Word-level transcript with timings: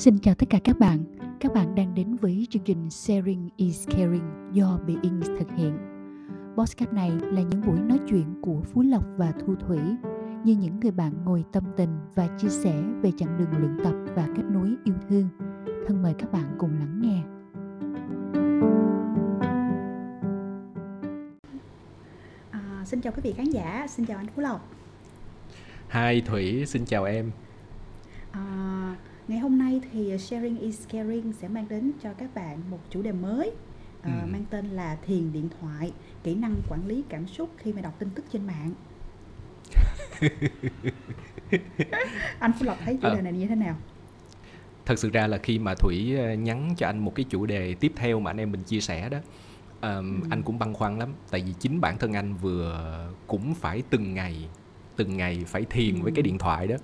Xin 0.00 0.18
chào 0.18 0.34
tất 0.34 0.46
cả 0.50 0.58
các 0.64 0.78
bạn. 0.78 1.04
Các 1.40 1.52
bạn 1.54 1.74
đang 1.74 1.94
đến 1.94 2.16
với 2.16 2.46
chương 2.50 2.62
trình 2.62 2.90
Sharing 2.90 3.48
is 3.56 3.88
Caring 3.88 4.50
do 4.52 4.78
Being 4.86 5.20
thực 5.20 5.48
hiện. 5.56 5.78
Podcast 6.56 6.92
này 6.92 7.10
là 7.10 7.42
những 7.42 7.60
buổi 7.66 7.80
nói 7.80 7.98
chuyện 8.08 8.24
của 8.42 8.60
Phú 8.62 8.82
Lộc 8.82 9.04
và 9.16 9.32
Thu 9.32 9.54
Thủy 9.54 9.78
như 10.44 10.56
những 10.56 10.80
người 10.80 10.90
bạn 10.90 11.12
ngồi 11.24 11.44
tâm 11.52 11.64
tình 11.76 11.98
và 12.14 12.28
chia 12.38 12.48
sẻ 12.48 12.82
về 13.02 13.12
chặng 13.18 13.38
đường 13.38 13.60
luyện 13.60 13.78
tập 13.84 13.94
và 14.16 14.28
kết 14.36 14.42
nối 14.50 14.74
yêu 14.84 14.94
thương. 15.08 15.28
Thân 15.86 16.02
mời 16.02 16.14
các 16.18 16.32
bạn 16.32 16.56
cùng 16.58 16.70
lắng 16.78 17.00
nghe. 17.02 17.22
À, 22.50 22.84
xin 22.84 23.00
chào 23.00 23.12
quý 23.12 23.20
vị 23.22 23.32
khán 23.32 23.50
giả, 23.50 23.86
xin 23.88 24.06
chào 24.06 24.18
anh 24.18 24.26
Phú 24.36 24.42
Lộc. 24.42 24.68
Hai 25.88 26.20
Thủy, 26.20 26.64
xin 26.66 26.84
chào 26.84 27.04
em. 27.04 27.30
À, 28.32 28.69
ngày 29.30 29.38
hôm 29.38 29.58
nay 29.58 29.80
thì 29.92 30.18
Sharing 30.18 30.58
is 30.58 30.88
Caring 30.88 31.32
sẽ 31.32 31.48
mang 31.48 31.68
đến 31.68 31.92
cho 32.02 32.12
các 32.18 32.34
bạn 32.34 32.58
một 32.70 32.78
chủ 32.90 33.02
đề 33.02 33.12
mới 33.12 33.50
à, 34.02 34.20
Ừ. 34.26 34.32
mang 34.32 34.44
tên 34.50 34.66
là 34.66 34.96
thiền 35.06 35.32
điện 35.32 35.48
thoại, 35.60 35.92
kỹ 36.22 36.34
năng 36.34 36.56
quản 36.68 36.86
lý 36.86 37.04
cảm 37.08 37.26
xúc 37.26 37.50
khi 37.56 37.72
mà 37.72 37.80
đọc 37.80 37.94
tin 37.98 38.10
tức 38.14 38.24
trên 38.32 38.46
mạng. 38.46 38.72
anh 42.38 42.52
Phú 42.58 42.64
Lộc 42.66 42.78
thấy 42.84 42.98
chủ 43.02 43.08
Ờ. 43.08 43.14
đề 43.14 43.22
này 43.22 43.32
như 43.32 43.46
thế 43.46 43.54
nào? 43.54 43.76
Thật 44.86 44.98
sự 44.98 45.10
ra 45.10 45.26
là 45.26 45.38
khi 45.38 45.58
mà 45.58 45.74
Thủy 45.74 46.16
ờ, 46.16 46.34
nhắn 46.34 46.74
cho 46.76 46.86
anh 46.86 46.98
một 46.98 47.14
cái 47.14 47.24
chủ 47.28 47.46
đề 47.46 47.74
tiếp 47.74 47.92
theo 47.96 48.20
mà 48.20 48.30
anh 48.30 48.36
em 48.40 48.52
mình 48.52 48.62
chia 48.62 48.80
sẻ 48.80 49.08
đó, 49.08 49.18
ờm, 49.80 50.20
Ừ. 50.22 50.26
anh 50.30 50.42
cũng 50.42 50.58
băn 50.58 50.74
khoăn 50.74 50.98
lắm. 50.98 51.08
Tại 51.30 51.42
vì 51.46 51.54
chính 51.60 51.80
bản 51.80 51.98
thân 51.98 52.12
anh 52.12 52.34
vừa 52.36 53.08
cũng 53.26 53.54
phải 53.54 53.82
từng 53.90 54.14
ngày, 54.14 54.48
từng 54.96 55.16
ngày 55.16 55.44
phải 55.46 55.64
thiền 55.70 55.94
với 56.02 56.12
cái 56.12 56.22
Ừ. 56.22 56.26
điện 56.26 56.38
thoại 56.38 56.66
đó. 56.66 56.76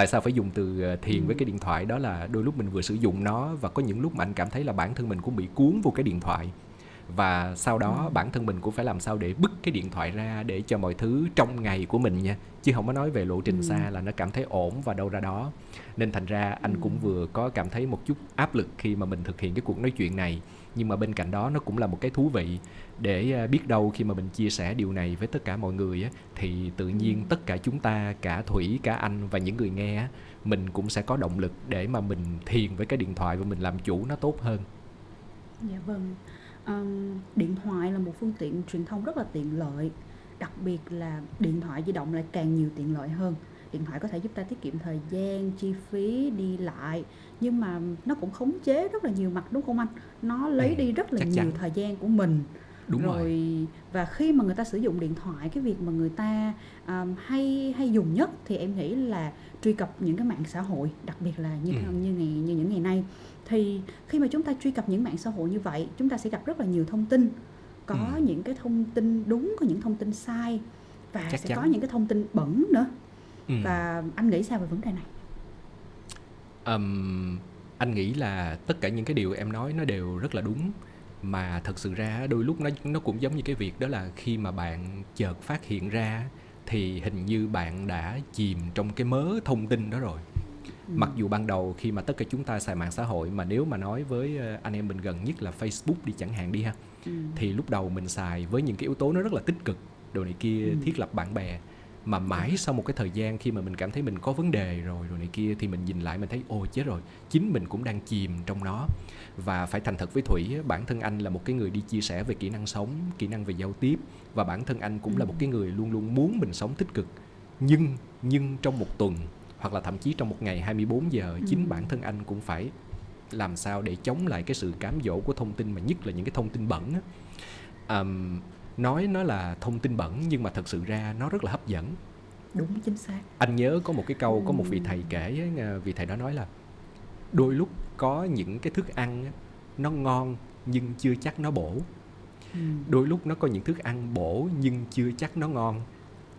Tại 0.00 0.06
sao 0.06 0.20
phải 0.20 0.32
dùng 0.32 0.50
từ 0.54 0.82
ờ, 0.82 0.96
thiền 0.96 1.20
Ừ. 1.20 1.26
với 1.26 1.34
cái 1.36 1.44
điện 1.44 1.58
thoại 1.58 1.84
đó 1.84 1.98
là 1.98 2.26
đôi 2.32 2.44
lúc 2.44 2.58
mình 2.58 2.68
vừa 2.70 2.82
sử 2.82 2.94
dụng 2.94 3.24
nó 3.24 3.54
và 3.60 3.68
có 3.68 3.82
những 3.82 4.00
lúc 4.00 4.14
mà 4.14 4.24
anh 4.24 4.32
cảm 4.32 4.50
thấy 4.50 4.64
là 4.64 4.72
bản 4.72 4.94
thân 4.94 5.08
mình 5.08 5.20
cũng 5.20 5.36
bị 5.36 5.48
cuốn 5.54 5.80
vô 5.80 5.90
cái 5.90 6.02
điện 6.02 6.20
thoại. 6.20 6.50
Và 7.16 7.54
sau 7.56 7.78
đó 7.78 8.02
Ừ. 8.04 8.10
bản 8.14 8.30
thân 8.30 8.46
mình 8.46 8.60
cũng 8.60 8.72
phải 8.74 8.84
làm 8.84 9.00
sao 9.00 9.16
để 9.18 9.34
bứt 9.38 9.50
cái 9.62 9.72
điện 9.72 9.90
thoại 9.90 10.10
ra 10.10 10.42
để 10.42 10.62
cho 10.66 10.78
mọi 10.78 10.94
thứ 10.94 11.28
trong 11.34 11.62
ngày 11.62 11.84
của 11.84 11.98
mình 11.98 12.22
nha. 12.22 12.36
Chứ 12.62 12.72
không 12.72 12.86
có 12.86 12.92
nói 12.92 13.10
về 13.10 13.24
lộ 13.24 13.40
trình 13.40 13.56
Ừ. 13.56 13.62
xa 13.62 13.90
là 13.90 14.00
nó 14.00 14.12
cảm 14.16 14.30
thấy 14.30 14.44
ổn 14.48 14.80
và 14.84 14.94
đâu 14.94 15.08
ra 15.08 15.20
đó. 15.20 15.52
Nên 15.96 16.12
thành 16.12 16.26
ra 16.26 16.50
anh 16.62 16.72
Ừ. 16.74 16.78
cũng 16.82 16.98
vừa 16.98 17.26
có 17.32 17.48
cảm 17.48 17.68
thấy 17.68 17.86
một 17.86 18.00
chút 18.06 18.16
áp 18.36 18.54
lực 18.54 18.68
khi 18.78 18.96
mà 18.96 19.06
mình 19.06 19.24
thực 19.24 19.40
hiện 19.40 19.54
cái 19.54 19.62
cuộc 19.64 19.78
nói 19.78 19.90
chuyện 19.90 20.16
này. 20.16 20.40
Nhưng 20.74 20.88
mà 20.88 20.96
bên 20.96 21.14
cạnh 21.14 21.30
đó 21.30 21.50
nó 21.50 21.60
cũng 21.60 21.78
là 21.78 21.86
một 21.86 21.98
cái 22.00 22.10
thú 22.10 22.28
vị 22.28 22.60
để 22.98 23.32
à, 23.32 23.46
biết 23.46 23.66
đâu 23.68 23.90
khi 23.90 24.04
mà 24.04 24.14
mình 24.14 24.28
chia 24.30 24.50
sẻ 24.50 24.74
điều 24.74 24.92
này 24.92 25.16
với 25.16 25.28
tất 25.28 25.44
cả 25.44 25.56
mọi 25.56 25.72
người 25.72 26.02
á 26.02 26.10
thì 26.34 26.70
tự 26.76 26.88
nhiên 26.88 27.24
Ừ. 27.24 27.26
tất 27.28 27.46
cả 27.46 27.56
chúng 27.56 27.80
ta 27.80 28.14
cả 28.20 28.42
Thủy, 28.42 28.80
cả 28.82 28.94
anh 28.94 29.28
và 29.28 29.38
những 29.38 29.56
người 29.56 29.70
nghe 29.70 29.96
á 29.96 30.08
mình 30.44 30.70
cũng 30.70 30.90
sẽ 30.90 31.02
có 31.02 31.16
động 31.16 31.38
lực 31.38 31.52
để 31.68 31.86
mà 31.86 32.00
mình 32.00 32.40
thiền 32.46 32.76
với 32.76 32.86
cái 32.86 32.96
điện 32.96 33.14
thoại 33.14 33.36
và 33.36 33.44
mình 33.44 33.58
làm 33.58 33.78
chủ 33.78 34.06
nó 34.06 34.16
tốt 34.16 34.40
hơn. 34.40 34.60
Dạ 35.60 35.78
vâng. 35.86 36.16
Ờm, 36.64 37.20
điện 37.36 37.56
thoại 37.56 37.92
là 37.92 37.98
một 37.98 38.12
phương 38.20 38.32
tiện 38.38 38.62
truyền 38.66 38.84
thông 38.84 39.04
rất 39.04 39.16
là 39.16 39.24
tiện 39.32 39.58
lợi, 39.58 39.92
đặc 40.38 40.52
biệt 40.58 40.92
là 40.92 41.22
điện 41.38 41.60
thoại 41.60 41.82
di 41.86 41.92
động 41.92 42.14
lại 42.14 42.24
càng 42.32 42.54
nhiều 42.54 42.70
tiện 42.76 42.94
lợi 42.94 43.08
hơn. 43.08 43.34
Điện 43.72 43.84
thoại 43.84 44.00
có 44.00 44.08
thể 44.08 44.18
giúp 44.18 44.32
ta 44.34 44.42
tiết 44.42 44.60
kiệm 44.62 44.78
thời 44.78 45.00
gian, 45.10 45.50
chi 45.58 45.72
phí 45.90 46.30
đi 46.30 46.56
lại, 46.56 47.04
nhưng 47.40 47.60
mà 47.60 47.80
nó 48.06 48.14
cũng 48.14 48.30
khống 48.30 48.52
chế 48.64 48.88
rất 48.88 49.04
là 49.04 49.10
nhiều 49.10 49.30
mặt 49.30 49.44
đúng 49.52 49.62
không 49.62 49.78
anh? 49.78 49.88
Nó 50.22 50.48
lấy 50.48 50.68
Ừ, 50.68 50.74
đi 50.74 50.92
rất 50.92 51.12
là 51.12 51.24
nhiều 51.24 51.34
chắn. 51.34 51.52
thời 51.58 51.70
gian 51.74 51.96
của 51.96 52.08
mình. 52.08 52.40
Đúng 52.88 53.02
rồi. 53.02 53.18
rồi 53.18 53.66
và 53.92 54.04
khi 54.04 54.32
mà 54.32 54.44
người 54.44 54.54
ta 54.54 54.64
sử 54.64 54.78
dụng 54.78 55.00
điện 55.00 55.14
thoại 55.14 55.48
cái 55.48 55.62
việc 55.62 55.80
mà 55.80 55.92
người 55.92 56.08
ta 56.08 56.54
um, 56.86 57.14
hay 57.24 57.74
hay 57.76 57.92
dùng 57.92 58.14
nhất 58.14 58.30
thì 58.44 58.56
em 58.56 58.76
nghĩ 58.76 58.94
là 58.94 59.32
truy 59.62 59.72
cập 59.72 60.02
những 60.02 60.16
cái 60.16 60.26
mạng 60.26 60.42
xã 60.46 60.60
hội 60.60 60.90
đặc 61.06 61.16
biệt 61.20 61.32
là 61.38 61.56
như 61.64 61.72
Ừ. 61.72 61.92
như 61.92 62.12
ngày 62.12 62.26
như 62.26 62.56
những 62.56 62.68
ngày 62.70 62.80
nay 62.80 63.04
thì 63.44 63.80
khi 64.08 64.18
mà 64.18 64.26
chúng 64.30 64.42
ta 64.42 64.52
truy 64.62 64.70
cập 64.70 64.88
những 64.88 65.04
mạng 65.04 65.16
xã 65.16 65.30
hội 65.30 65.50
như 65.50 65.60
vậy 65.60 65.88
chúng 65.98 66.08
ta 66.08 66.18
sẽ 66.18 66.30
gặp 66.30 66.46
rất 66.46 66.60
là 66.60 66.66
nhiều 66.66 66.84
thông 66.84 67.06
tin 67.06 67.30
có 67.86 67.96
Ừ. 68.16 68.22
những 68.22 68.42
cái 68.42 68.54
thông 68.62 68.84
tin 68.94 69.24
đúng 69.26 69.54
có 69.60 69.66
những 69.66 69.80
thông 69.80 69.94
tin 69.94 70.12
sai 70.12 70.60
và 71.12 71.28
Chắc 71.30 71.40
sẽ 71.40 71.48
chắn. 71.48 71.58
có 71.58 71.64
những 71.64 71.80
cái 71.80 71.88
thông 71.90 72.06
tin 72.06 72.26
bẩn 72.34 72.64
nữa 72.72 72.86
Ừ. 73.50 73.54
và 73.64 74.02
anh 74.16 74.30
nghĩ 74.30 74.42
sao 74.42 74.58
về 74.58 74.66
vấn 74.66 74.80
đề 74.80 74.92
này 74.92 75.02
Ừm, 76.64 77.38
anh 77.78 77.94
nghĩ 77.94 78.14
là 78.14 78.58
tất 78.66 78.80
cả 78.80 78.88
những 78.88 79.04
cái 79.04 79.14
điều 79.14 79.32
em 79.32 79.52
nói 79.52 79.72
nó 79.72 79.84
đều 79.84 80.18
rất 80.18 80.34
là 80.34 80.42
đúng 80.42 80.70
mà 81.22 81.60
thật 81.64 81.78
sự 81.78 81.94
ra 81.94 82.26
đôi 82.26 82.44
lúc 82.44 82.60
nó 82.60 82.70
nó 82.84 83.00
cũng 83.00 83.22
giống 83.22 83.36
như 83.36 83.42
cái 83.42 83.54
việc 83.54 83.80
đó 83.80 83.88
là 83.88 84.10
khi 84.16 84.38
mà 84.38 84.50
bạn 84.52 85.02
chợt 85.16 85.42
phát 85.42 85.64
hiện 85.64 85.88
ra 85.88 86.24
thì 86.66 87.00
hình 87.00 87.26
như 87.26 87.48
bạn 87.48 87.86
đã 87.86 88.18
chìm 88.32 88.58
trong 88.74 88.90
cái 88.90 89.04
mớ 89.04 89.40
thông 89.44 89.66
tin 89.66 89.90
đó 89.90 89.98
rồi. 89.98 90.20
Ừ. 90.64 90.92
Mặc 90.96 91.10
dù 91.16 91.28
ban 91.28 91.46
đầu 91.46 91.74
khi 91.78 91.92
mà 91.92 92.02
tất 92.02 92.16
cả 92.16 92.24
chúng 92.30 92.44
ta 92.44 92.60
xài 92.60 92.74
mạng 92.74 92.92
xã 92.92 93.04
hội 93.04 93.30
mà 93.30 93.44
nếu 93.44 93.64
mà 93.64 93.76
nói 93.76 94.02
với 94.04 94.38
ờ, 94.38 94.58
anh 94.62 94.72
em 94.72 94.88
mình 94.88 94.98
gần 94.98 95.24
nhất 95.24 95.42
là 95.42 95.52
Facebook 95.60 95.94
đi 96.04 96.12
chẳng 96.18 96.32
hạn 96.32 96.52
đi 96.52 96.62
ha 96.62 96.74
Ừ. 97.06 97.12
thì 97.36 97.52
lúc 97.52 97.70
đầu 97.70 97.88
mình 97.88 98.08
xài 98.08 98.46
với 98.46 98.62
những 98.62 98.76
cái 98.76 98.82
yếu 98.82 98.94
tố 98.94 99.12
nó 99.12 99.20
rất 99.20 99.32
là 99.32 99.40
tích 99.46 99.64
cực 99.64 99.76
đồ 100.12 100.24
này 100.24 100.34
kia 100.40 100.64
Ừ. 100.70 100.76
thiết 100.82 100.98
lập 100.98 101.14
bạn 101.14 101.34
bè 101.34 101.60
mà 102.04 102.18
mãi 102.18 102.56
sau 102.56 102.74
một 102.74 102.82
cái 102.86 102.94
thời 102.96 103.10
gian 103.10 103.38
khi 103.38 103.50
mà 103.50 103.60
mình 103.60 103.76
cảm 103.76 103.90
thấy 103.90 104.02
mình 104.02 104.18
có 104.18 104.32
vấn 104.32 104.50
đề 104.50 104.80
rồi 104.80 105.06
rồi 105.10 105.18
này 105.18 105.28
kia 105.32 105.54
thì 105.58 105.68
mình 105.68 105.84
nhìn 105.84 106.00
lại 106.00 106.18
mình 106.18 106.28
thấy 106.28 106.42
ôi 106.48 106.66
chết 106.72 106.86
rồi 106.86 107.00
chính 107.30 107.52
mình 107.52 107.66
cũng 107.68 107.84
đang 107.84 108.00
chìm 108.00 108.30
trong 108.46 108.64
nó 108.64 108.86
và 109.36 109.66
phải 109.66 109.80
thành 109.80 109.96
thật 109.96 110.14
với 110.14 110.22
thủy 110.22 110.56
bản 110.66 110.86
thân 110.86 111.00
anh 111.00 111.18
là 111.18 111.30
một 111.30 111.44
cái 111.44 111.56
người 111.56 111.70
đi 111.70 111.80
chia 111.80 112.00
sẻ 112.00 112.22
về 112.22 112.34
kỹ 112.34 112.50
năng 112.50 112.66
sống 112.66 112.90
kỹ 113.18 113.26
năng 113.26 113.44
về 113.44 113.54
giao 113.58 113.72
tiếp 113.72 113.96
và 114.34 114.44
bản 114.44 114.64
thân 114.64 114.80
anh 114.80 114.98
cũng 114.98 115.16
là 115.18 115.24
Ừ. 115.24 115.26
một 115.28 115.34
cái 115.38 115.48
người 115.48 115.70
luôn 115.70 115.90
luôn 115.92 116.14
muốn 116.14 116.38
mình 116.40 116.52
sống 116.52 116.74
tích 116.74 116.94
cực 116.94 117.06
nhưng 117.60 117.96
nhưng 118.22 118.56
trong 118.62 118.78
một 118.78 118.98
tuần 118.98 119.16
hoặc 119.58 119.74
là 119.74 119.80
thậm 119.80 119.98
chí 119.98 120.12
trong 120.12 120.28
một 120.28 120.42
ngày 120.42 120.60
24 120.60 121.12
giờ 121.12 121.32
Ừ. 121.40 121.40
chính 121.48 121.68
bản 121.68 121.88
thân 121.88 122.02
anh 122.02 122.24
cũng 122.24 122.40
phải 122.40 122.70
làm 123.30 123.56
sao 123.56 123.82
để 123.82 123.96
chống 124.02 124.26
lại 124.26 124.42
cái 124.42 124.54
sự 124.54 124.72
cám 124.80 124.98
dỗ 125.04 125.20
của 125.20 125.32
thông 125.32 125.52
tin 125.52 125.72
mà 125.72 125.80
nhất 125.80 126.06
là 126.06 126.12
những 126.12 126.24
cái 126.24 126.32
thông 126.34 126.48
tin 126.48 126.68
bẩn 126.68 126.92
á. 126.94 127.00
Ờm, 127.86 128.40
nói 128.82 129.06
nó 129.06 129.22
là 129.22 129.56
thông 129.60 129.78
tin 129.78 129.96
bẩn 129.96 130.22
nhưng 130.28 130.42
mà 130.42 130.50
thật 130.50 130.68
sự 130.68 130.84
ra 130.84 131.14
nó 131.18 131.28
rất 131.28 131.44
là 131.44 131.50
hấp 131.50 131.66
dẫn. 131.66 131.86
Đúng 132.54 132.80
chính 132.80 132.96
xác. 132.96 133.20
Anh 133.38 133.56
nhớ 133.56 133.80
có 133.84 133.92
một 133.92 134.04
cái 134.06 134.14
câu 134.14 134.42
có 134.46 134.52
một 134.52 134.64
vị 134.68 134.80
thầy 134.84 135.04
kể 135.08 135.50
à, 135.58 135.76
vị 135.84 135.92
thầy 135.92 136.06
đó 136.06 136.16
nói 136.16 136.34
là 136.34 136.46
đôi 137.32 137.54
lúc 137.54 137.68
có 137.96 138.24
những 138.24 138.58
cái 138.58 138.70
thức 138.70 138.94
ăn 138.94 139.32
nó 139.78 139.90
ngon 139.90 140.36
nhưng 140.66 140.94
chưa 140.98 141.14
chắc 141.20 141.40
nó 141.40 141.50
bổ. 141.50 141.76
Ừ. 142.52 142.60
đôi 142.88 143.06
lúc 143.06 143.26
nó 143.26 143.34
có 143.34 143.48
những 143.48 143.64
thức 143.64 143.78
ăn 143.78 144.14
bổ 144.14 144.48
nhưng 144.60 144.84
chưa 144.90 145.10
chắc 145.16 145.36
nó 145.36 145.48
ngon. 145.48 145.80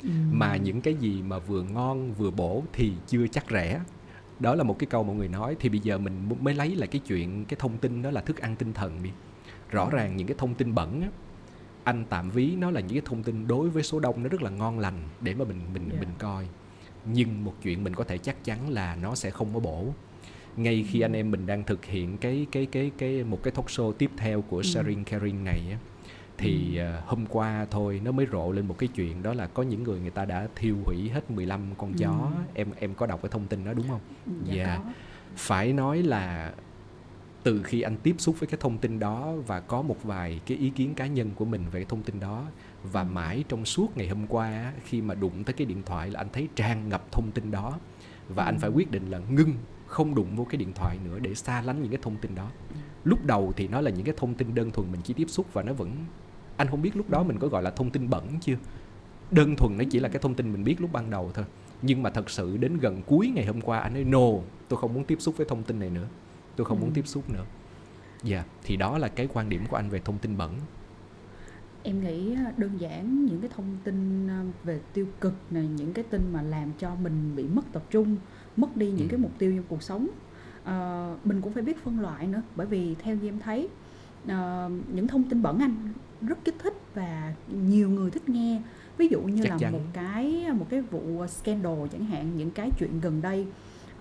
Ừ. 0.03 0.09
mà 0.31 0.56
những 0.56 0.81
cái 0.81 0.94
gì 0.94 1.22
mà 1.22 1.40
vừa 1.40 1.63
ngon 1.63 2.13
vừa 2.13 2.31
bổ 2.31 2.63
thì 2.73 2.94
chưa 3.08 3.28
chắc 3.28 3.46
rẻ. 3.52 3.81
Đó 4.40 4.56
là 4.56 4.63
một 4.63 4.79
cái 4.79 4.88
câu 4.88 5.03
mọi 5.03 5.16
người 5.16 5.28
nói. 5.28 5.56
Thì 5.59 5.69
bây 5.69 5.79
giờ 5.79 5.97
mình 5.97 6.29
mới 6.40 6.53
lấy 6.53 6.75
lại 6.75 6.88
cái 6.88 7.02
chuyện 7.08 7.46
cái 7.46 7.58
thông 7.59 7.78
tin 7.78 8.02
đó 8.02 8.12
là 8.12 8.22
thức 8.22 8.38
ăn 8.38 8.56
tinh 8.56 8.73
thần 8.73 9.03
đi. 9.03 9.09
Rõ 9.69 9.90
ràng 9.90 10.18
những 10.18 10.28
cái 10.28 10.35
thông 10.38 10.56
tin 10.56 10.75
bẩn 10.75 11.02
á 11.02 11.08
anh 11.84 12.06
tạm 12.09 12.30
ví 12.30 12.56
nó 12.56 12.72
là 12.72 12.80
những 12.81 12.90
cái 12.94 13.02
thông 13.06 13.24
tin 13.24 13.47
đối 13.47 13.69
với 13.69 13.84
số 13.84 14.00
đông 14.00 14.24
nó 14.24 14.30
rất 14.30 14.42
là 14.42 14.50
ngon 14.50 14.80
lành 14.80 15.00
để 15.22 15.34
mà 15.34 15.46
mình 15.46 15.59
mình 15.74 15.90
Dạ. 15.94 16.00
mình 16.00 16.09
coi 16.19 16.47
nhưng 17.06 17.44
một 17.44 17.53
chuyện 17.64 17.84
mình 17.84 17.94
có 17.96 18.03
thể 18.03 18.18
chắc 18.18 18.44
chắn 18.44 18.69
là 18.69 18.96
nó 18.96 19.16
sẽ 19.16 19.30
không 19.30 19.53
có 19.53 19.59
bổ 19.59 19.86
ngay 20.58 20.86
khi 20.90 21.02
anh 21.02 21.14
em 21.14 21.31
mình 21.31 21.46
đang 21.46 21.64
thực 21.64 21.86
hiện 21.86 22.18
cái 22.18 22.46
cái 22.52 22.66
cái 22.66 22.91
cái 22.97 23.24
một 23.24 23.44
cái 23.44 23.52
talk 23.52 23.66
show 23.66 23.94
tiếp 23.94 24.12
theo 24.18 24.41
của 24.41 24.58
Ừ. 24.58 24.64
Sharing 24.64 25.03
Caring 25.03 25.44
này 25.44 25.62
á 25.72 25.78
thì 26.38 26.78
ờ, 26.78 27.02
hôm 27.06 27.25
qua 27.25 27.66
thôi 27.72 28.02
nó 28.03 28.12
mới 28.12 28.28
rộ 28.31 28.52
lên 28.52 28.68
một 28.68 28.75
cái 28.78 28.90
chuyện 28.96 29.24
đó 29.24 29.34
là 29.34 29.47
có 29.47 29.64
những 29.64 29.84
người 29.84 30.00
người 30.00 30.09
ta 30.09 30.25
đã 30.25 30.47
thiêu 30.56 30.75
hủy 30.86 31.09
hết 31.09 31.31
15 31.31 31.62
con 31.78 31.94
chó 31.94 32.12
Ừ. 32.12 32.41
em 32.53 32.68
em 32.80 32.94
có 32.96 33.06
đọc 33.06 33.20
cái 33.24 33.30
thông 33.30 33.47
tin 33.47 33.66
đó 33.66 33.74
đúng 33.74 33.88
không 33.88 34.00
dạ 34.46 34.53
dạ. 34.56 34.78
có. 34.78 34.84
phải 35.36 35.74
nói 35.74 36.02
là 36.03 36.53
từ 37.44 37.63
khi 37.63 37.81
anh 37.81 37.97
tiếp 38.03 38.16
xúc 38.18 38.35
với 38.40 38.47
cái 38.47 38.57
thông 38.62 38.78
tin 38.78 39.00
đó 39.00 39.34
và 39.47 39.59
có 39.59 39.81
một 39.81 40.03
vài 40.03 40.41
cái 40.46 40.57
ý 40.57 40.69
kiến 40.69 40.94
cá 40.96 41.07
nhân 41.07 41.31
của 41.35 41.46
mình 41.46 41.62
về 41.72 41.79
cái 41.79 41.85
thông 41.90 42.03
tin 42.03 42.19
đó 42.19 42.46
và 42.84 43.03
mãi 43.03 43.44
trong 43.50 43.66
suốt 43.66 43.97
ngày 43.97 44.07
hôm 44.07 44.28
qua 44.28 44.74
khi 44.85 45.02
mà 45.02 45.13
đụng 45.16 45.44
tới 45.44 45.53
cái 45.53 45.66
điện 45.68 45.81
thoại 45.85 46.09
là 46.09 46.19
anh 46.19 46.28
thấy 46.34 46.47
tràn 46.56 46.90
ngập 46.90 47.12
thông 47.12 47.32
tin 47.32 47.52
đó 47.52 47.79
và 48.29 48.43
anh 48.43 48.55
Ừ. 48.55 48.59
phải 48.61 48.70
quyết 48.70 48.91
định 48.91 49.11
là 49.11 49.20
ngưng 49.29 49.53
không 49.88 50.16
đụng 50.16 50.35
vô 50.35 50.46
cái 50.49 50.58
điện 50.58 50.73
thoại 50.76 50.97
nữa 51.05 51.20
để 51.20 51.35
xa 51.35 51.61
lánh 51.61 51.82
những 51.82 51.91
cái 51.91 51.99
thông 52.02 52.17
tin 52.17 52.35
đó. 52.35 52.52
Lúc 53.03 53.26
đầu 53.26 53.53
thì 53.58 53.67
nó 53.67 53.82
là 53.82 53.91
những 53.91 54.05
cái 54.05 54.16
thông 54.17 54.34
tin 54.34 54.55
đơn 54.55 54.72
thuần 54.72 54.91
mình 54.91 55.02
chỉ 55.03 55.14
tiếp 55.14 55.28
xúc 55.29 55.46
và 55.53 55.64
nó 55.64 55.73
vẫn 55.73 55.91
anh 56.58 56.67
không 56.67 56.82
biết 56.82 56.96
lúc 56.96 57.09
đó 57.09 57.23
mình 57.23 57.40
có 57.40 57.47
gọi 57.47 57.64
là 57.64 57.70
thông 57.72 57.90
tin 57.90 58.09
bẩn 58.09 58.26
chưa? 58.41 58.55
Đơn 59.32 59.55
thuần 59.55 59.78
nó 59.78 59.84
chỉ 59.91 59.99
là 59.99 60.09
cái 60.09 60.20
thông 60.22 60.35
tin 60.35 60.53
mình 60.53 60.64
biết 60.64 60.82
lúc 60.82 60.91
ban 60.94 61.09
đầu 61.09 61.32
thôi. 61.34 61.46
Nhưng 61.82 62.03
mà 62.03 62.09
thật 62.09 62.29
sự 62.29 62.58
đến 62.58 62.78
gần 62.78 63.02
cuối 63.05 63.32
ngày 63.35 63.46
hôm 63.46 63.61
qua 63.61 63.79
anh 63.79 63.94
nói 63.94 64.03
no 64.03 64.28
tôi 64.67 64.79
không 64.79 64.94
muốn 64.94 65.03
tiếp 65.03 65.17
xúc 65.22 65.37
với 65.37 65.47
thông 65.49 65.64
tin 65.64 65.79
này 65.79 65.90
nữa 65.90 66.08
tôi 66.56 66.66
không 66.66 66.80
muốn 66.80 66.90
Ừ. 66.90 66.94
tiếp 66.94 67.08
xúc 67.08 67.30
nữa 67.30 67.46
dạ 68.24 68.44
thì 68.64 68.78
đó 68.78 68.98
là 68.98 69.08
cái 69.08 69.28
quan 69.34 69.50
điểm 69.50 69.62
của 69.70 69.76
anh 69.76 69.90
về 69.90 70.00
thông 70.06 70.18
tin 70.18 70.38
bẩn 70.38 70.52
Em 71.84 72.02
nghĩ 72.02 72.36
á, 72.36 72.52
đơn 72.58 72.78
giản 72.78 73.26
những 73.26 73.42
cái 73.42 73.50
thông 73.56 73.78
tin 73.84 74.28
à, 74.28 74.44
về 74.64 74.80
tiêu 74.94 75.08
cực 75.22 75.34
này, 75.52 75.68
những 75.68 75.94
cái 75.94 76.06
tin 76.09 76.22
mà 76.34 76.42
làm 76.42 76.72
cho 76.80 76.96
mình 76.96 77.36
bị 77.36 77.44
mất 77.44 77.62
tập 77.74 77.84
trung, 77.90 78.16
mất 78.58 78.78
đi 78.78 78.86
những 78.92 79.08
Ừ. 79.08 79.12
cái 79.12 79.20
mục 79.20 79.32
tiêu 79.38 79.53
trong 79.56 79.66
cuộc 79.70 79.84
sống. 79.84 80.08
Ờ, 80.64 81.16
mình 81.24 81.42
cũng 81.42 81.53
phải 81.53 81.64
biết 81.64 81.84
phân 81.84 82.00
loại 82.00 82.28
nữa, 82.28 82.42
bởi 82.56 82.68
vì 82.68 82.96
theo 83.04 83.16
như 83.16 83.28
em 83.28 83.40
thấy 83.40 83.68
ờ, 84.28 84.70
những 84.94 85.08
thông 85.08 85.24
tin 85.24 85.42
bẩn 85.42 85.59
anh 85.59 85.76
rất 86.28 86.38
kích 86.46 86.56
thích 86.59 86.74
và 86.96 87.34
nhiều 87.68 87.90
người 87.90 88.12
thích 88.12 88.30
nghe. 88.30 88.62
Ví 88.97 89.08
dụ 89.08 89.22
như 89.22 89.44
Chắc 89.44 89.50
là 89.50 89.58
chắn. 89.58 89.72
một 89.74 89.84
cái 89.94 90.46
một 90.54 90.68
cái 90.70 90.82
vụ 90.82 91.26
scandal 91.28 91.74
chẳng 91.92 92.06
hạn, 92.06 92.38
những 92.38 92.52
cái 92.52 92.70
chuyện 92.80 93.00
gần 93.02 93.22
đây 93.22 93.47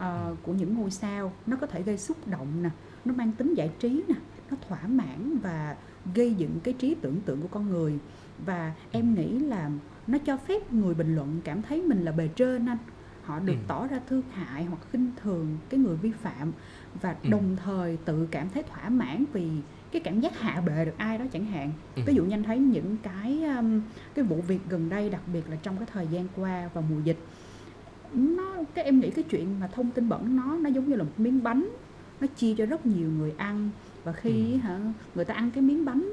ờ, 0.00 0.34
của 0.42 0.52
những 0.52 0.74
ngôi 0.74 0.90
sao 0.90 1.32
nó 1.46 1.56
có 1.60 1.66
thể 1.66 1.82
gây 1.82 1.98
xúc 1.98 2.16
động 2.28 2.62
nè 2.62 2.70
nó 3.04 3.14
mang 3.14 3.32
tính 3.32 3.54
giải 3.54 3.70
trí 3.78 4.02
nè 4.08 4.14
nó 4.50 4.56
thỏa 4.68 4.86
mãn 4.86 5.38
và 5.42 5.76
gây 6.14 6.34
dựng 6.34 6.60
cái 6.64 6.74
trí 6.74 6.94
tưởng 7.02 7.20
tượng 7.20 7.42
của 7.42 7.48
con 7.48 7.70
người 7.70 7.98
và 8.46 8.72
em 8.92 9.14
nghĩ 9.14 9.38
là 9.38 9.70
nó 10.06 10.18
cho 10.18 10.36
phép 10.36 10.72
người 10.72 10.94
bình 10.94 11.14
luận 11.14 11.40
cảm 11.44 11.62
thấy 11.62 11.82
mình 11.82 12.04
là 12.04 12.12
bề 12.12 12.28
trên 12.28 12.66
anh 12.66 12.78
họ 13.22 13.38
được 13.38 13.52
Ừ. 13.52 13.64
tỏ 13.68 13.86
ra 13.86 14.00
thương 14.08 14.22
hại 14.32 14.64
hoặc 14.64 14.78
khinh 14.92 15.10
thường 15.22 15.58
cái 15.68 15.80
người 15.80 15.96
vi 15.96 16.12
phạm 16.12 16.52
và 17.00 17.16
Ừ. 17.22 17.30
đồng 17.30 17.56
thời 17.64 17.96
tự 18.04 18.28
cảm 18.30 18.48
thấy 18.54 18.62
thỏa 18.62 18.88
mãn 18.88 19.24
vì 19.32 19.48
cái 19.92 20.02
cảm 20.02 20.20
giác 20.20 20.38
hạ 20.40 20.60
bệ 20.66 20.84
được 20.84 20.94
ai 20.98 21.18
đó 21.18 21.24
chẳng 21.32 21.44
hạn 21.44 21.72
Ừ. 21.96 22.02
ví 22.06 22.14
dụ 22.14 22.24
như 22.24 22.34
anh 22.34 22.42
thấy 22.42 22.58
những 22.58 22.96
cái 23.02 23.44
um, 23.58 23.80
cái 24.14 24.24
vụ 24.24 24.40
việc 24.48 24.60
gần 24.68 24.88
đây 24.88 25.10
đặc 25.10 25.20
biệt 25.32 25.50
là 25.50 25.56
trong 25.62 25.76
cái 25.76 25.86
thời 25.92 26.06
gian 26.06 26.26
qua 26.36 26.70
và 26.74 26.80
mùa 26.90 27.00
dịch 27.04 27.18
nó 28.14 28.54
cái 28.74 28.84
em 28.84 29.00
nghĩ 29.00 29.10
cái 29.10 29.24
chuyện 29.30 29.60
mà 29.60 29.66
thông 29.66 29.90
tin 29.90 30.08
bẩn 30.08 30.36
nó 30.36 30.56
nó 30.60 30.68
giống 30.70 30.88
như 30.88 30.96
là 30.96 31.04
một 31.04 31.10
miếng 31.20 31.42
bánh 31.42 31.68
nó 32.20 32.26
chia 32.26 32.54
cho 32.58 32.66
rất 32.66 32.86
nhiều 32.86 33.08
người 33.18 33.32
ăn 33.36 33.70
và 34.04 34.12
khi 34.12 34.52
Ừ. 34.52 34.58
hả 34.58 34.78
người 35.14 35.24
ta 35.24 35.34
ăn 35.34 35.50
cái 35.50 35.62
miếng 35.62 35.84
bánh 35.84 36.10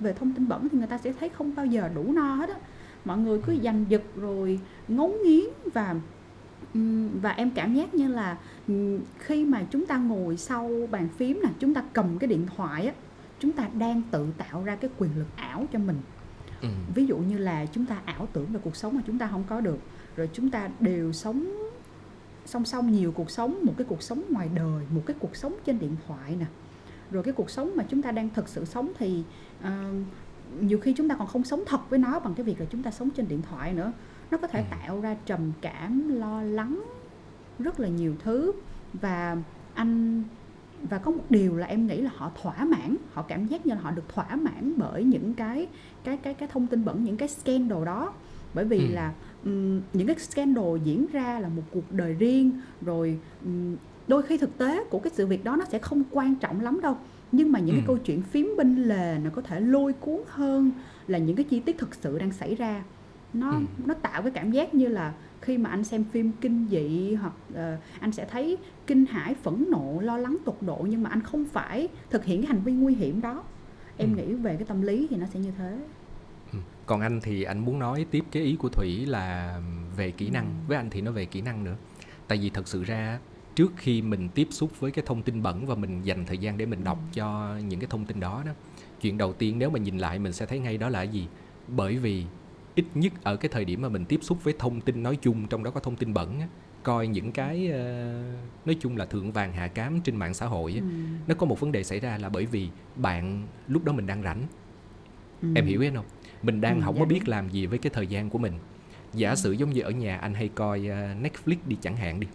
về 0.00 0.12
thông 0.12 0.32
tin 0.32 0.48
bẩn 0.48 0.68
thì 0.68 0.78
người 0.78 0.86
ta 0.86 0.98
sẽ 0.98 1.12
thấy 1.20 1.28
không 1.28 1.54
bao 1.54 1.66
giờ 1.66 1.88
đủ 1.94 2.12
no 2.12 2.34
hết 2.34 2.48
á 2.48 2.56
mọi 3.04 3.18
người 3.18 3.40
cứ 3.46 3.56
giành 3.64 3.84
giật 3.88 4.02
rồi 4.16 4.60
ngấu 4.88 5.14
nghiến 5.24 5.44
và 5.74 5.94
và 7.22 7.30
em 7.30 7.50
cảm 7.50 7.74
giác 7.74 7.94
như 7.94 8.08
là 8.08 8.38
khi 9.18 9.44
mà 9.44 9.62
chúng 9.70 9.86
ta 9.86 9.96
ngồi 9.98 10.36
sau 10.36 10.70
bàn 10.90 11.08
phím 11.16 11.40
nè 11.42 11.48
chúng 11.58 11.74
ta 11.74 11.82
cầm 11.92 12.18
cái 12.18 12.28
điện 12.28 12.46
thoại 12.56 12.86
á 12.86 12.92
chúng 13.40 13.52
ta 13.52 13.68
đang 13.78 14.02
tự 14.10 14.26
tạo 14.38 14.64
ra 14.64 14.76
cái 14.76 14.90
quyền 14.98 15.10
lực 15.18 15.26
ảo 15.36 15.66
cho 15.72 15.78
mình 15.78 15.96
Ừ. 16.62 16.68
ví 16.94 17.06
dụ 17.06 17.16
như 17.18 17.38
là 17.38 17.66
chúng 17.66 17.86
ta 17.86 17.96
ảo 18.04 18.28
tưởng 18.32 18.46
về 18.52 18.60
cuộc 18.64 18.76
sống 18.76 18.94
mà 18.96 19.02
chúng 19.06 19.18
ta 19.18 19.28
không 19.32 19.44
có 19.48 19.60
được 19.60 19.78
rồi 20.16 20.30
chúng 20.32 20.50
ta 20.50 20.68
đều 20.80 21.12
sống 21.12 21.46
song 22.46 22.64
song 22.64 22.92
nhiều 22.92 23.12
cuộc 23.12 23.30
sống 23.30 23.58
một 23.62 23.72
cái 23.78 23.84
cuộc 23.88 24.02
sống 24.02 24.22
ngoài 24.30 24.48
đời 24.54 24.82
một 24.94 25.02
cái 25.06 25.16
cuộc 25.20 25.36
sống 25.36 25.54
trên 25.64 25.78
điện 25.78 25.96
thoại 26.06 26.36
nè 26.40 26.46
rồi 27.10 27.22
cái 27.22 27.34
cuộc 27.34 27.50
sống 27.50 27.70
mà 27.76 27.84
chúng 27.88 28.02
ta 28.02 28.10
đang 28.12 28.30
thực 28.34 28.48
sự 28.48 28.64
sống 28.64 28.92
thì 28.98 29.22
ờ, 29.62 29.92
nhiều 30.60 30.78
khi 30.78 30.92
chúng 30.92 31.08
ta 31.08 31.14
còn 31.14 31.26
không 31.28 31.44
sống 31.44 31.62
thật 31.66 31.90
với 31.90 31.98
nó 31.98 32.18
bằng 32.20 32.34
cái 32.34 32.44
việc 32.44 32.60
là 32.60 32.66
chúng 32.70 32.82
ta 32.82 32.90
sống 32.90 33.10
trên 33.10 33.28
điện 33.28 33.42
thoại 33.50 33.72
nữa 33.74 33.92
nó 34.30 34.38
có 34.38 34.46
thể 34.46 34.60
Ừ. 34.60 34.66
tạo 34.70 35.00
ra 35.00 35.16
trầm 35.26 35.52
cảm 35.60 36.08
lo 36.20 36.42
lắng 36.42 36.82
rất 37.58 37.80
là 37.80 37.88
nhiều 37.88 38.14
thứ 38.24 38.52
và 38.92 39.36
anh 39.74 40.22
và 40.90 40.98
có 40.98 41.10
một 41.10 41.24
điều 41.30 41.56
là 41.56 41.66
em 41.66 41.86
nghĩ 41.86 42.00
là 42.00 42.10
họ 42.16 42.30
thỏa 42.42 42.64
mãn 42.64 42.96
họ 43.12 43.22
cảm 43.22 43.46
giác 43.46 43.66
như 43.66 43.74
là 43.74 43.80
họ 43.80 43.90
được 43.90 44.08
thỏa 44.14 44.36
mãn 44.36 44.72
bởi 44.76 45.04
những 45.04 45.34
cái 45.34 45.68
cái 46.04 46.16
cái 46.16 46.34
cái 46.34 46.48
thông 46.52 46.66
tin 46.66 46.84
bẩn 46.84 47.04
những 47.04 47.16
cái 47.16 47.28
scandal 47.28 47.84
đó 47.84 48.12
bởi 48.54 48.64
vì 48.64 48.78
Ừ. 48.78 48.94
là 48.94 49.12
ừm, 49.44 49.80
những 49.92 50.06
cái 50.06 50.16
scandal 50.18 50.64
diễn 50.84 51.06
ra 51.12 51.40
là 51.40 51.48
một 51.48 51.62
cuộc 51.70 51.92
đời 51.92 52.12
riêng 52.12 52.50
rồi 52.80 53.18
ừm, 53.44 53.76
đôi 54.08 54.22
khi 54.22 54.38
thực 54.38 54.58
tế 54.58 54.84
của 54.90 54.98
cái 54.98 55.10
sự 55.14 55.26
việc 55.26 55.44
đó 55.44 55.56
nó 55.56 55.64
sẽ 55.72 55.78
không 55.78 56.02
quan 56.10 56.34
trọng 56.34 56.60
lắm 56.60 56.80
đâu 56.80 56.96
nhưng 57.32 57.52
mà 57.52 57.58
những 57.60 57.74
cái 57.76 57.82
Ừ. 57.82 57.86
câu 57.86 57.98
chuyện 57.98 58.22
phím 58.22 58.54
binh 58.58 58.82
lề 58.88 59.18
nó 59.18 59.30
có 59.30 59.42
thể 59.42 59.60
lôi 59.60 59.92
cuốn 59.92 60.20
hơn 60.28 60.70
là 61.06 61.18
những 61.18 61.36
cái 61.36 61.44
chi 61.44 61.60
tiết 61.60 61.78
thực 61.78 61.94
sự 61.94 62.18
đang 62.18 62.32
xảy 62.32 62.54
ra 62.54 62.84
nó 63.32 63.50
Ừ. 63.50 63.56
nó 63.86 63.94
tạo 63.94 64.22
cái 64.22 64.30
cảm 64.30 64.50
giác 64.50 64.74
như 64.74 64.88
là 64.88 65.14
khi 65.40 65.58
mà 65.58 65.70
anh 65.70 65.84
xem 65.84 66.04
phim 66.04 66.32
kinh 66.40 66.66
dị 66.70 67.14
hoặc 67.14 67.32
ờ, 67.54 67.76
anh 68.00 68.12
sẽ 68.12 68.24
thấy 68.30 68.56
kinh 68.86 69.06
hãi 69.06 69.34
phẫn 69.34 69.64
nộ 69.70 70.00
lo 70.00 70.16
lắng 70.18 70.36
tột 70.44 70.56
độ 70.60 70.86
nhưng 70.90 71.02
mà 71.02 71.10
anh 71.10 71.22
không 71.22 71.44
phải 71.44 71.88
thực 72.10 72.24
hiện 72.24 72.42
cái 72.42 72.46
hành 72.48 72.62
vi 72.64 72.72
nguy 72.72 72.94
hiểm 72.94 73.20
đó 73.20 73.44
em 73.96 74.12
Ừ. 74.12 74.16
nghĩ 74.16 74.34
về 74.34 74.56
cái 74.56 74.66
tâm 74.66 74.82
lý 74.82 75.06
thì 75.10 75.16
nó 75.16 75.26
sẽ 75.26 75.40
như 75.40 75.50
thế. 75.58 75.78
Còn 76.86 77.00
anh 77.00 77.20
thì 77.22 77.42
anh 77.42 77.58
muốn 77.58 77.78
nói 77.78 78.06
tiếp 78.10 78.24
cái 78.32 78.42
ý 78.42 78.56
của 78.56 78.68
Thủy 78.68 79.06
là 79.06 79.60
về 79.96 80.10
kỹ 80.10 80.30
năng. 80.30 80.44
Ừ. 80.44 80.50
Với 80.68 80.76
anh 80.76 80.90
thì 80.90 81.00
nó 81.00 81.10
về 81.10 81.24
kỹ 81.24 81.40
năng 81.40 81.64
nữa. 81.64 81.76
Tại 82.28 82.38
vì 82.38 82.50
thật 82.50 82.68
sự 82.68 82.84
ra 82.84 83.18
trước 83.54 83.72
khi 83.76 84.02
mình 84.02 84.28
tiếp 84.28 84.48
xúc 84.50 84.80
với 84.80 84.90
cái 84.90 85.04
thông 85.06 85.22
tin 85.22 85.42
bẩn 85.42 85.66
và 85.66 85.74
mình 85.74 86.02
dành 86.02 86.24
thời 86.26 86.38
gian 86.38 86.58
để 86.58 86.66
mình 86.66 86.84
đọc 86.84 86.98
Ừ. 86.98 87.04
cho 87.14 87.56
những 87.68 87.80
cái 87.80 87.86
thông 87.90 88.04
tin 88.04 88.20
đó 88.20 88.42
đó. 88.46 88.52
Chuyện 89.00 89.18
đầu 89.18 89.32
tiên 89.32 89.58
nếu 89.58 89.70
mà 89.70 89.78
nhìn 89.78 89.98
lại 89.98 90.18
mình 90.18 90.32
sẽ 90.32 90.46
thấy 90.46 90.58
ngay 90.58 90.78
đó 90.78 90.88
là 90.88 91.02
gì? 91.02 91.26
Bởi 91.68 91.96
vì 91.96 92.24
ít 92.74 92.84
nhất 92.94 93.12
ở 93.22 93.36
cái 93.36 93.48
thời 93.48 93.64
điểm 93.64 93.82
mà 93.82 93.88
mình 93.88 94.04
tiếp 94.04 94.18
xúc 94.22 94.44
với 94.44 94.54
thông 94.58 94.80
tin 94.80 95.02
nói 95.02 95.16
chung 95.22 95.46
trong 95.46 95.64
đó 95.64 95.70
có 95.70 95.80
thông 95.80 95.96
tin 95.96 96.14
bẩn 96.14 96.40
á, 96.40 96.46
coi 96.82 97.06
những 97.06 97.32
cái 97.32 97.68
ờ, 97.68 98.22
nói 98.64 98.76
chung 98.80 98.96
là 98.96 99.06
thượng 99.06 99.32
vàng 99.32 99.52
hạ 99.52 99.68
cám 99.68 100.00
trên 100.00 100.16
mạng 100.16 100.34
xã 100.34 100.46
hội 100.46 100.72
á, 100.72 100.80
Ừ. 100.80 100.86
nó 101.26 101.34
có 101.34 101.46
một 101.46 101.60
vấn 101.60 101.72
đề 101.72 101.84
xảy 101.84 102.00
ra 102.00 102.18
là 102.18 102.28
bởi 102.28 102.46
vì 102.46 102.68
bạn 102.96 103.46
lúc 103.68 103.84
đó 103.84 103.92
mình 103.92 104.06
đang 104.06 104.22
rảnh 104.22 104.42
Ừ. 105.42 105.48
em 105.54 105.66
hiểu 105.66 105.82
em 105.82 105.94
không 105.94 106.04
mình 106.44 106.60
đang 106.60 106.76
Ừ, 106.76 106.82
không 106.84 106.94
dạ 106.94 107.00
có 107.00 107.06
biết 107.06 107.28
làm 107.28 107.48
gì 107.48 107.66
với 107.66 107.78
cái 107.78 107.90
thời 107.94 108.06
gian 108.06 108.30
của 108.30 108.38
mình. 108.38 108.52
Giả 109.12 109.36
sử 109.36 109.52
giống 109.52 109.70
như 109.70 109.80
ở 109.80 109.90
nhà 109.90 110.16
anh 110.16 110.34
hay 110.34 110.48
coi 110.48 110.86
ờ, 110.86 111.14
Netflix 111.14 111.56
đi 111.66 111.76
chẳng 111.80 111.96
hạn 111.96 112.20
đi. 112.20 112.26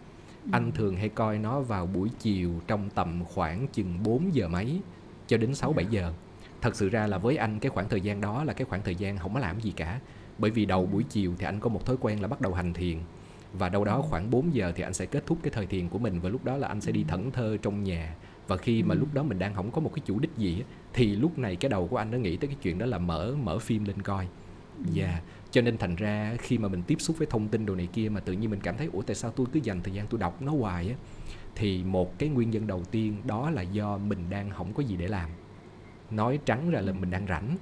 Ừ. 0.44 0.50
anh 0.52 0.72
thường 0.72 0.96
hay 0.96 1.10
coi 1.10 1.38
nó 1.38 1.62
vào 1.62 1.86
buổi 1.86 2.10
chiều 2.20 2.52
trong 2.68 2.90
tầm 2.90 3.24
khoảng 3.26 3.68
chừng 3.68 4.04
4 4.04 4.36
giờ 4.36 4.48
mấy 4.48 4.82
cho 5.28 5.38
đến 5.38 5.56
6 5.56 5.74
7 5.74 5.86
giờ. 5.86 6.14
Thật 6.62 6.76
sự 6.76 6.90
ra 6.90 7.08
là 7.08 7.18
với 7.18 7.38
anh 7.38 7.60
cái 7.60 7.70
khoảng 7.70 7.90
thời 7.90 8.02
gian 8.02 8.22
đó 8.22 8.44
là 8.44 8.54
cái 8.54 8.66
khoảng 8.66 8.82
thời 8.84 8.96
gian 8.96 9.18
không 9.18 9.34
có 9.34 9.40
làm 9.40 9.62
gì 9.62 9.74
cả. 9.76 10.00
Bởi 10.38 10.52
vì 10.52 10.66
đầu 10.66 10.86
buổi 10.86 11.04
chiều 11.10 11.34
thì 11.40 11.46
anh 11.46 11.60
có 11.60 11.70
một 11.70 11.86
thói 11.86 11.96
quen 12.02 12.22
là 12.22 12.28
bắt 12.28 12.42
đầu 12.42 12.54
hành 12.54 12.74
thiền. 12.74 12.98
Và 13.54 13.70
đâu 13.70 13.86
đó 13.86 14.02
khoảng 14.02 14.30
4 14.32 14.54
giờ 14.54 14.72
thì 14.76 14.84
anh 14.84 14.94
sẽ 14.94 15.06
kết 15.06 15.26
thúc 15.26 15.38
cái 15.44 15.52
thời 15.56 15.66
thiền 15.66 15.90
của 15.90 16.00
mình 16.00 16.20
và 16.20 16.30
lúc 16.30 16.46
đó 16.46 16.58
là 16.58 16.68
anh 16.68 16.82
sẽ 16.82 16.92
đi 16.92 17.04
thẫn 17.08 17.32
thơ 17.32 17.58
trong 17.62 17.84
nhà 17.84 18.16
và 18.50 18.57
khi 18.57 18.84
mà 18.84 18.96
Ừ. 18.96 19.00
lúc 19.00 19.13
đó 19.13 19.24
mình 19.24 19.40
đang 19.40 19.54
không 19.56 19.72
có 19.72 19.81
một 19.81 19.92
cái 19.96 20.04
chủ 20.06 20.19
đích 20.19 20.31
gì 20.38 20.63
thì 20.94 21.16
lúc 21.16 21.40
này 21.40 21.56
cái 21.56 21.69
đầu 21.69 21.88
của 21.88 21.98
anh 21.98 22.12
nó 22.12 22.18
nghĩ 22.18 22.38
tới 22.38 22.48
cái 22.48 22.57
chuyện 22.62 22.78
đó 22.78 22.86
là 22.86 22.98
mở 22.98 23.36
mở 23.44 23.60
phim 23.60 23.86
lên 23.86 24.01
coi. 24.01 24.28
Dạ, 24.94 25.22
cho 25.51 25.62
nên 25.62 25.78
thành 25.78 25.96
ra 25.96 26.36
khi 26.40 26.57
mà 26.57 26.68
mình 26.68 26.84
tiếp 26.88 26.96
xúc 27.01 27.18
với 27.18 27.28
thông 27.31 27.48
tin 27.48 27.66
đồ 27.66 27.75
này 27.75 27.88
kia 27.94 28.10
mà 28.10 28.19
tự 28.19 28.34
nhiên 28.34 28.50
mình 28.50 28.60
cảm 28.63 28.78
thấy 28.78 28.90
ủa 28.94 29.01
tại 29.01 29.16
sao 29.16 29.31
tôi 29.31 29.48
cứ 29.54 29.60
dành 29.63 29.81
thời 29.84 29.94
gian 29.94 30.07
tôi 30.07 30.19
đọc 30.19 30.42
nó 30.42 30.51
hoài 30.51 30.90
á 30.90 30.96
thì 31.56 31.84
một 31.84 32.19
cái 32.19 32.30
nguyên 32.30 32.50
nhân 32.50 32.68
đầu 32.68 32.84
tiên 32.92 33.16
đó 33.25 33.50
là 33.50 33.62
do 33.62 33.98
mình 33.98 34.19
đang 34.30 34.50
không 34.50 34.74
có 34.74 34.84
gì 34.84 34.96
để 34.98 35.07
làm. 35.07 35.30
Nói 36.12 36.40
trắng 36.46 36.69
ra 36.69 36.81
là 36.81 36.94
mình 36.94 37.10
đang 37.12 37.28
rảnh. 37.28 37.57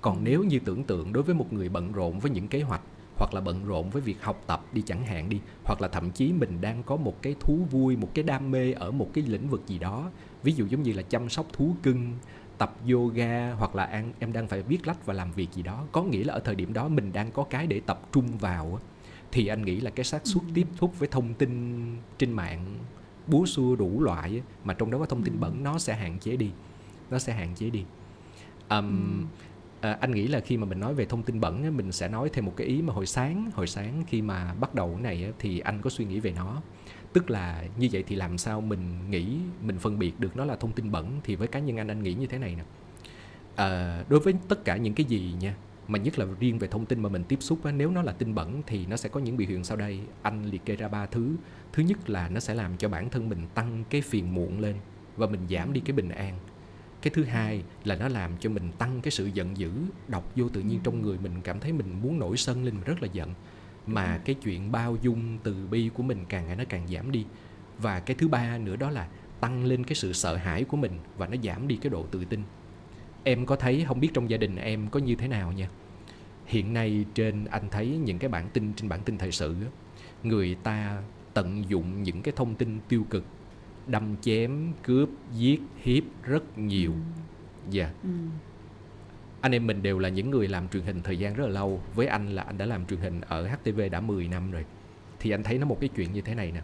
Còn 0.00 0.24
nếu 0.24 0.42
như 0.44 0.58
tưởng 0.58 0.84
tượng 0.84 1.12
đối 1.12 1.22
với 1.22 1.34
một 1.34 1.52
người 1.52 1.68
bận 1.68 1.92
rộn 1.92 2.18
với 2.18 2.30
những 2.30 2.48
kế 2.48 2.62
hoạch 2.62 2.82
hoặc 3.16 3.34
là 3.34 3.40
bận 3.40 3.64
rộn 3.64 3.90
với 3.90 4.02
việc 4.02 4.22
học 4.22 4.42
tập 4.46 4.64
đi 4.72 4.82
chẳng 4.86 5.04
hạn 5.04 5.28
đi 5.28 5.40
hoặc 5.64 5.80
là 5.80 5.88
thậm 5.88 6.10
chí 6.10 6.32
mình 6.32 6.60
đang 6.60 6.82
có 6.82 6.96
một 6.96 7.22
cái 7.22 7.34
thú 7.40 7.58
vui 7.70 7.96
một 7.96 8.08
cái 8.14 8.22
đam 8.24 8.50
mê 8.50 8.72
ở 8.72 8.90
một 8.90 9.10
cái 9.12 9.24
lĩnh 9.26 9.48
vực 9.48 9.62
gì 9.66 9.78
đó 9.78 10.10
ví 10.42 10.52
dụ 10.52 10.66
giống 10.66 10.82
như 10.82 10.92
là 10.92 11.02
chăm 11.02 11.28
sóc 11.28 11.46
thú 11.52 11.74
cưng 11.82 12.12
tập 12.58 12.76
yoga 12.92 13.52
hoặc 13.52 13.74
là 13.76 13.84
an, 13.84 14.12
em 14.18 14.32
đang 14.32 14.48
phải 14.48 14.62
viết 14.62 14.86
lách 14.86 15.06
và 15.06 15.14
làm 15.14 15.32
việc 15.32 15.52
gì 15.52 15.62
đó 15.62 15.84
có 15.92 16.02
nghĩa 16.02 16.24
là 16.24 16.34
ở 16.34 16.40
thời 16.40 16.54
điểm 16.54 16.72
đó 16.72 16.88
mình 16.88 17.12
đang 17.12 17.30
có 17.30 17.44
cái 17.44 17.66
để 17.66 17.80
tập 17.86 18.00
trung 18.12 18.38
vào 18.38 18.80
thì 19.32 19.46
anh 19.46 19.62
nghĩ 19.62 19.80
là 19.80 19.90
cái 19.90 20.04
xác 20.04 20.26
suất 20.26 20.42
Ừ. 20.44 20.50
tiếp 20.54 20.66
xúc 20.80 20.98
với 20.98 21.08
thông 21.08 21.34
tin 21.34 21.50
trên 22.18 22.32
mạng 22.32 22.64
búa 23.26 23.46
xua 23.46 23.76
đủ 23.76 24.00
loại 24.02 24.42
mà 24.64 24.74
trong 24.74 24.90
đó 24.90 24.98
có 24.98 25.06
thông 25.06 25.22
tin 25.22 25.34
Ừ. 25.34 25.38
bẩn 25.40 25.62
nó 25.62 25.78
sẽ 25.78 25.94
hạn 25.94 26.18
chế 26.18 26.36
đi 26.36 26.50
nó 27.10 27.18
sẽ 27.18 27.32
hạn 27.32 27.54
chế 27.54 27.70
đi 27.70 27.84
Ừ 28.68 28.82
à, 29.80 29.98
anh 30.00 30.10
nghĩ 30.10 30.28
là 30.28 30.40
khi 30.40 30.56
mà 30.56 30.66
mình 30.66 30.80
nói 30.80 30.94
về 30.94 31.04
thông 31.04 31.22
tin 31.22 31.40
bẩn 31.40 31.62
á, 31.62 31.70
mình 31.70 31.92
sẽ 31.92 32.08
nói 32.08 32.30
thêm 32.32 32.44
một 32.44 32.52
cái 32.56 32.66
ý 32.66 32.82
mà 32.82 32.92
hồi 32.92 33.06
sáng 33.06 33.50
hồi 33.54 33.66
sáng 33.66 34.04
khi 34.06 34.22
mà 34.22 34.54
bắt 34.54 34.74
đầu 34.74 34.90
cái 34.92 35.02
này 35.02 35.24
á, 35.24 35.30
thì 35.38 35.58
anh 35.58 35.82
có 35.82 35.90
suy 35.90 36.04
nghĩ 36.04 36.20
về 36.20 36.32
nó. 36.36 36.62
Tức 37.12 37.30
là 37.30 37.64
như 37.78 37.88
vậy 37.92 38.04
thì 38.06 38.16
làm 38.16 38.38
sao 38.38 38.60
mình 38.60 39.10
nghĩ 39.10 39.38
mình 39.62 39.78
phân 39.78 39.98
biệt 39.98 40.20
được 40.20 40.36
nó 40.36 40.44
là 40.44 40.56
thông 40.56 40.72
tin 40.72 40.92
bẩn 40.92 41.20
thì 41.24 41.36
với 41.36 41.48
cá 41.48 41.58
nhân 41.58 41.76
anh 41.76 41.88
anh 41.88 42.02
nghĩ 42.02 42.14
như 42.14 42.26
thế 42.26 42.38
này 42.38 42.56
nè. 42.56 42.62
À, 43.56 44.02
đối 44.08 44.20
với 44.20 44.34
tất 44.48 44.64
cả 44.64 44.76
những 44.76 44.94
cái 44.94 45.06
gì 45.06 45.34
nha 45.40 45.54
mà 45.88 45.98
nhất 45.98 46.18
là 46.18 46.26
riêng 46.40 46.58
về 46.58 46.68
thông 46.68 46.86
tin 46.86 47.02
mà 47.02 47.08
mình 47.08 47.24
tiếp 47.24 47.38
xúc 47.40 47.64
á, 47.64 47.72
nếu 47.72 47.90
nó 47.90 48.02
là 48.02 48.12
tin 48.12 48.34
bẩn 48.34 48.62
thì 48.66 48.86
nó 48.86 48.96
sẽ 48.96 49.08
có 49.08 49.20
những 49.20 49.36
biểu 49.36 49.48
hiện 49.48 49.64
sau 49.64 49.76
đây. 49.76 50.00
Anh 50.22 50.44
liệt 50.44 50.64
kê 50.64 50.76
ra 50.76 50.88
ba 50.88 51.06
thứ. 51.06 51.36
Thứ 51.72 51.82
nhất 51.82 52.10
là 52.10 52.28
nó 52.28 52.40
sẽ 52.40 52.54
làm 52.54 52.76
cho 52.76 52.88
bản 52.88 53.10
thân 53.10 53.28
mình 53.28 53.46
tăng 53.54 53.84
cái 53.90 54.00
phiền 54.00 54.34
muộn 54.34 54.60
lên 54.60 54.76
và 55.16 55.26
mình 55.26 55.40
giảm 55.50 55.72
đi 55.72 55.80
cái 55.80 55.92
bình 55.92 56.08
an 56.08 56.34
cái 57.02 57.10
thứ 57.14 57.24
hai 57.24 57.62
là 57.84 57.96
nó 57.96 58.08
làm 58.08 58.30
cho 58.40 58.50
mình 58.50 58.72
tăng 58.78 59.00
cái 59.00 59.10
sự 59.10 59.26
giận 59.26 59.56
dữ 59.56 59.72
đọc 60.08 60.32
vô 60.36 60.48
tự 60.48 60.60
nhiên 60.60 60.80
trong 60.82 61.02
người 61.02 61.18
mình 61.18 61.32
cảm 61.44 61.60
thấy 61.60 61.72
mình 61.72 62.00
muốn 62.02 62.18
nổi 62.18 62.36
sân 62.36 62.64
lên 62.64 62.74
mình 62.74 62.84
rất 62.84 63.02
là 63.02 63.08
giận. 63.12 63.34
Mà 63.86 64.20
cái 64.24 64.34
chuyện 64.34 64.72
bao 64.72 64.96
dung 65.02 65.38
từ 65.42 65.66
bi 65.70 65.90
của 65.94 66.02
mình 66.02 66.24
càng 66.28 66.46
ngày 66.46 66.56
nó 66.56 66.64
càng 66.68 66.88
giảm 66.88 67.12
đi. 67.12 67.26
Và 67.78 68.00
cái 68.00 68.16
thứ 68.18 68.28
ba 68.28 68.58
nữa 68.58 68.76
đó 68.76 68.90
là 68.90 69.08
tăng 69.40 69.64
lên 69.64 69.84
cái 69.84 69.94
sự 69.94 70.12
sợ 70.12 70.36
hãi 70.36 70.64
của 70.64 70.76
mình 70.76 70.92
và 71.16 71.26
nó 71.26 71.36
giảm 71.44 71.68
đi 71.68 71.76
cái 71.76 71.90
độ 71.90 72.06
tự 72.10 72.24
tin. 72.24 72.42
Em 73.24 73.46
có 73.46 73.56
thấy 73.56 73.84
không 73.88 74.00
biết 74.00 74.10
trong 74.14 74.30
gia 74.30 74.36
đình 74.36 74.56
em 74.56 74.88
có 74.88 75.00
như 75.00 75.14
thế 75.14 75.28
nào 75.28 75.52
nha? 75.52 75.68
Hiện 76.46 76.72
nay 76.72 77.04
trên 77.14 77.44
anh 77.44 77.68
thấy 77.70 77.88
những 77.88 78.18
cái 78.18 78.28
bản 78.28 78.48
tin 78.48 78.72
trên 78.74 78.88
bản 78.88 79.00
tin 79.02 79.18
thời 79.18 79.32
sự 79.32 79.56
người 80.22 80.54
ta 80.54 81.02
tận 81.34 81.64
dụng 81.68 82.02
những 82.02 82.22
cái 82.22 82.34
thông 82.36 82.54
tin 82.54 82.78
tiêu 82.88 83.06
cực 83.10 83.24
đâm 83.86 84.16
chém 84.20 84.72
cướp 84.82 85.08
giết 85.32 85.60
hiếp 85.82 86.02
rất 86.22 86.58
nhiều. 86.58 86.92
Dạ. 87.70 87.90
Ừ. 88.02 88.08
anh 89.40 89.52
em 89.52 89.66
mình 89.66 89.82
đều 89.82 89.98
là 89.98 90.08
những 90.08 90.30
người 90.30 90.48
làm 90.48 90.68
truyền 90.68 90.82
hình 90.82 91.02
thời 91.02 91.18
gian 91.18 91.34
rất 91.34 91.44
là 91.44 91.50
lâu. 91.50 91.80
Với 91.94 92.06
anh 92.06 92.28
là 92.28 92.42
anh 92.42 92.58
đã 92.58 92.66
làm 92.66 92.86
truyền 92.86 93.00
hình 93.00 93.20
ở 93.20 93.48
HTV 93.48 93.80
đã 93.90 94.00
10 94.00 94.28
năm 94.28 94.50
rồi. 94.50 94.64
Thì 95.20 95.30
anh 95.30 95.42
thấy 95.42 95.58
nó 95.58 95.66
một 95.66 95.80
cái 95.80 95.88
chuyện 95.96 96.12
như 96.12 96.20
thế 96.20 96.34
này 96.34 96.52
nè. 96.52 96.60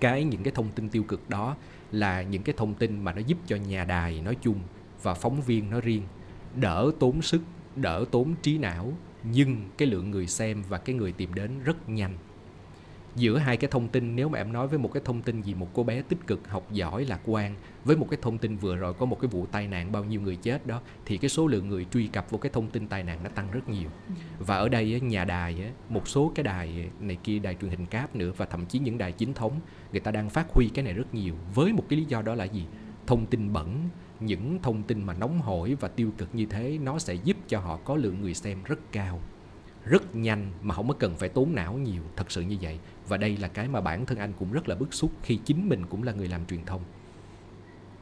Cái 0.00 0.24
những 0.24 0.42
cái 0.42 0.52
thông 0.56 0.68
tin 0.74 0.88
tiêu 0.88 1.02
cực 1.02 1.30
đó 1.30 1.56
là 1.92 2.22
những 2.22 2.42
cái 2.42 2.54
thông 2.58 2.74
tin 2.74 3.04
mà 3.04 3.12
nó 3.12 3.20
giúp 3.26 3.38
cho 3.46 3.56
nhà 3.56 3.84
đài 3.84 4.20
nói 4.20 4.36
chung 4.42 4.58
và 5.02 5.14
phóng 5.14 5.40
viên 5.42 5.70
nói 5.70 5.80
riêng 5.80 6.02
đỡ 6.56 6.90
tốn 7.00 7.22
sức 7.22 7.42
đỡ 7.76 8.04
tốn 8.10 8.34
trí 8.42 8.58
não. 8.58 8.92
Nhưng 9.32 9.68
cái 9.78 9.88
lượng 9.88 10.10
người 10.10 10.26
xem 10.26 10.62
và 10.68 10.78
cái 10.78 10.96
người 10.96 11.12
tìm 11.12 11.34
đến 11.34 11.50
rất 11.64 11.88
nhanh 11.88 12.14
giữa 13.16 13.38
hai 13.38 13.56
cái 13.56 13.70
thông 13.70 13.88
tin. 13.88 14.16
Nếu 14.16 14.28
mà 14.28 14.38
em 14.38 14.52
nói 14.52 14.68
với 14.68 14.78
một 14.78 14.92
cái 14.92 15.02
thông 15.04 15.22
tin 15.22 15.42
gì, 15.42 15.54
một 15.54 15.68
cô 15.74 15.82
bé 15.82 16.02
tích 16.02 16.26
cực 16.26 16.48
học 16.48 16.72
giỏi 16.72 17.04
lạc 17.04 17.20
quan, 17.24 17.54
với 17.84 17.96
một 17.96 18.06
cái 18.10 18.18
thông 18.22 18.38
tin 18.38 18.56
vừa 18.56 18.76
rồi 18.76 18.94
có 18.94 19.06
một 19.06 19.20
cái 19.20 19.28
vụ 19.28 19.46
tai 19.46 19.68
nạn 19.68 19.92
bao 19.92 20.04
nhiêu 20.04 20.20
người 20.20 20.36
chết 20.36 20.66
đó, 20.66 20.80
thì 21.04 21.18
cái 21.18 21.28
số 21.28 21.46
lượng 21.46 21.68
người 21.68 21.86
truy 21.92 22.06
cập 22.06 22.30
vào 22.30 22.38
cái 22.38 22.50
thông 22.52 22.70
tin 22.70 22.88
tai 22.88 23.02
nạn 23.02 23.18
nó 23.22 23.28
tăng 23.28 23.50
rất 23.50 23.68
nhiều. 23.68 23.88
Và 24.38 24.56
ở 24.56 24.68
đây 24.68 25.00
nhà 25.00 25.24
đài 25.24 25.72
một 25.88 26.08
số 26.08 26.32
cái 26.34 26.44
đài 26.44 26.90
này 27.00 27.16
kia, 27.24 27.38
đài 27.38 27.56
truyền 27.60 27.70
hình 27.70 27.86
cáp 27.86 28.16
nữa, 28.16 28.32
và 28.36 28.46
thậm 28.46 28.66
chí 28.66 28.78
những 28.78 28.98
đài 28.98 29.12
chính 29.12 29.34
thống, 29.34 29.60
người 29.92 30.00
ta 30.00 30.10
đang 30.10 30.30
phát 30.30 30.46
huy 30.50 30.68
cái 30.74 30.84
này 30.84 30.94
rất 30.94 31.14
nhiều, 31.14 31.34
với 31.54 31.72
một 31.72 31.84
cái 31.88 31.98
lý 31.98 32.04
do 32.04 32.22
đó 32.22 32.34
là 32.34 32.44
gì? 32.44 32.66
Thông 33.06 33.26
tin 33.26 33.52
bẩn, 33.52 33.88
những 34.20 34.58
thông 34.62 34.82
tin 34.82 35.04
mà 35.04 35.14
nóng 35.14 35.40
hổi 35.40 35.74
và 35.74 35.88
tiêu 35.88 36.10
cực 36.18 36.34
như 36.34 36.46
thế, 36.46 36.78
nó 36.82 36.98
sẽ 36.98 37.14
giúp 37.14 37.36
cho 37.48 37.60
họ 37.60 37.76
có 37.76 37.96
lượng 37.96 38.20
người 38.20 38.34
xem 38.34 38.58
rất 38.64 38.92
cao 38.92 39.20
rất 39.86 40.16
nhanh 40.16 40.50
mà 40.62 40.74
không 40.74 40.88
có 40.88 40.94
cần 40.98 41.14
phải 41.16 41.28
tốn 41.28 41.54
não 41.54 41.74
nhiều. 41.74 42.02
Thật 42.16 42.30
sự 42.30 42.40
như 42.40 42.56
vậy. 42.60 42.78
Và 43.08 43.16
đây 43.16 43.36
là 43.36 43.48
cái 43.48 43.68
mà 43.68 43.80
bản 43.80 44.06
thân 44.06 44.18
anh 44.18 44.32
cũng 44.38 44.52
rất 44.52 44.68
là 44.68 44.74
bức 44.74 44.94
xúc 44.94 45.10
khi 45.22 45.36
chính 45.44 45.68
mình 45.68 45.86
cũng 45.86 46.02
là 46.02 46.12
người 46.12 46.28
làm 46.28 46.46
truyền 46.46 46.64
thông. 46.64 46.82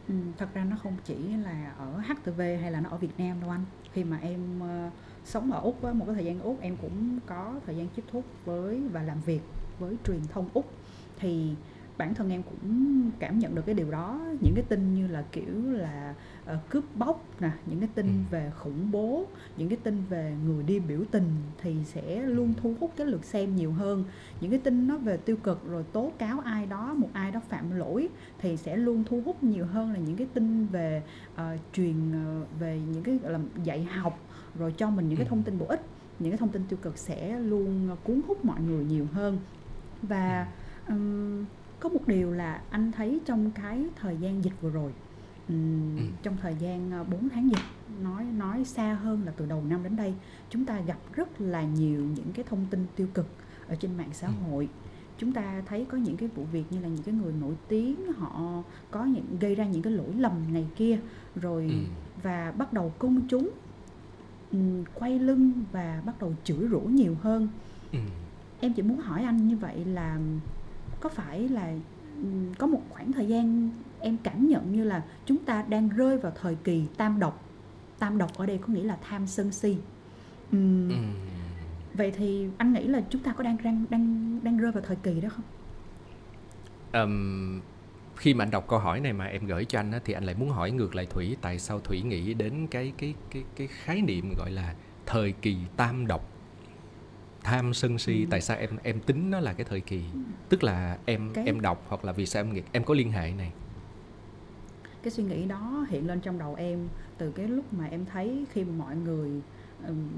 Ừ, 0.08 0.14
thật 0.38 0.48
ra 0.54 0.64
nó 0.64 0.76
không 0.82 0.96
chỉ 1.04 1.14
là 1.14 1.72
ở 1.78 1.98
HTV 1.98 2.40
hay 2.40 2.70
là 2.72 2.80
nó 2.80 2.90
ở 2.90 2.96
Việt 2.96 3.18
Nam 3.18 3.40
đâu 3.40 3.50
anh. 3.50 3.64
Khi 3.92 4.04
mà 4.04 4.16
em 4.16 4.60
uh, 4.60 4.92
sống 5.24 5.52
ở 5.52 5.60
úc 5.60 5.84
một 5.84 6.04
cái 6.06 6.14
thời 6.14 6.24
gian 6.24 6.40
úc 6.40 6.60
em 6.60 6.76
cũng 6.76 7.20
có 7.26 7.60
thời 7.66 7.76
gian 7.76 7.88
tiếp 7.96 8.02
xúc 8.12 8.24
với 8.44 8.82
và 8.92 9.02
làm 9.02 9.20
việc 9.20 9.40
với 9.78 9.96
truyền 10.06 10.20
thông 10.32 10.48
úc. 10.54 10.70
Thì 11.18 11.54
bản 11.98 12.14
thân 12.14 12.30
em 12.30 12.42
cũng 12.42 13.10
cảm 13.18 13.38
nhận 13.38 13.54
được 13.54 13.62
cái 13.66 13.74
điều 13.74 13.90
đó. 13.90 14.20
Những 14.42 14.54
cái 14.54 14.64
tin 14.68 14.94
như 14.94 15.06
là 15.06 15.24
kiểu 15.32 15.62
là 15.66 16.14
uh, 16.52 16.70
cướp 16.70 16.84
bóc 16.94 17.24
nè 17.40 17.50
những 17.66 17.80
cái 17.80 17.88
tin 17.94 18.06
ừ. 18.06 18.12
về 18.30 18.50
khủng 18.58 18.90
bố 18.90 19.26
những 19.56 19.68
cái 19.68 19.78
tin 19.82 20.02
về 20.08 20.34
người 20.46 20.62
đi 20.62 20.80
biểu 20.80 21.00
tình 21.10 21.24
thì 21.62 21.76
sẽ 21.84 22.22
luôn 22.22 22.54
thu 22.62 22.74
hút 22.80 22.92
cái 22.96 23.06
lượt 23.06 23.24
xem 23.24 23.56
nhiều 23.56 23.72
hơn 23.72 24.04
những 24.40 24.50
cái 24.50 24.60
tin 24.60 24.88
nó 24.88 24.96
về 24.96 25.16
tiêu 25.16 25.36
cực 25.36 25.68
rồi 25.68 25.84
tố 25.92 26.12
cáo 26.18 26.40
ai 26.40 26.66
đó 26.66 26.94
một 26.94 27.08
ai 27.12 27.30
đó 27.30 27.40
phạm 27.48 27.76
lỗi 27.76 28.08
thì 28.38 28.56
sẽ 28.56 28.76
luôn 28.76 29.04
thu 29.04 29.22
hút 29.24 29.44
nhiều 29.44 29.66
hơn 29.66 29.92
là 29.92 29.98
những 29.98 30.16
cái 30.16 30.26
tin 30.34 30.66
về 30.66 31.02
uh, 31.34 31.40
truyền 31.72 32.10
uh, 32.10 32.48
về 32.60 32.80
những 32.92 33.02
cái 33.02 33.18
gọi 33.22 33.32
là 33.32 33.38
dạy 33.64 33.84
học 33.84 34.18
rồi 34.58 34.74
cho 34.76 34.90
mình 34.90 35.08
những 35.08 35.18
cái 35.18 35.26
ừ. 35.26 35.30
thông 35.30 35.42
tin 35.42 35.58
bổ 35.58 35.66
ích 35.66 35.80
những 36.18 36.30
cái 36.30 36.38
thông 36.38 36.48
tin 36.48 36.62
tiêu 36.68 36.78
cực 36.82 36.98
sẽ 36.98 37.38
luôn 37.38 37.96
cuốn 38.04 38.20
hút 38.28 38.44
mọi 38.44 38.60
người 38.60 38.84
nhiều 38.84 39.06
hơn 39.12 39.38
và 40.02 40.46
um, 40.88 41.44
có 41.80 41.88
một 41.88 42.08
điều 42.08 42.32
là 42.32 42.62
anh 42.70 42.92
thấy 42.92 43.20
trong 43.24 43.50
cái 43.50 43.84
thời 43.96 44.16
gian 44.16 44.44
dịch 44.44 44.52
vừa 44.60 44.70
rồi 44.70 44.92
ừ. 45.48 45.54
trong 46.22 46.36
thời 46.42 46.54
gian 46.54 46.90
4 46.90 47.20
ờ, 47.20 47.28
tháng 47.32 47.50
dịch 47.50 47.64
nói 48.02 48.24
nói 48.24 48.64
xa 48.64 48.94
hơn 48.94 49.22
là 49.24 49.32
từ 49.36 49.46
đầu 49.46 49.62
năm 49.68 49.82
đến 49.82 49.96
đây 49.96 50.14
chúng 50.50 50.64
ta 50.64 50.80
gặp 50.80 50.98
rất 51.14 51.40
là 51.40 51.62
nhiều 51.62 52.00
những 52.00 52.32
cái 52.34 52.44
thông 52.48 52.66
tin 52.70 52.86
tiêu 52.96 53.06
cực 53.14 53.26
ở 53.68 53.74
trên 53.74 53.96
mạng 53.96 54.10
xã 54.12 54.26
ừ. 54.26 54.32
hội 54.50 54.68
chúng 55.18 55.32
ta 55.32 55.62
thấy 55.66 55.86
có 55.90 55.98
những 55.98 56.16
cái 56.16 56.28
vụ 56.34 56.44
việc 56.52 56.64
như 56.70 56.80
là 56.80 56.88
những 56.88 57.02
cái 57.02 57.14
người 57.14 57.32
nổi 57.40 57.54
tiếng 57.68 58.12
họ 58.12 58.62
có 58.90 59.04
những 59.04 59.38
gây 59.40 59.54
ra 59.54 59.66
những 59.66 59.82
cái 59.82 59.92
lỗi 59.92 60.14
lầm 60.18 60.32
này 60.52 60.66
kia 60.76 60.98
rồi 61.36 61.66
ừ. 61.70 61.76
và 62.22 62.52
bắt 62.52 62.72
đầu 62.72 62.92
công 62.98 63.20
chúng 63.28 63.50
um, 64.52 64.84
quay 64.94 65.18
lưng 65.18 65.52
và 65.72 66.02
bắt 66.06 66.20
đầu 66.20 66.34
chửi 66.44 66.68
rủa 66.70 66.80
nhiều 66.80 67.16
hơn 67.20 67.48
ừ. 67.92 67.98
em 68.60 68.72
chỉ 68.72 68.82
muốn 68.82 68.98
hỏi 68.98 69.22
anh 69.22 69.48
như 69.48 69.56
vậy 69.56 69.84
là 69.84 70.18
có 71.00 71.08
phải 71.08 71.48
là 71.48 71.74
có 72.58 72.66
một 72.66 72.82
khoảng 72.90 73.12
thời 73.12 73.26
gian 73.26 73.70
em 74.04 74.16
cảm 74.22 74.48
nhận 74.48 74.72
như 74.72 74.84
là 74.84 75.02
chúng 75.26 75.44
ta 75.44 75.64
đang 75.68 75.88
rơi 75.88 76.18
vào 76.18 76.32
thời 76.40 76.54
kỳ 76.54 76.86
tam 76.96 77.18
độc. 77.18 77.44
Tam 77.98 78.18
độc 78.18 78.36
ở 78.36 78.46
đây 78.46 78.58
có 78.58 78.68
nghĩa 78.68 78.82
là 78.82 78.98
tham 79.08 79.26
sân 79.26 79.52
si. 79.52 79.76
Uhm, 80.56 80.88
ừ. 80.88 80.94
vậy 81.94 82.10
thì 82.10 82.48
anh 82.58 82.72
nghĩ 82.72 82.84
là 82.84 83.02
chúng 83.10 83.22
ta 83.22 83.32
có 83.32 83.44
đang 83.44 83.56
đang 83.64 83.84
đang 83.90 84.40
đang 84.42 84.58
rơi 84.58 84.72
vào 84.72 84.82
thời 84.86 84.96
kỳ 84.96 85.20
đó 85.20 85.28
không? 85.28 85.44
Um, 87.02 87.60
khi 88.16 88.34
mà 88.34 88.44
anh 88.44 88.50
đọc 88.50 88.68
câu 88.68 88.78
hỏi 88.78 89.00
này 89.00 89.12
mà 89.12 89.24
em 89.24 89.46
gửi 89.46 89.64
cho 89.64 89.78
anh 89.78 89.92
á, 89.92 89.98
thì 90.04 90.14
anh 90.14 90.24
lại 90.24 90.34
muốn 90.34 90.48
hỏi 90.48 90.70
ngược 90.70 90.94
lại 90.94 91.06
thủy 91.06 91.36
tại 91.40 91.58
sao 91.58 91.80
thủy 91.80 92.02
nghĩ 92.02 92.34
đến 92.34 92.66
cái 92.66 92.92
cái 92.98 93.14
cái 93.30 93.42
cái 93.56 93.66
khái 93.66 94.02
niệm 94.02 94.34
gọi 94.38 94.50
là 94.50 94.74
thời 95.06 95.32
kỳ 95.32 95.56
tam 95.76 96.06
độc? 96.06 96.30
Tham 97.42 97.74
sân 97.74 97.98
si 97.98 98.20
ừ. 98.20 98.26
tại 98.30 98.40
sao 98.40 98.56
em 98.56 98.70
em 98.82 99.00
tính 99.00 99.30
nó 99.30 99.40
là 99.40 99.52
cái 99.52 99.66
thời 99.70 99.80
kỳ? 99.80 100.02
Ừ. 100.12 100.18
tức 100.48 100.62
là 100.64 100.98
em 101.04 101.30
cái... 101.34 101.46
em 101.46 101.60
đọc 101.60 101.84
hoặc 101.88 102.04
là 102.04 102.12
vì 102.12 102.26
sao 102.26 102.42
em 102.42 102.62
em 102.72 102.84
có 102.84 102.94
liên 102.94 103.12
hệ 103.12 103.32
này 103.38 103.52
cái 105.04 105.10
suy 105.10 105.24
nghĩ 105.24 105.46
đó 105.46 105.86
hiện 105.88 106.06
lên 106.06 106.20
trong 106.20 106.38
đầu 106.38 106.54
em 106.54 106.88
từ 107.18 107.30
cái 107.30 107.48
lúc 107.48 107.72
mà 107.72 107.86
em 107.86 108.04
thấy 108.06 108.44
khi 108.52 108.64
mọi 108.64 108.96
người 108.96 109.30
um, 109.88 110.08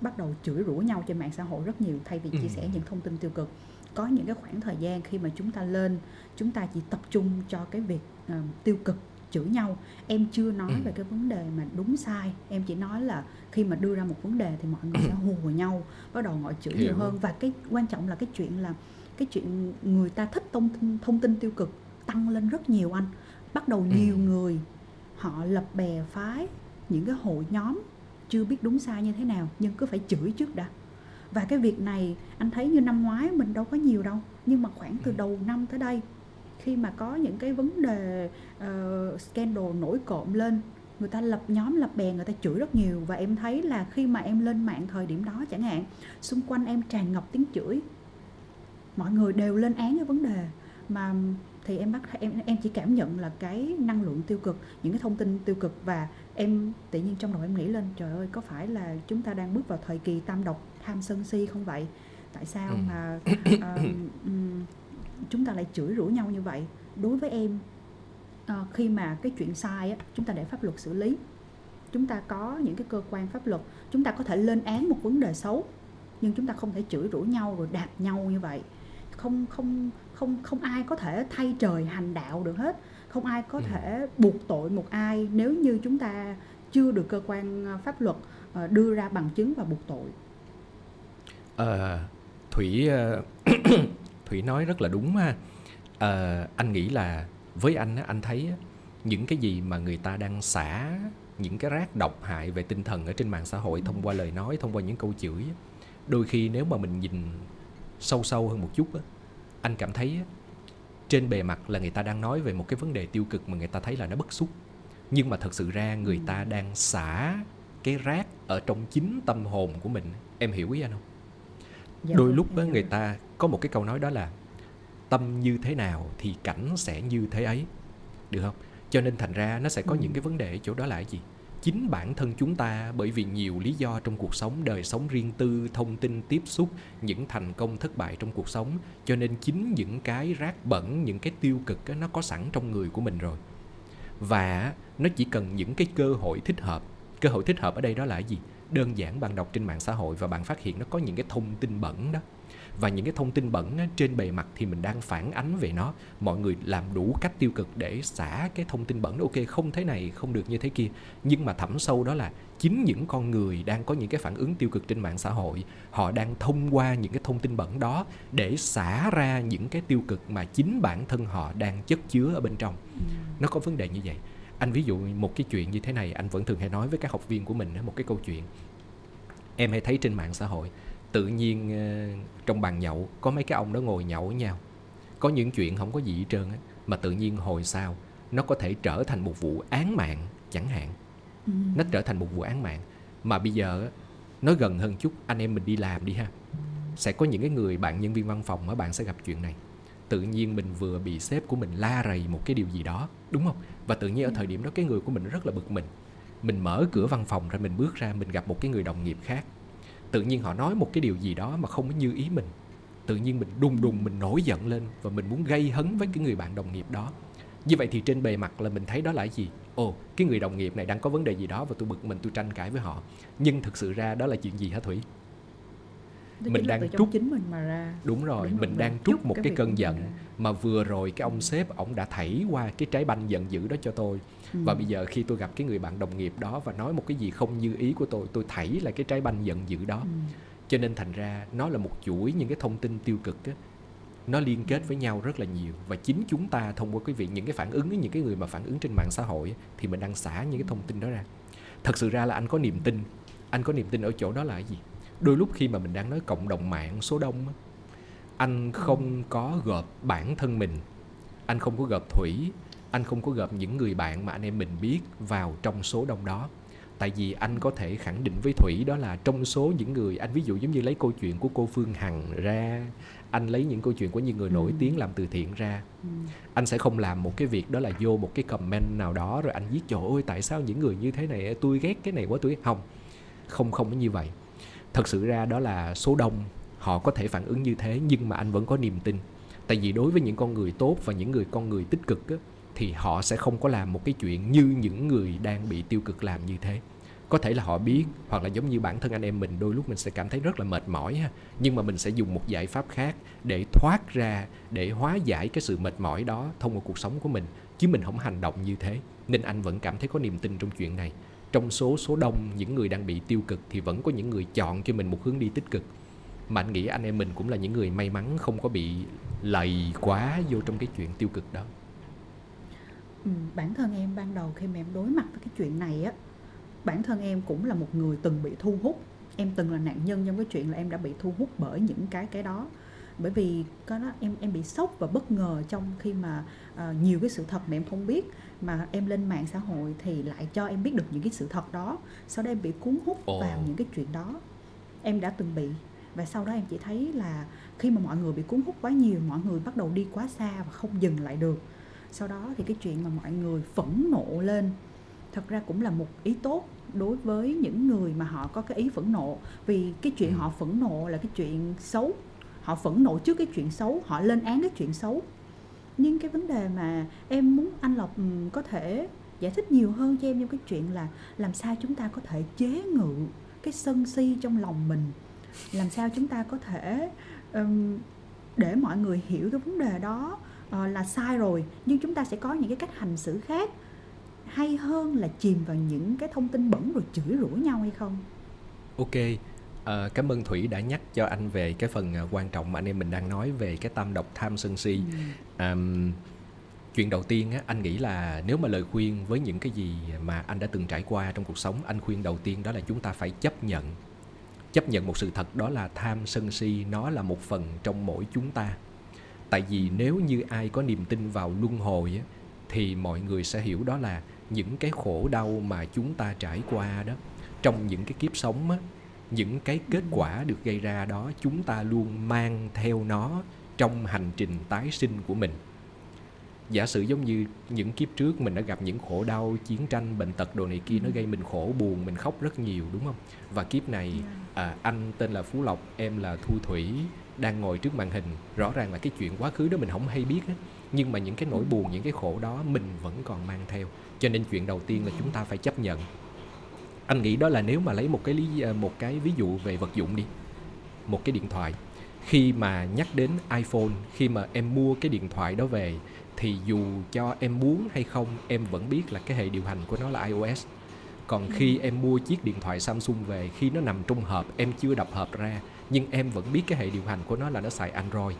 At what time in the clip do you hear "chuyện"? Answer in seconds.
18.34-18.62, 19.26-19.72, 69.38-69.54, 175.50-175.70, 178.24-178.42, 185.50-185.76, 199.24-199.42, 224.36-224.58, 271.12-271.38, 273.92-274.10, 294.12-294.52, 310.70-310.96, 320.96-321.10, 325.58-325.78, 330.44-330.70, 343.94-344.06, 352.82-353.04, 360.16-360.32, 361.36-361.74, 363.54-363.70, 364.76-364.92, 370.68-370.94, 396.94-397.10, 439.18-439.32, 444.50-444.66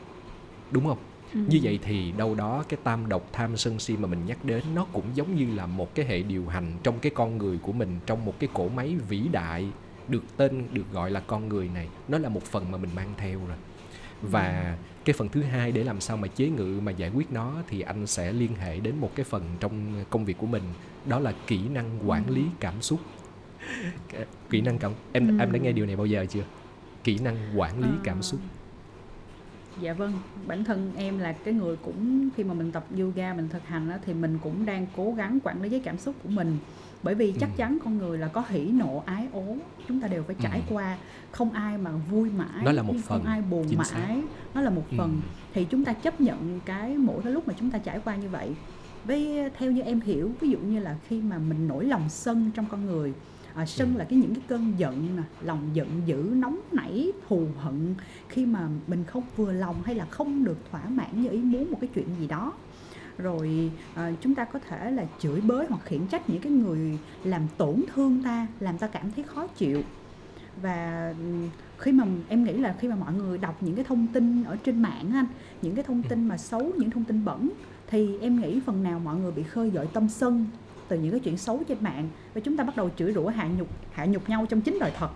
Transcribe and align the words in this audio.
Đúng 0.70 0.87
không 0.87 0.98
Ừ. 1.34 1.40
như 1.48 1.60
vậy 1.62 1.78
thì 1.82 2.12
đâu 2.12 2.34
đó 2.34 2.64
cái 2.68 2.78
tam 2.84 3.08
độc 3.08 3.28
tham 3.32 3.56
sân 3.56 3.78
si 3.78 3.96
mà 3.96 4.06
mình 4.08 4.26
nhắc 4.26 4.44
đến 4.44 4.64
nó 4.74 4.84
cũng 4.92 5.04
giống 5.14 5.34
như 5.34 5.54
là 5.54 5.66
một 5.66 5.94
cái 5.94 6.06
hệ 6.06 6.22
điều 6.22 6.46
hành 6.48 6.72
trong 6.82 6.98
cái 6.98 7.12
con 7.14 7.38
người 7.38 7.58
của 7.58 7.72
mình 7.72 7.98
trong 8.06 8.24
một 8.24 8.34
cái 8.38 8.48
cỗ 8.54 8.68
máy 8.68 8.96
vĩ 9.08 9.28
đại 9.32 9.68
được 10.08 10.22
tên 10.36 10.68
được 10.72 10.92
gọi 10.92 11.10
là 11.10 11.20
con 11.20 11.48
người 11.48 11.68
này. 11.68 11.88
Nó 12.08 12.18
là 12.18 12.28
một 12.28 12.42
phần 12.42 12.70
mà 12.70 12.78
mình 12.78 12.90
mang 12.94 13.14
theo 13.16 13.40
rồi. 13.48 13.56
Và 14.22 14.76
cái 15.04 15.14
phần 15.14 15.28
thứ 15.28 15.42
hai 15.42 15.72
để 15.72 15.84
làm 15.84 16.00
sao 16.00 16.16
mà 16.16 16.28
chế 16.28 16.48
ngự 16.48 16.80
mà 16.82 16.92
giải 16.92 17.10
quyết 17.14 17.32
nó 17.32 17.54
thì 17.68 17.80
anh 17.80 18.06
sẽ 18.06 18.32
liên 18.32 18.54
hệ 18.54 18.80
đến 18.80 18.94
một 19.00 19.10
cái 19.14 19.24
phần 19.24 19.42
trong 19.60 20.04
công 20.10 20.24
việc 20.24 20.38
của 20.38 20.46
mình 20.46 20.62
đó 21.06 21.18
là 21.18 21.32
kỹ 21.46 21.60
năng 21.68 22.10
quản 22.10 22.30
lý 22.30 22.44
cảm 22.60 22.82
xúc. 22.82 23.00
Kỹ 24.50 24.60
năng 24.60 24.78
cảm 24.78 24.92
em 25.12 25.28
Ừ. 25.28 25.42
em 25.42 25.52
đã 25.52 25.58
nghe 25.58 25.72
điều 25.72 25.86
này 25.86 25.96
bao 25.96 26.06
giờ 26.06 26.26
chưa? 26.28 26.44
Kỹ 27.04 27.18
năng 27.18 27.36
quản 27.60 27.80
lý 27.80 27.88
cảm 28.04 28.22
xúc 28.22 28.40
Dạ 29.80 29.92
vâng, 29.92 30.12
bản 30.46 30.64
thân 30.64 30.92
em 30.96 31.18
là 31.18 31.32
cái 31.32 31.54
người 31.54 31.76
cũng 31.76 32.28
khi 32.36 32.44
mà 32.44 32.54
mình 32.54 32.72
tập 32.72 32.84
yoga 32.98 33.34
mình 33.34 33.48
thực 33.48 33.66
hành 33.66 33.90
á, 33.90 33.98
thì 34.06 34.14
mình 34.14 34.38
cũng 34.42 34.66
đang 34.66 34.86
cố 34.96 35.12
gắng 35.12 35.38
quản 35.44 35.62
lý 35.62 35.68
cái 35.68 35.80
cảm 35.80 35.98
xúc 35.98 36.14
của 36.22 36.28
mình 36.28 36.56
bởi 37.02 37.14
vì 37.14 37.32
chắc 37.40 37.48
Ừ. 37.48 37.54
chắn 37.56 37.78
con 37.84 37.98
người 37.98 38.18
là 38.18 38.28
có 38.28 38.44
hỉ 38.48 38.70
nộ 38.70 39.02
ái 39.06 39.28
ố 39.32 39.56
chúng 39.88 40.00
ta 40.00 40.08
đều 40.08 40.22
phải 40.22 40.36
trải 40.40 40.62
Ừ. 40.68 40.74
qua 40.74 40.96
không 41.30 41.50
ai 41.52 41.78
mà 41.78 41.90
vui 42.10 42.30
mãi 42.30 42.64
Nó 42.64 42.72
là 42.72 42.82
một 42.82 42.92
không 42.92 43.02
phần, 43.02 43.24
ai 43.24 43.42
buồn 43.42 43.66
chính 43.68 43.78
mãi 43.78 43.86
xác. 43.90 44.16
nó 44.54 44.60
là 44.60 44.70
một 44.70 44.84
Ừ. 44.90 44.94
phần 44.98 45.20
thì 45.54 45.64
chúng 45.70 45.84
ta 45.84 45.92
chấp 45.92 46.20
nhận 46.20 46.60
cái 46.64 46.96
mỗi 46.98 47.22
cái 47.22 47.32
lúc 47.32 47.48
mà 47.48 47.54
chúng 47.58 47.70
ta 47.70 47.78
trải 47.78 48.00
qua 48.04 48.16
như 48.16 48.28
vậy 48.28 48.54
với 49.04 49.50
theo 49.58 49.70
như 49.72 49.80
em 49.82 50.00
hiểu 50.00 50.30
ví 50.40 50.48
dụ 50.50 50.58
như 50.58 50.78
là 50.80 50.96
khi 51.08 51.22
mà 51.22 51.38
mình 51.38 51.68
nổi 51.68 51.84
lòng 51.84 52.08
sân 52.08 52.50
trong 52.54 52.66
con 52.70 52.86
người 52.86 53.12
à, 53.56 53.66
sân 53.66 53.96
là 53.96 54.04
cái 54.04 54.18
những 54.18 54.34
cái 54.34 54.42
cơn 54.48 54.72
giận 54.78 55.16
nè 55.16 55.22
lòng 55.40 55.60
giận 55.72 55.88
dữ 56.06 56.32
nóng 56.36 56.60
nảy 56.72 57.12
thù 57.28 57.46
hận. 57.58 57.94
Khi 58.28 58.46
mà 58.46 58.68
mình 58.86 59.04
không 59.04 59.22
vừa 59.36 59.52
lòng 59.52 59.76
hay 59.84 59.94
là 59.94 60.04
không 60.04 60.44
được 60.44 60.58
thỏa 60.70 60.88
mãn 60.88 61.22
như 61.22 61.30
ý 61.30 61.38
muốn 61.38 61.70
một 61.70 61.78
cái 61.80 61.90
chuyện 61.94 62.06
gì 62.20 62.26
đó. 62.26 62.52
Rồi 63.18 63.70
à, 63.94 64.12
chúng 64.20 64.34
ta 64.34 64.44
có 64.44 64.58
thể 64.58 64.90
là 64.90 65.06
chửi 65.18 65.40
bới 65.40 65.66
hoặc 65.68 65.80
khiển 65.84 66.06
trách 66.06 66.30
những 66.30 66.40
cái 66.40 66.52
người 66.52 66.98
làm 67.24 67.42
tổn 67.56 67.82
thương 67.94 68.22
ta 68.22 68.46
làm 68.60 68.78
ta 68.78 68.86
cảm 68.86 69.10
thấy 69.12 69.24
khó 69.24 69.46
chịu. 69.46 69.82
Và 70.62 71.14
khi 71.78 71.92
mà 71.92 72.06
em 72.28 72.44
nghĩ 72.44 72.52
là 72.52 72.74
khi 72.78 72.88
mà 72.88 72.96
mọi 72.96 73.14
người 73.14 73.38
đọc 73.38 73.62
những 73.62 73.74
cái 73.74 73.84
thông 73.84 74.06
tin 74.06 74.44
ở 74.44 74.56
trên 74.56 74.82
mạng 74.82 75.10
anh 75.14 75.26
những 75.62 75.74
cái 75.74 75.84
thông 75.84 76.02
tin 76.02 76.28
mà 76.28 76.36
xấu 76.36 76.72
những 76.78 76.90
thông 76.90 77.04
tin 77.04 77.24
bẩn 77.24 77.50
thì 77.86 78.18
em 78.18 78.40
nghĩ 78.40 78.60
phần 78.60 78.82
nào 78.82 78.98
mọi 78.98 79.16
người 79.16 79.32
bị 79.32 79.42
khơi 79.42 79.70
gợi 79.70 79.86
tâm 79.92 80.08
sân 80.08 80.46
từ 80.88 80.99
những 80.99 81.11
cái 81.11 81.20
chuyện 81.20 81.37
xấu 81.37 81.62
trên 81.68 81.79
mạng 81.81 82.09
và 82.35 82.40
chúng 82.40 82.57
ta 82.57 82.64
bắt 82.64 82.77
đầu 82.77 82.90
chửi 82.96 83.12
rủa 83.12 83.29
hạ 83.29 83.49
nhục 83.59 83.68
hạ 83.92 84.07
nhục 84.07 84.29
nhau 84.29 84.46
trong 84.49 84.61
chính 84.61 84.79
đời 84.81 84.92
thật 84.99 85.09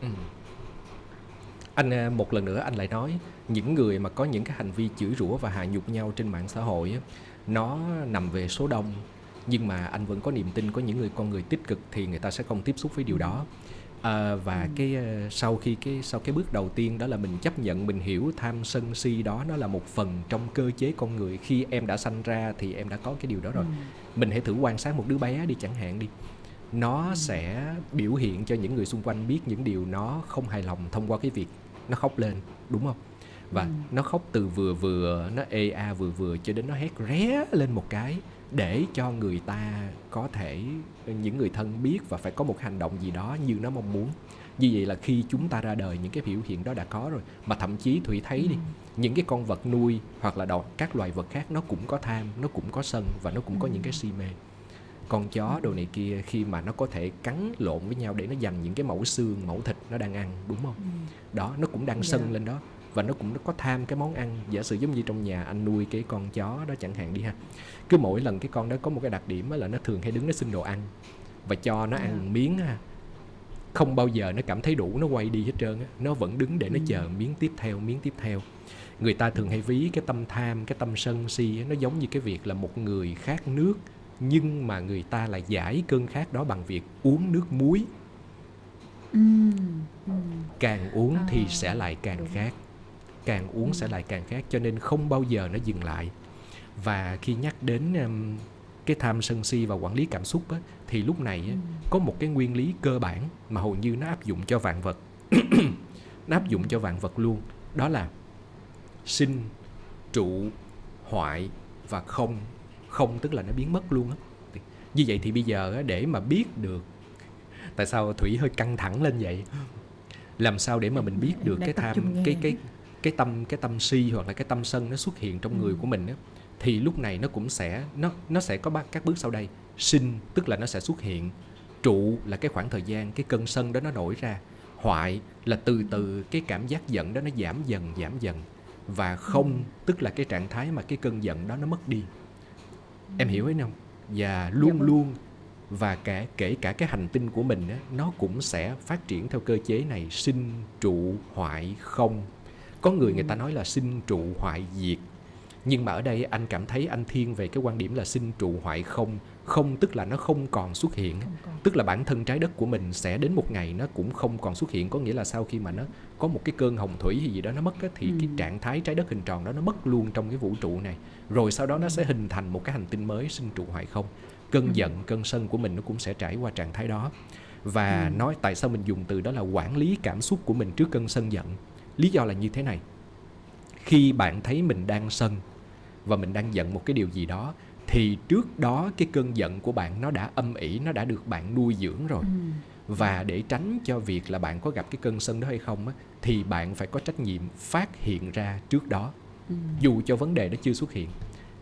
Ừ. 0.00 0.08
Anh 1.74 1.90
à, 1.90 2.10
một 2.10 2.32
lần 2.32 2.44
nữa 2.44 2.58
anh 2.58 2.74
lại 2.74 2.88
nói, 2.88 3.18
những 3.48 3.74
người 3.74 3.98
mà 3.98 4.08
có 4.08 4.24
những 4.24 4.44
cái 4.44 4.56
hành 4.56 4.70
vi 4.70 4.88
chửi 4.96 5.14
rủa 5.14 5.36
và 5.36 5.50
hạ 5.50 5.64
nhục 5.64 5.88
nhau 5.88 6.12
trên 6.16 6.28
mạng 6.28 6.48
xã 6.48 6.60
hội 6.60 7.00
nó 7.46 7.78
nằm 8.06 8.30
về 8.30 8.48
số 8.48 8.66
đông, 8.66 8.92
nhưng 9.46 9.66
mà 9.66 9.86
anh 9.86 10.06
vẫn 10.06 10.20
có 10.20 10.30
niềm 10.30 10.46
tin 10.54 10.72
có 10.72 10.80
những 10.80 10.98
người, 10.98 11.10
con 11.14 11.30
người 11.30 11.42
tích 11.42 11.60
cực 11.66 11.78
thì 11.92 12.06
người 12.06 12.18
ta 12.18 12.30
sẽ 12.30 12.44
không 12.48 12.62
tiếp 12.62 12.74
xúc 12.78 12.94
với 12.94 13.04
điều 13.04 13.18
đó 13.18 13.44
à, 14.02 14.34
và 14.34 14.62
Ừ. 14.62 14.68
cái 14.76 14.94
ờ, 14.96 15.28
sau 15.30 15.56
khi 15.56 15.74
cái 15.74 16.02
sau 16.02 16.20
cái 16.20 16.32
bước 16.32 16.52
đầu 16.52 16.68
tiên 16.68 16.98
đó 16.98 17.06
là 17.06 17.16
mình 17.16 17.38
chấp 17.38 17.58
nhận 17.58 17.86
mình 17.86 18.00
hiểu 18.00 18.32
tham 18.36 18.64
sân 18.64 18.94
si 18.94 19.22
đó 19.22 19.44
nó 19.48 19.56
là 19.56 19.66
một 19.66 19.86
phần 19.86 20.22
trong 20.28 20.40
cơ 20.54 20.70
chế 20.76 20.92
con 20.96 21.16
người 21.16 21.38
khi 21.38 21.66
em 21.70 21.86
đã 21.86 21.96
sanh 21.96 22.22
ra 22.22 22.52
thì 22.58 22.74
em 22.74 22.88
đã 22.88 22.96
có 22.96 23.14
cái 23.20 23.26
điều 23.26 23.40
đó 23.40 23.50
rồi 23.52 23.64
Ừ. 23.64 23.70
mình 24.16 24.30
hãy 24.30 24.40
thử 24.40 24.52
quan 24.52 24.78
sát 24.78 24.94
một 24.94 25.04
đứa 25.08 25.18
bé 25.18 25.46
đi 25.46 25.54
chẳng 25.60 25.74
hạn 25.74 25.98
đi 25.98 26.08
nó 26.72 27.08
Ừ. 27.08 27.14
sẽ 27.14 27.74
biểu 27.92 28.14
hiện 28.14 28.44
cho 28.44 28.54
những 28.54 28.74
người 28.74 28.86
xung 28.86 29.02
quanh 29.02 29.26
biết 29.26 29.40
những 29.46 29.64
điều 29.64 29.84
nó 29.86 30.22
không 30.26 30.48
hài 30.48 30.62
lòng 30.62 30.88
thông 30.92 31.06
qua 31.10 31.18
cái 31.18 31.30
việc 31.30 31.48
nó 31.88 31.96
khóc 31.96 32.18
lên 32.18 32.34
đúng 32.68 32.84
không 32.86 32.96
và 33.50 33.62
Ừ. 33.62 33.68
nó 33.90 34.02
khóc 34.02 34.22
từ 34.32 34.46
vừa 34.48 34.74
vừa 34.74 35.30
nó 35.34 35.42
ê 35.50 35.70
a 35.70 35.94
vừa 35.94 36.10
vừa 36.10 36.36
cho 36.42 36.52
đến 36.52 36.66
nó 36.66 36.74
hét 36.74 36.90
ré 37.08 37.44
lên 37.52 37.72
một 37.72 37.84
cái 37.90 38.18
để 38.50 38.84
cho 38.94 39.10
người 39.10 39.40
ta 39.46 39.88
có 40.10 40.28
thể 40.32 40.62
những 41.06 41.38
người 41.38 41.48
thân 41.50 41.82
biết 41.82 41.98
và 42.08 42.16
phải 42.18 42.32
có 42.32 42.44
một 42.44 42.60
hành 42.60 42.78
động 42.78 42.92
gì 43.02 43.10
đó 43.10 43.36
như 43.46 43.54
nó 43.60 43.70
mong 43.70 43.92
muốn 43.92 44.08
như 44.58 44.70
vậy 44.72 44.86
là 44.86 44.94
khi 44.94 45.24
chúng 45.28 45.48
ta 45.48 45.60
ra 45.60 45.74
đời 45.74 45.98
những 46.02 46.12
cái 46.12 46.22
biểu 46.26 46.38
hiện 46.44 46.64
đó 46.64 46.74
đã 46.74 46.84
có 46.84 47.08
rồi 47.12 47.20
mà 47.46 47.56
thậm 47.56 47.76
chí 47.76 48.00
thủy 48.04 48.22
thấy 48.24 48.40
đi 48.48 48.54
Ừ. 48.54 48.60
những 48.96 49.14
cái 49.14 49.24
con 49.28 49.44
vật 49.44 49.66
nuôi 49.66 50.00
hoặc 50.20 50.38
là 50.38 50.44
đò, 50.44 50.62
các 50.76 50.96
loài 50.96 51.10
vật 51.10 51.26
khác 51.30 51.50
nó 51.50 51.60
cũng 51.60 51.78
có 51.86 51.98
tham 51.98 52.26
nó 52.42 52.48
cũng 52.48 52.64
có 52.70 52.82
sân 52.82 53.04
và 53.22 53.30
nó 53.30 53.40
cũng 53.40 53.58
có 53.58 53.68
Ừ. 53.68 53.72
những 53.72 53.82
cái 53.82 53.92
si 53.92 54.08
mê 54.18 54.24
con 55.08 55.28
chó 55.28 55.60
đồ 55.62 55.72
này 55.74 55.86
kia 55.92 56.22
khi 56.26 56.44
mà 56.44 56.60
nó 56.60 56.72
có 56.72 56.86
thể 56.86 57.10
cắn 57.22 57.52
lộn 57.58 57.78
với 57.86 57.94
nhau 57.96 58.14
để 58.14 58.26
nó 58.26 58.34
giành 58.42 58.62
những 58.62 58.74
cái 58.74 58.84
mẫu 58.84 59.04
xương 59.04 59.36
mẫu 59.46 59.60
thịt 59.64 59.76
nó 59.90 59.98
đang 59.98 60.14
ăn 60.14 60.30
đúng 60.48 60.58
không 60.62 60.74
Ừ. 60.76 60.82
đó 61.32 61.54
nó 61.58 61.66
cũng 61.66 61.86
đang 61.86 62.02
Dạ. 62.02 62.18
sân 62.18 62.32
lên 62.32 62.44
đó 62.44 62.58
và 62.98 63.02
nó 63.02 63.14
cũng 63.14 63.34
có 63.44 63.52
tham 63.58 63.86
cái 63.86 63.98
món 63.98 64.14
ăn 64.14 64.36
giả 64.50 64.62
sử 64.62 64.76
giống 64.76 64.94
như 64.94 65.02
trong 65.02 65.24
nhà 65.24 65.42
anh 65.44 65.64
nuôi 65.64 65.84
cái 65.90 66.04
con 66.08 66.28
chó 66.30 66.64
đó 66.68 66.74
chẳng 66.80 66.94
hạn 66.94 67.14
đi 67.14 67.22
ha. 67.22 67.34
Cứ 67.88 67.96
mỗi 67.98 68.20
lần 68.20 68.38
cái 68.38 68.48
con 68.52 68.68
đó 68.68 68.76
có 68.82 68.90
một 68.90 69.00
cái 69.00 69.10
đặc 69.10 69.22
điểm 69.28 69.50
là 69.50 69.68
nó 69.68 69.78
thường 69.84 70.02
hay 70.02 70.12
đứng 70.12 70.26
nó 70.26 70.32
xin 70.32 70.50
đồ 70.52 70.60
ăn 70.60 70.82
và 71.48 71.54
cho 71.56 71.86
nó 71.86 71.96
ăn 71.96 72.32
miếng 72.32 72.58
ha. 72.58 72.78
Không 73.74 73.96
bao 73.96 74.08
giờ 74.08 74.32
nó 74.32 74.42
cảm 74.46 74.62
thấy 74.62 74.74
đủ 74.74 74.98
nó 74.98 75.06
quay 75.06 75.28
đi 75.30 75.44
hết 75.44 75.52
trơn 75.58 75.80
á. 75.80 75.86
Nó 76.00 76.14
vẫn 76.14 76.38
đứng 76.38 76.58
để 76.58 76.68
nó 76.68 76.74
Ừ. 76.78 76.84
chờ 76.86 77.08
miếng 77.18 77.34
tiếp 77.38 77.52
theo 77.56 77.78
miếng 77.80 77.98
tiếp 78.00 78.12
theo. 78.18 78.40
Người 79.00 79.14
ta 79.14 79.30
thường 79.30 79.48
hay 79.48 79.60
ví 79.60 79.90
cái 79.92 80.02
tâm 80.06 80.26
tham 80.28 80.64
cái 80.64 80.76
tâm 80.78 80.96
sân 80.96 81.28
si 81.28 81.64
nó 81.68 81.74
giống 81.74 81.98
như 81.98 82.06
cái 82.10 82.20
việc 82.20 82.46
là 82.46 82.54
một 82.54 82.78
người 82.78 83.14
khát 83.14 83.48
nước 83.48 83.74
nhưng 84.20 84.66
mà 84.66 84.80
người 84.80 85.02
ta 85.10 85.26
lại 85.26 85.44
giải 85.48 85.82
cơn 85.88 86.06
khát 86.06 86.32
đó 86.32 86.44
bằng 86.44 86.64
việc 86.66 86.82
uống 87.02 87.32
nước 87.32 87.52
muối. 87.52 87.84
Ừ. 89.12 89.18
Ừ. 90.06 90.12
càng 90.60 90.90
uống 90.90 91.14
À, 91.14 91.24
thì 91.28 91.44
sẽ 91.48 91.74
lại 91.74 91.96
càng 92.02 92.26
khát 92.34 92.50
càng 93.28 93.48
uống 93.52 93.66
Ừ. 93.66 93.72
sẽ 93.72 93.88
lại 93.88 94.02
càng 94.08 94.24
khát 94.28 94.44
cho 94.48 94.58
nên 94.58 94.78
không 94.78 95.08
bao 95.08 95.22
giờ 95.22 95.48
nó 95.52 95.58
dừng 95.64 95.84
lại. 95.84 96.10
Và 96.84 97.18
khi 97.22 97.34
nhắc 97.34 97.62
đến 97.62 97.94
um, 98.04 98.36
cái 98.86 98.96
tham 99.00 99.22
sân 99.22 99.44
si 99.44 99.66
và 99.66 99.74
quản 99.74 99.94
lý 99.94 100.06
cảm 100.06 100.24
xúc 100.24 100.42
á, 100.50 100.58
thì 100.86 101.02
lúc 101.02 101.20
này 101.20 101.38
á, 101.40 101.52
Ừ. 101.52 101.58
có 101.90 101.98
một 101.98 102.16
cái 102.18 102.28
nguyên 102.28 102.56
lý 102.56 102.74
cơ 102.80 102.98
bản 102.98 103.22
mà 103.50 103.60
hầu 103.60 103.74
như 103.74 103.96
nó 103.96 104.06
áp 104.06 104.24
dụng 104.24 104.40
cho 104.46 104.58
vạn 104.58 104.80
vật. 104.82 104.98
Nó 106.26 106.36
áp 106.36 106.48
dụng 106.48 106.68
cho 106.68 106.78
vạn 106.78 106.98
vật 106.98 107.18
luôn 107.18 107.40
đó 107.74 107.88
là 107.88 108.08
sinh 109.04 109.40
trụ 110.12 110.44
hoại 111.04 111.50
và 111.88 112.00
không. 112.00 112.38
Không 112.88 113.18
tức 113.18 113.34
là 113.34 113.42
nó 113.42 113.52
biến 113.56 113.72
mất 113.72 113.92
luôn 113.92 114.10
á. 114.10 114.16
Như 114.94 115.04
vậy 115.06 115.20
thì 115.22 115.32
bây 115.32 115.42
giờ 115.42 115.72
á, 115.74 115.82
để 115.82 116.06
mà 116.06 116.20
biết 116.20 116.44
được 116.56 116.82
tại 117.76 117.86
sao 117.86 118.12
thủy 118.12 118.36
hơi 118.36 118.50
căng 118.50 118.76
thẳng 118.76 119.02
lên 119.02 119.18
vậy 119.20 119.44
làm 120.38 120.58
sao 120.58 120.78
để 120.80 120.90
mà 120.90 121.00
mình 121.00 121.20
biết 121.20 121.34
được 121.44 121.58
cái 121.60 121.72
tham 121.72 122.14
cái 122.24 122.36
cái 122.42 122.56
cái 123.02 123.12
tâm 123.16 123.44
cái 123.44 123.58
tâm 123.60 123.80
si 123.80 124.10
hoặc 124.10 124.26
là 124.26 124.32
cái 124.32 124.44
tâm 124.48 124.64
sân 124.64 124.90
nó 124.90 124.96
xuất 124.96 125.18
hiện 125.18 125.38
trong 125.38 125.58
người 125.58 125.72
Ừ. 125.72 125.76
của 125.80 125.86
mình 125.86 126.06
á 126.06 126.14
thì 126.60 126.80
lúc 126.80 126.98
này 126.98 127.18
nó 127.18 127.28
cũng 127.28 127.48
sẽ 127.48 127.84
nó 127.96 128.10
nó 128.28 128.40
sẽ 128.40 128.56
có 128.56 128.70
các 128.92 129.04
bước 129.04 129.18
sau 129.18 129.30
đây. 129.30 129.48
Sinh 129.76 130.18
tức 130.34 130.48
là 130.48 130.56
nó 130.56 130.66
sẽ 130.66 130.80
xuất 130.80 131.00
hiện. 131.00 131.30
Trụ 131.82 132.18
là 132.26 132.36
cái 132.36 132.48
khoảng 132.48 132.68
thời 132.68 132.82
gian 132.82 133.12
cái 133.12 133.24
cơn 133.28 133.46
sân 133.46 133.72
đó 133.72 133.80
nó 133.80 133.90
nổi 133.90 134.16
ra. 134.20 134.40
Hoại 134.76 135.20
là 135.44 135.56
từ 135.64 135.84
từ 135.90 136.22
cái 136.30 136.42
cảm 136.46 136.66
giác 136.66 136.88
giận 136.88 137.14
đó 137.14 137.20
nó 137.20 137.30
giảm 137.38 137.56
dần 137.66 137.92
giảm 138.00 138.18
dần. 138.20 138.42
Và 138.86 139.16
không 139.16 139.52
Ừ. 139.52 139.58
tức 139.86 140.02
là 140.02 140.10
cái 140.10 140.26
trạng 140.26 140.48
thái 140.48 140.70
mà 140.72 140.82
cái 140.82 140.96
cơn 140.96 141.22
giận 141.24 141.48
đó 141.48 141.56
nó 141.56 141.66
mất 141.66 141.88
đi. 141.88 142.02
Em 143.18 143.28
hiểu 143.28 143.44
ấy 143.44 143.54
không 143.60 143.72
và 144.08 144.50
luôn 144.54 144.70
vâng. 144.78 144.82
luôn 144.82 145.14
và 145.70 145.96
cả 145.96 146.26
kể 146.36 146.56
cả 146.60 146.72
cái 146.72 146.88
hành 146.88 147.08
tinh 147.08 147.30
của 147.30 147.42
mình 147.42 147.68
á, 147.68 147.78
nó 147.92 148.12
cũng 148.18 148.40
sẽ 148.42 148.74
phát 148.80 149.08
triển 149.08 149.28
theo 149.28 149.40
cơ 149.40 149.58
chế 149.66 149.84
này. 149.84 150.06
Sinh 150.10 150.52
trụ 150.80 151.14
hoại 151.34 151.76
không 151.80 152.22
có 152.80 152.90
người 152.90 153.12
người 153.12 153.22
ta 153.24 153.34
nói 153.34 153.52
là 153.52 153.64
sinh 153.64 154.00
trụ 154.06 154.20
hoại 154.38 154.64
diệt 154.76 154.98
nhưng 155.64 155.84
mà 155.84 155.92
ở 155.92 156.02
đây 156.02 156.24
anh 156.24 156.46
cảm 156.46 156.66
thấy 156.66 156.86
anh 156.86 157.04
thiên 157.04 157.34
về 157.34 157.48
cái 157.48 157.62
quan 157.62 157.78
điểm 157.78 157.94
là 157.94 158.04
sinh 158.04 158.32
trụ 158.38 158.54
hoại 158.62 158.82
không 158.82 159.18
không 159.44 159.76
tức 159.76 159.96
là 159.96 160.04
nó 160.04 160.16
không 160.16 160.46
còn 160.46 160.74
xuất 160.74 160.94
hiện 160.94 161.20
còn. 161.44 161.54
tức 161.62 161.76
là 161.76 161.84
bản 161.84 162.04
thân 162.04 162.24
trái 162.24 162.38
đất 162.38 162.56
của 162.56 162.66
mình 162.66 162.92
sẽ 162.92 163.18
đến 163.18 163.34
một 163.34 163.50
ngày 163.50 163.72
nó 163.72 163.86
cũng 163.94 164.12
không 164.12 164.38
còn 164.38 164.54
xuất 164.54 164.70
hiện 164.70 164.88
có 164.88 164.98
nghĩa 164.98 165.12
là 165.12 165.24
sau 165.24 165.44
khi 165.44 165.58
mà 165.58 165.70
nó 165.72 165.82
có 166.18 166.28
một 166.28 166.40
cái 166.44 166.54
cơn 166.58 166.76
hồng 166.76 166.90
thủy 166.98 167.18
hay 167.20 167.30
gì 167.30 167.40
đó 167.40 167.52
nó 167.52 167.60
mất 167.60 167.82
á, 167.82 167.88
thì 167.94 168.06
Ừ. 168.10 168.16
cái 168.20 168.28
trạng 168.36 168.58
thái 168.58 168.80
trái 168.80 168.94
đất 168.94 169.10
hình 169.10 169.22
tròn 169.24 169.44
đó 169.44 169.52
nó 169.52 169.60
mất 169.60 169.86
luôn 169.86 170.10
trong 170.10 170.28
cái 170.28 170.38
vũ 170.38 170.54
trụ 170.60 170.80
này 170.80 170.96
rồi 171.30 171.52
sau 171.52 171.66
đó 171.66 171.78
nó 171.78 171.88
sẽ 171.88 172.04
hình 172.04 172.28
thành 172.28 172.48
một 172.52 172.64
cái 172.64 172.72
hành 172.72 172.86
tinh 172.86 173.04
mới 173.04 173.28
sinh 173.28 173.50
trụ 173.54 173.64
hoại 173.72 173.86
không 173.86 174.06
cơn 174.50 174.64
Ừ. 174.66 174.70
giận 174.74 174.92
cơn 175.06 175.24
sân 175.24 175.48
của 175.48 175.58
mình 175.58 175.76
nó 175.76 175.82
cũng 175.82 175.98
sẽ 175.98 176.14
trải 176.14 176.36
qua 176.36 176.50
trạng 176.50 176.72
thái 176.72 176.88
đó 176.88 177.10
và 177.64 178.04
Ừ. 178.12 178.18
nói 178.18 178.34
tại 178.42 178.54
sao 178.54 178.70
mình 178.70 178.82
dùng 178.84 179.04
từ 179.04 179.20
đó 179.20 179.30
là 179.30 179.40
quản 179.40 179.76
lý 179.76 179.98
cảm 180.02 180.20
xúc 180.22 180.38
của 180.44 180.54
mình 180.54 180.72
trước 180.76 180.88
cơn 180.90 181.08
sân 181.08 181.32
giận 181.32 181.46
lý 181.98 182.08
do 182.08 182.24
là 182.24 182.34
như 182.34 182.48
thế 182.48 182.62
này 182.62 182.78
khi 183.84 184.12
bạn 184.12 184.40
thấy 184.42 184.62
mình 184.62 184.86
đang 184.86 185.10
sân 185.10 185.36
và 186.06 186.16
mình 186.16 186.32
đang 186.32 186.54
giận 186.54 186.74
một 186.74 186.82
cái 186.86 186.94
điều 186.94 187.08
gì 187.08 187.26
đó 187.26 187.54
thì 187.86 188.18
trước 188.28 188.58
đó 188.58 188.90
cái 188.96 189.08
cơn 189.12 189.36
giận 189.36 189.60
của 189.60 189.72
bạn 189.72 190.00
nó 190.00 190.10
đã 190.10 190.30
âm 190.34 190.54
ỉ 190.54 190.78
nó 190.78 190.92
đã 190.92 191.04
được 191.04 191.26
bạn 191.26 191.54
nuôi 191.54 191.74
dưỡng 191.74 192.06
rồi 192.06 192.22
Ừ. 192.88 192.94
và 192.94 193.22
để 193.24 193.42
tránh 193.48 193.78
cho 193.84 193.98
việc 193.98 194.30
là 194.30 194.38
bạn 194.38 194.60
có 194.60 194.70
gặp 194.70 194.86
cái 194.90 194.98
cơn 195.02 195.20
sân 195.20 195.40
đó 195.40 195.48
hay 195.48 195.58
không 195.58 195.88
á, 195.88 195.94
thì 196.22 196.44
bạn 196.44 196.74
phải 196.74 196.86
có 196.86 197.00
trách 197.00 197.20
nhiệm 197.20 197.42
phát 197.56 197.96
hiện 198.02 198.30
ra 198.30 198.60
trước 198.68 198.88
đó 198.88 199.12
Ừ. 199.48 199.54
dù 199.80 200.00
cho 200.04 200.16
vấn 200.16 200.34
đề 200.34 200.48
nó 200.48 200.56
chưa 200.62 200.72
xuất 200.72 200.92
hiện 200.92 201.08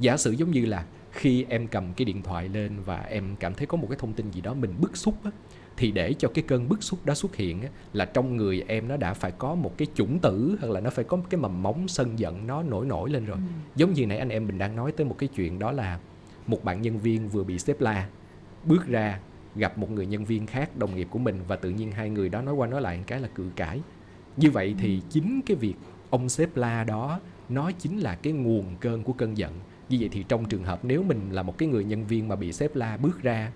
giả 0.00 0.16
sử 0.16 0.30
giống 0.32 0.50
như 0.50 0.64
là 0.66 0.84
khi 1.12 1.44
em 1.48 1.66
cầm 1.68 1.92
cái 1.96 2.04
điện 2.04 2.22
thoại 2.22 2.48
lên 2.48 2.72
và 2.84 2.96
em 3.00 3.36
cảm 3.40 3.54
thấy 3.54 3.66
có 3.66 3.76
một 3.76 3.86
cái 3.90 3.98
thông 4.00 4.12
tin 4.12 4.30
gì 4.30 4.40
đó 4.40 4.54
mình 4.54 4.74
bức 4.80 4.96
xúc 4.96 5.24
á, 5.24 5.30
thì 5.76 5.92
để 5.92 6.14
cho 6.18 6.28
cái 6.28 6.44
cơn 6.48 6.68
bức 6.68 6.82
xúc 6.82 6.98
đó 7.04 7.14
xuất 7.14 7.36
hiện 7.36 7.60
là 7.92 8.04
trong 8.04 8.36
người 8.36 8.64
em 8.68 8.88
nó 8.88 8.96
đã 8.96 9.14
phải 9.14 9.30
có 9.30 9.54
một 9.54 9.78
cái 9.78 9.88
chủng 9.94 10.18
tử 10.18 10.56
hoặc 10.60 10.70
là 10.70 10.80
nó 10.80 10.90
phải 10.90 11.04
có 11.04 11.18
cái 11.30 11.40
mầm 11.40 11.62
móng 11.62 11.88
sân 11.88 12.18
giận 12.18 12.46
nó 12.46 12.62
nổi 12.62 12.86
nổi 12.86 13.10
lên 13.10 13.24
rồi. 13.24 13.36
Ừ. 13.36 13.42
giống 13.76 13.92
như 13.92 14.06
nãy 14.06 14.18
anh 14.18 14.28
em 14.28 14.46
mình 14.46 14.58
đang 14.58 14.76
nói 14.76 14.92
tới 14.92 15.06
một 15.06 15.18
cái 15.18 15.28
chuyện 15.34 15.58
đó 15.58 15.72
là 15.72 15.98
một 16.46 16.64
bạn 16.64 16.82
nhân 16.82 16.98
viên 16.98 17.28
vừa 17.28 17.44
bị 17.44 17.58
sếp 17.58 17.80
la 17.80 18.08
bước 18.64 18.86
ra 18.86 19.20
gặp 19.54 19.78
một 19.78 19.90
người 19.90 20.06
nhân 20.06 20.24
viên 20.24 20.46
khác 20.46 20.76
đồng 20.76 20.96
nghiệp 20.96 21.08
của 21.10 21.18
mình 21.18 21.40
và 21.48 21.56
tự 21.56 21.70
nhiên 21.70 21.92
hai 21.92 22.10
người 22.10 22.28
đó 22.28 22.42
nói 22.42 22.54
qua 22.54 22.66
nói 22.66 22.80
lại 22.80 22.96
một 22.96 23.04
cái 23.06 23.20
là 23.20 23.28
cự 23.28 23.50
cãi. 23.56 23.80
Như 24.36 24.50
vậy 24.50 24.74
thì 24.80 25.02
chính 25.10 25.40
cái 25.46 25.56
việc 25.56 25.74
ông 26.10 26.28
sếp 26.28 26.56
la 26.56 26.84
đó 26.84 27.20
nó 27.48 27.70
chính 27.70 27.98
là 27.98 28.14
cái 28.14 28.32
nguồn 28.32 28.76
cơn 28.80 29.02
của 29.02 29.12
cơn 29.12 29.36
giận. 29.36 29.52
Như 29.88 29.96
vậy 30.00 30.08
thì 30.12 30.24
trong 30.28 30.44
trường 30.44 30.64
hợp 30.64 30.84
nếu 30.84 31.02
mình 31.02 31.20
là 31.30 31.42
một 31.42 31.58
cái 31.58 31.68
người 31.68 31.84
nhân 31.84 32.06
viên 32.06 32.28
mà 32.28 32.36
bị 32.36 32.52
sếp 32.52 32.76
la 32.76 32.96
bước 32.96 33.22
ra 33.22 33.52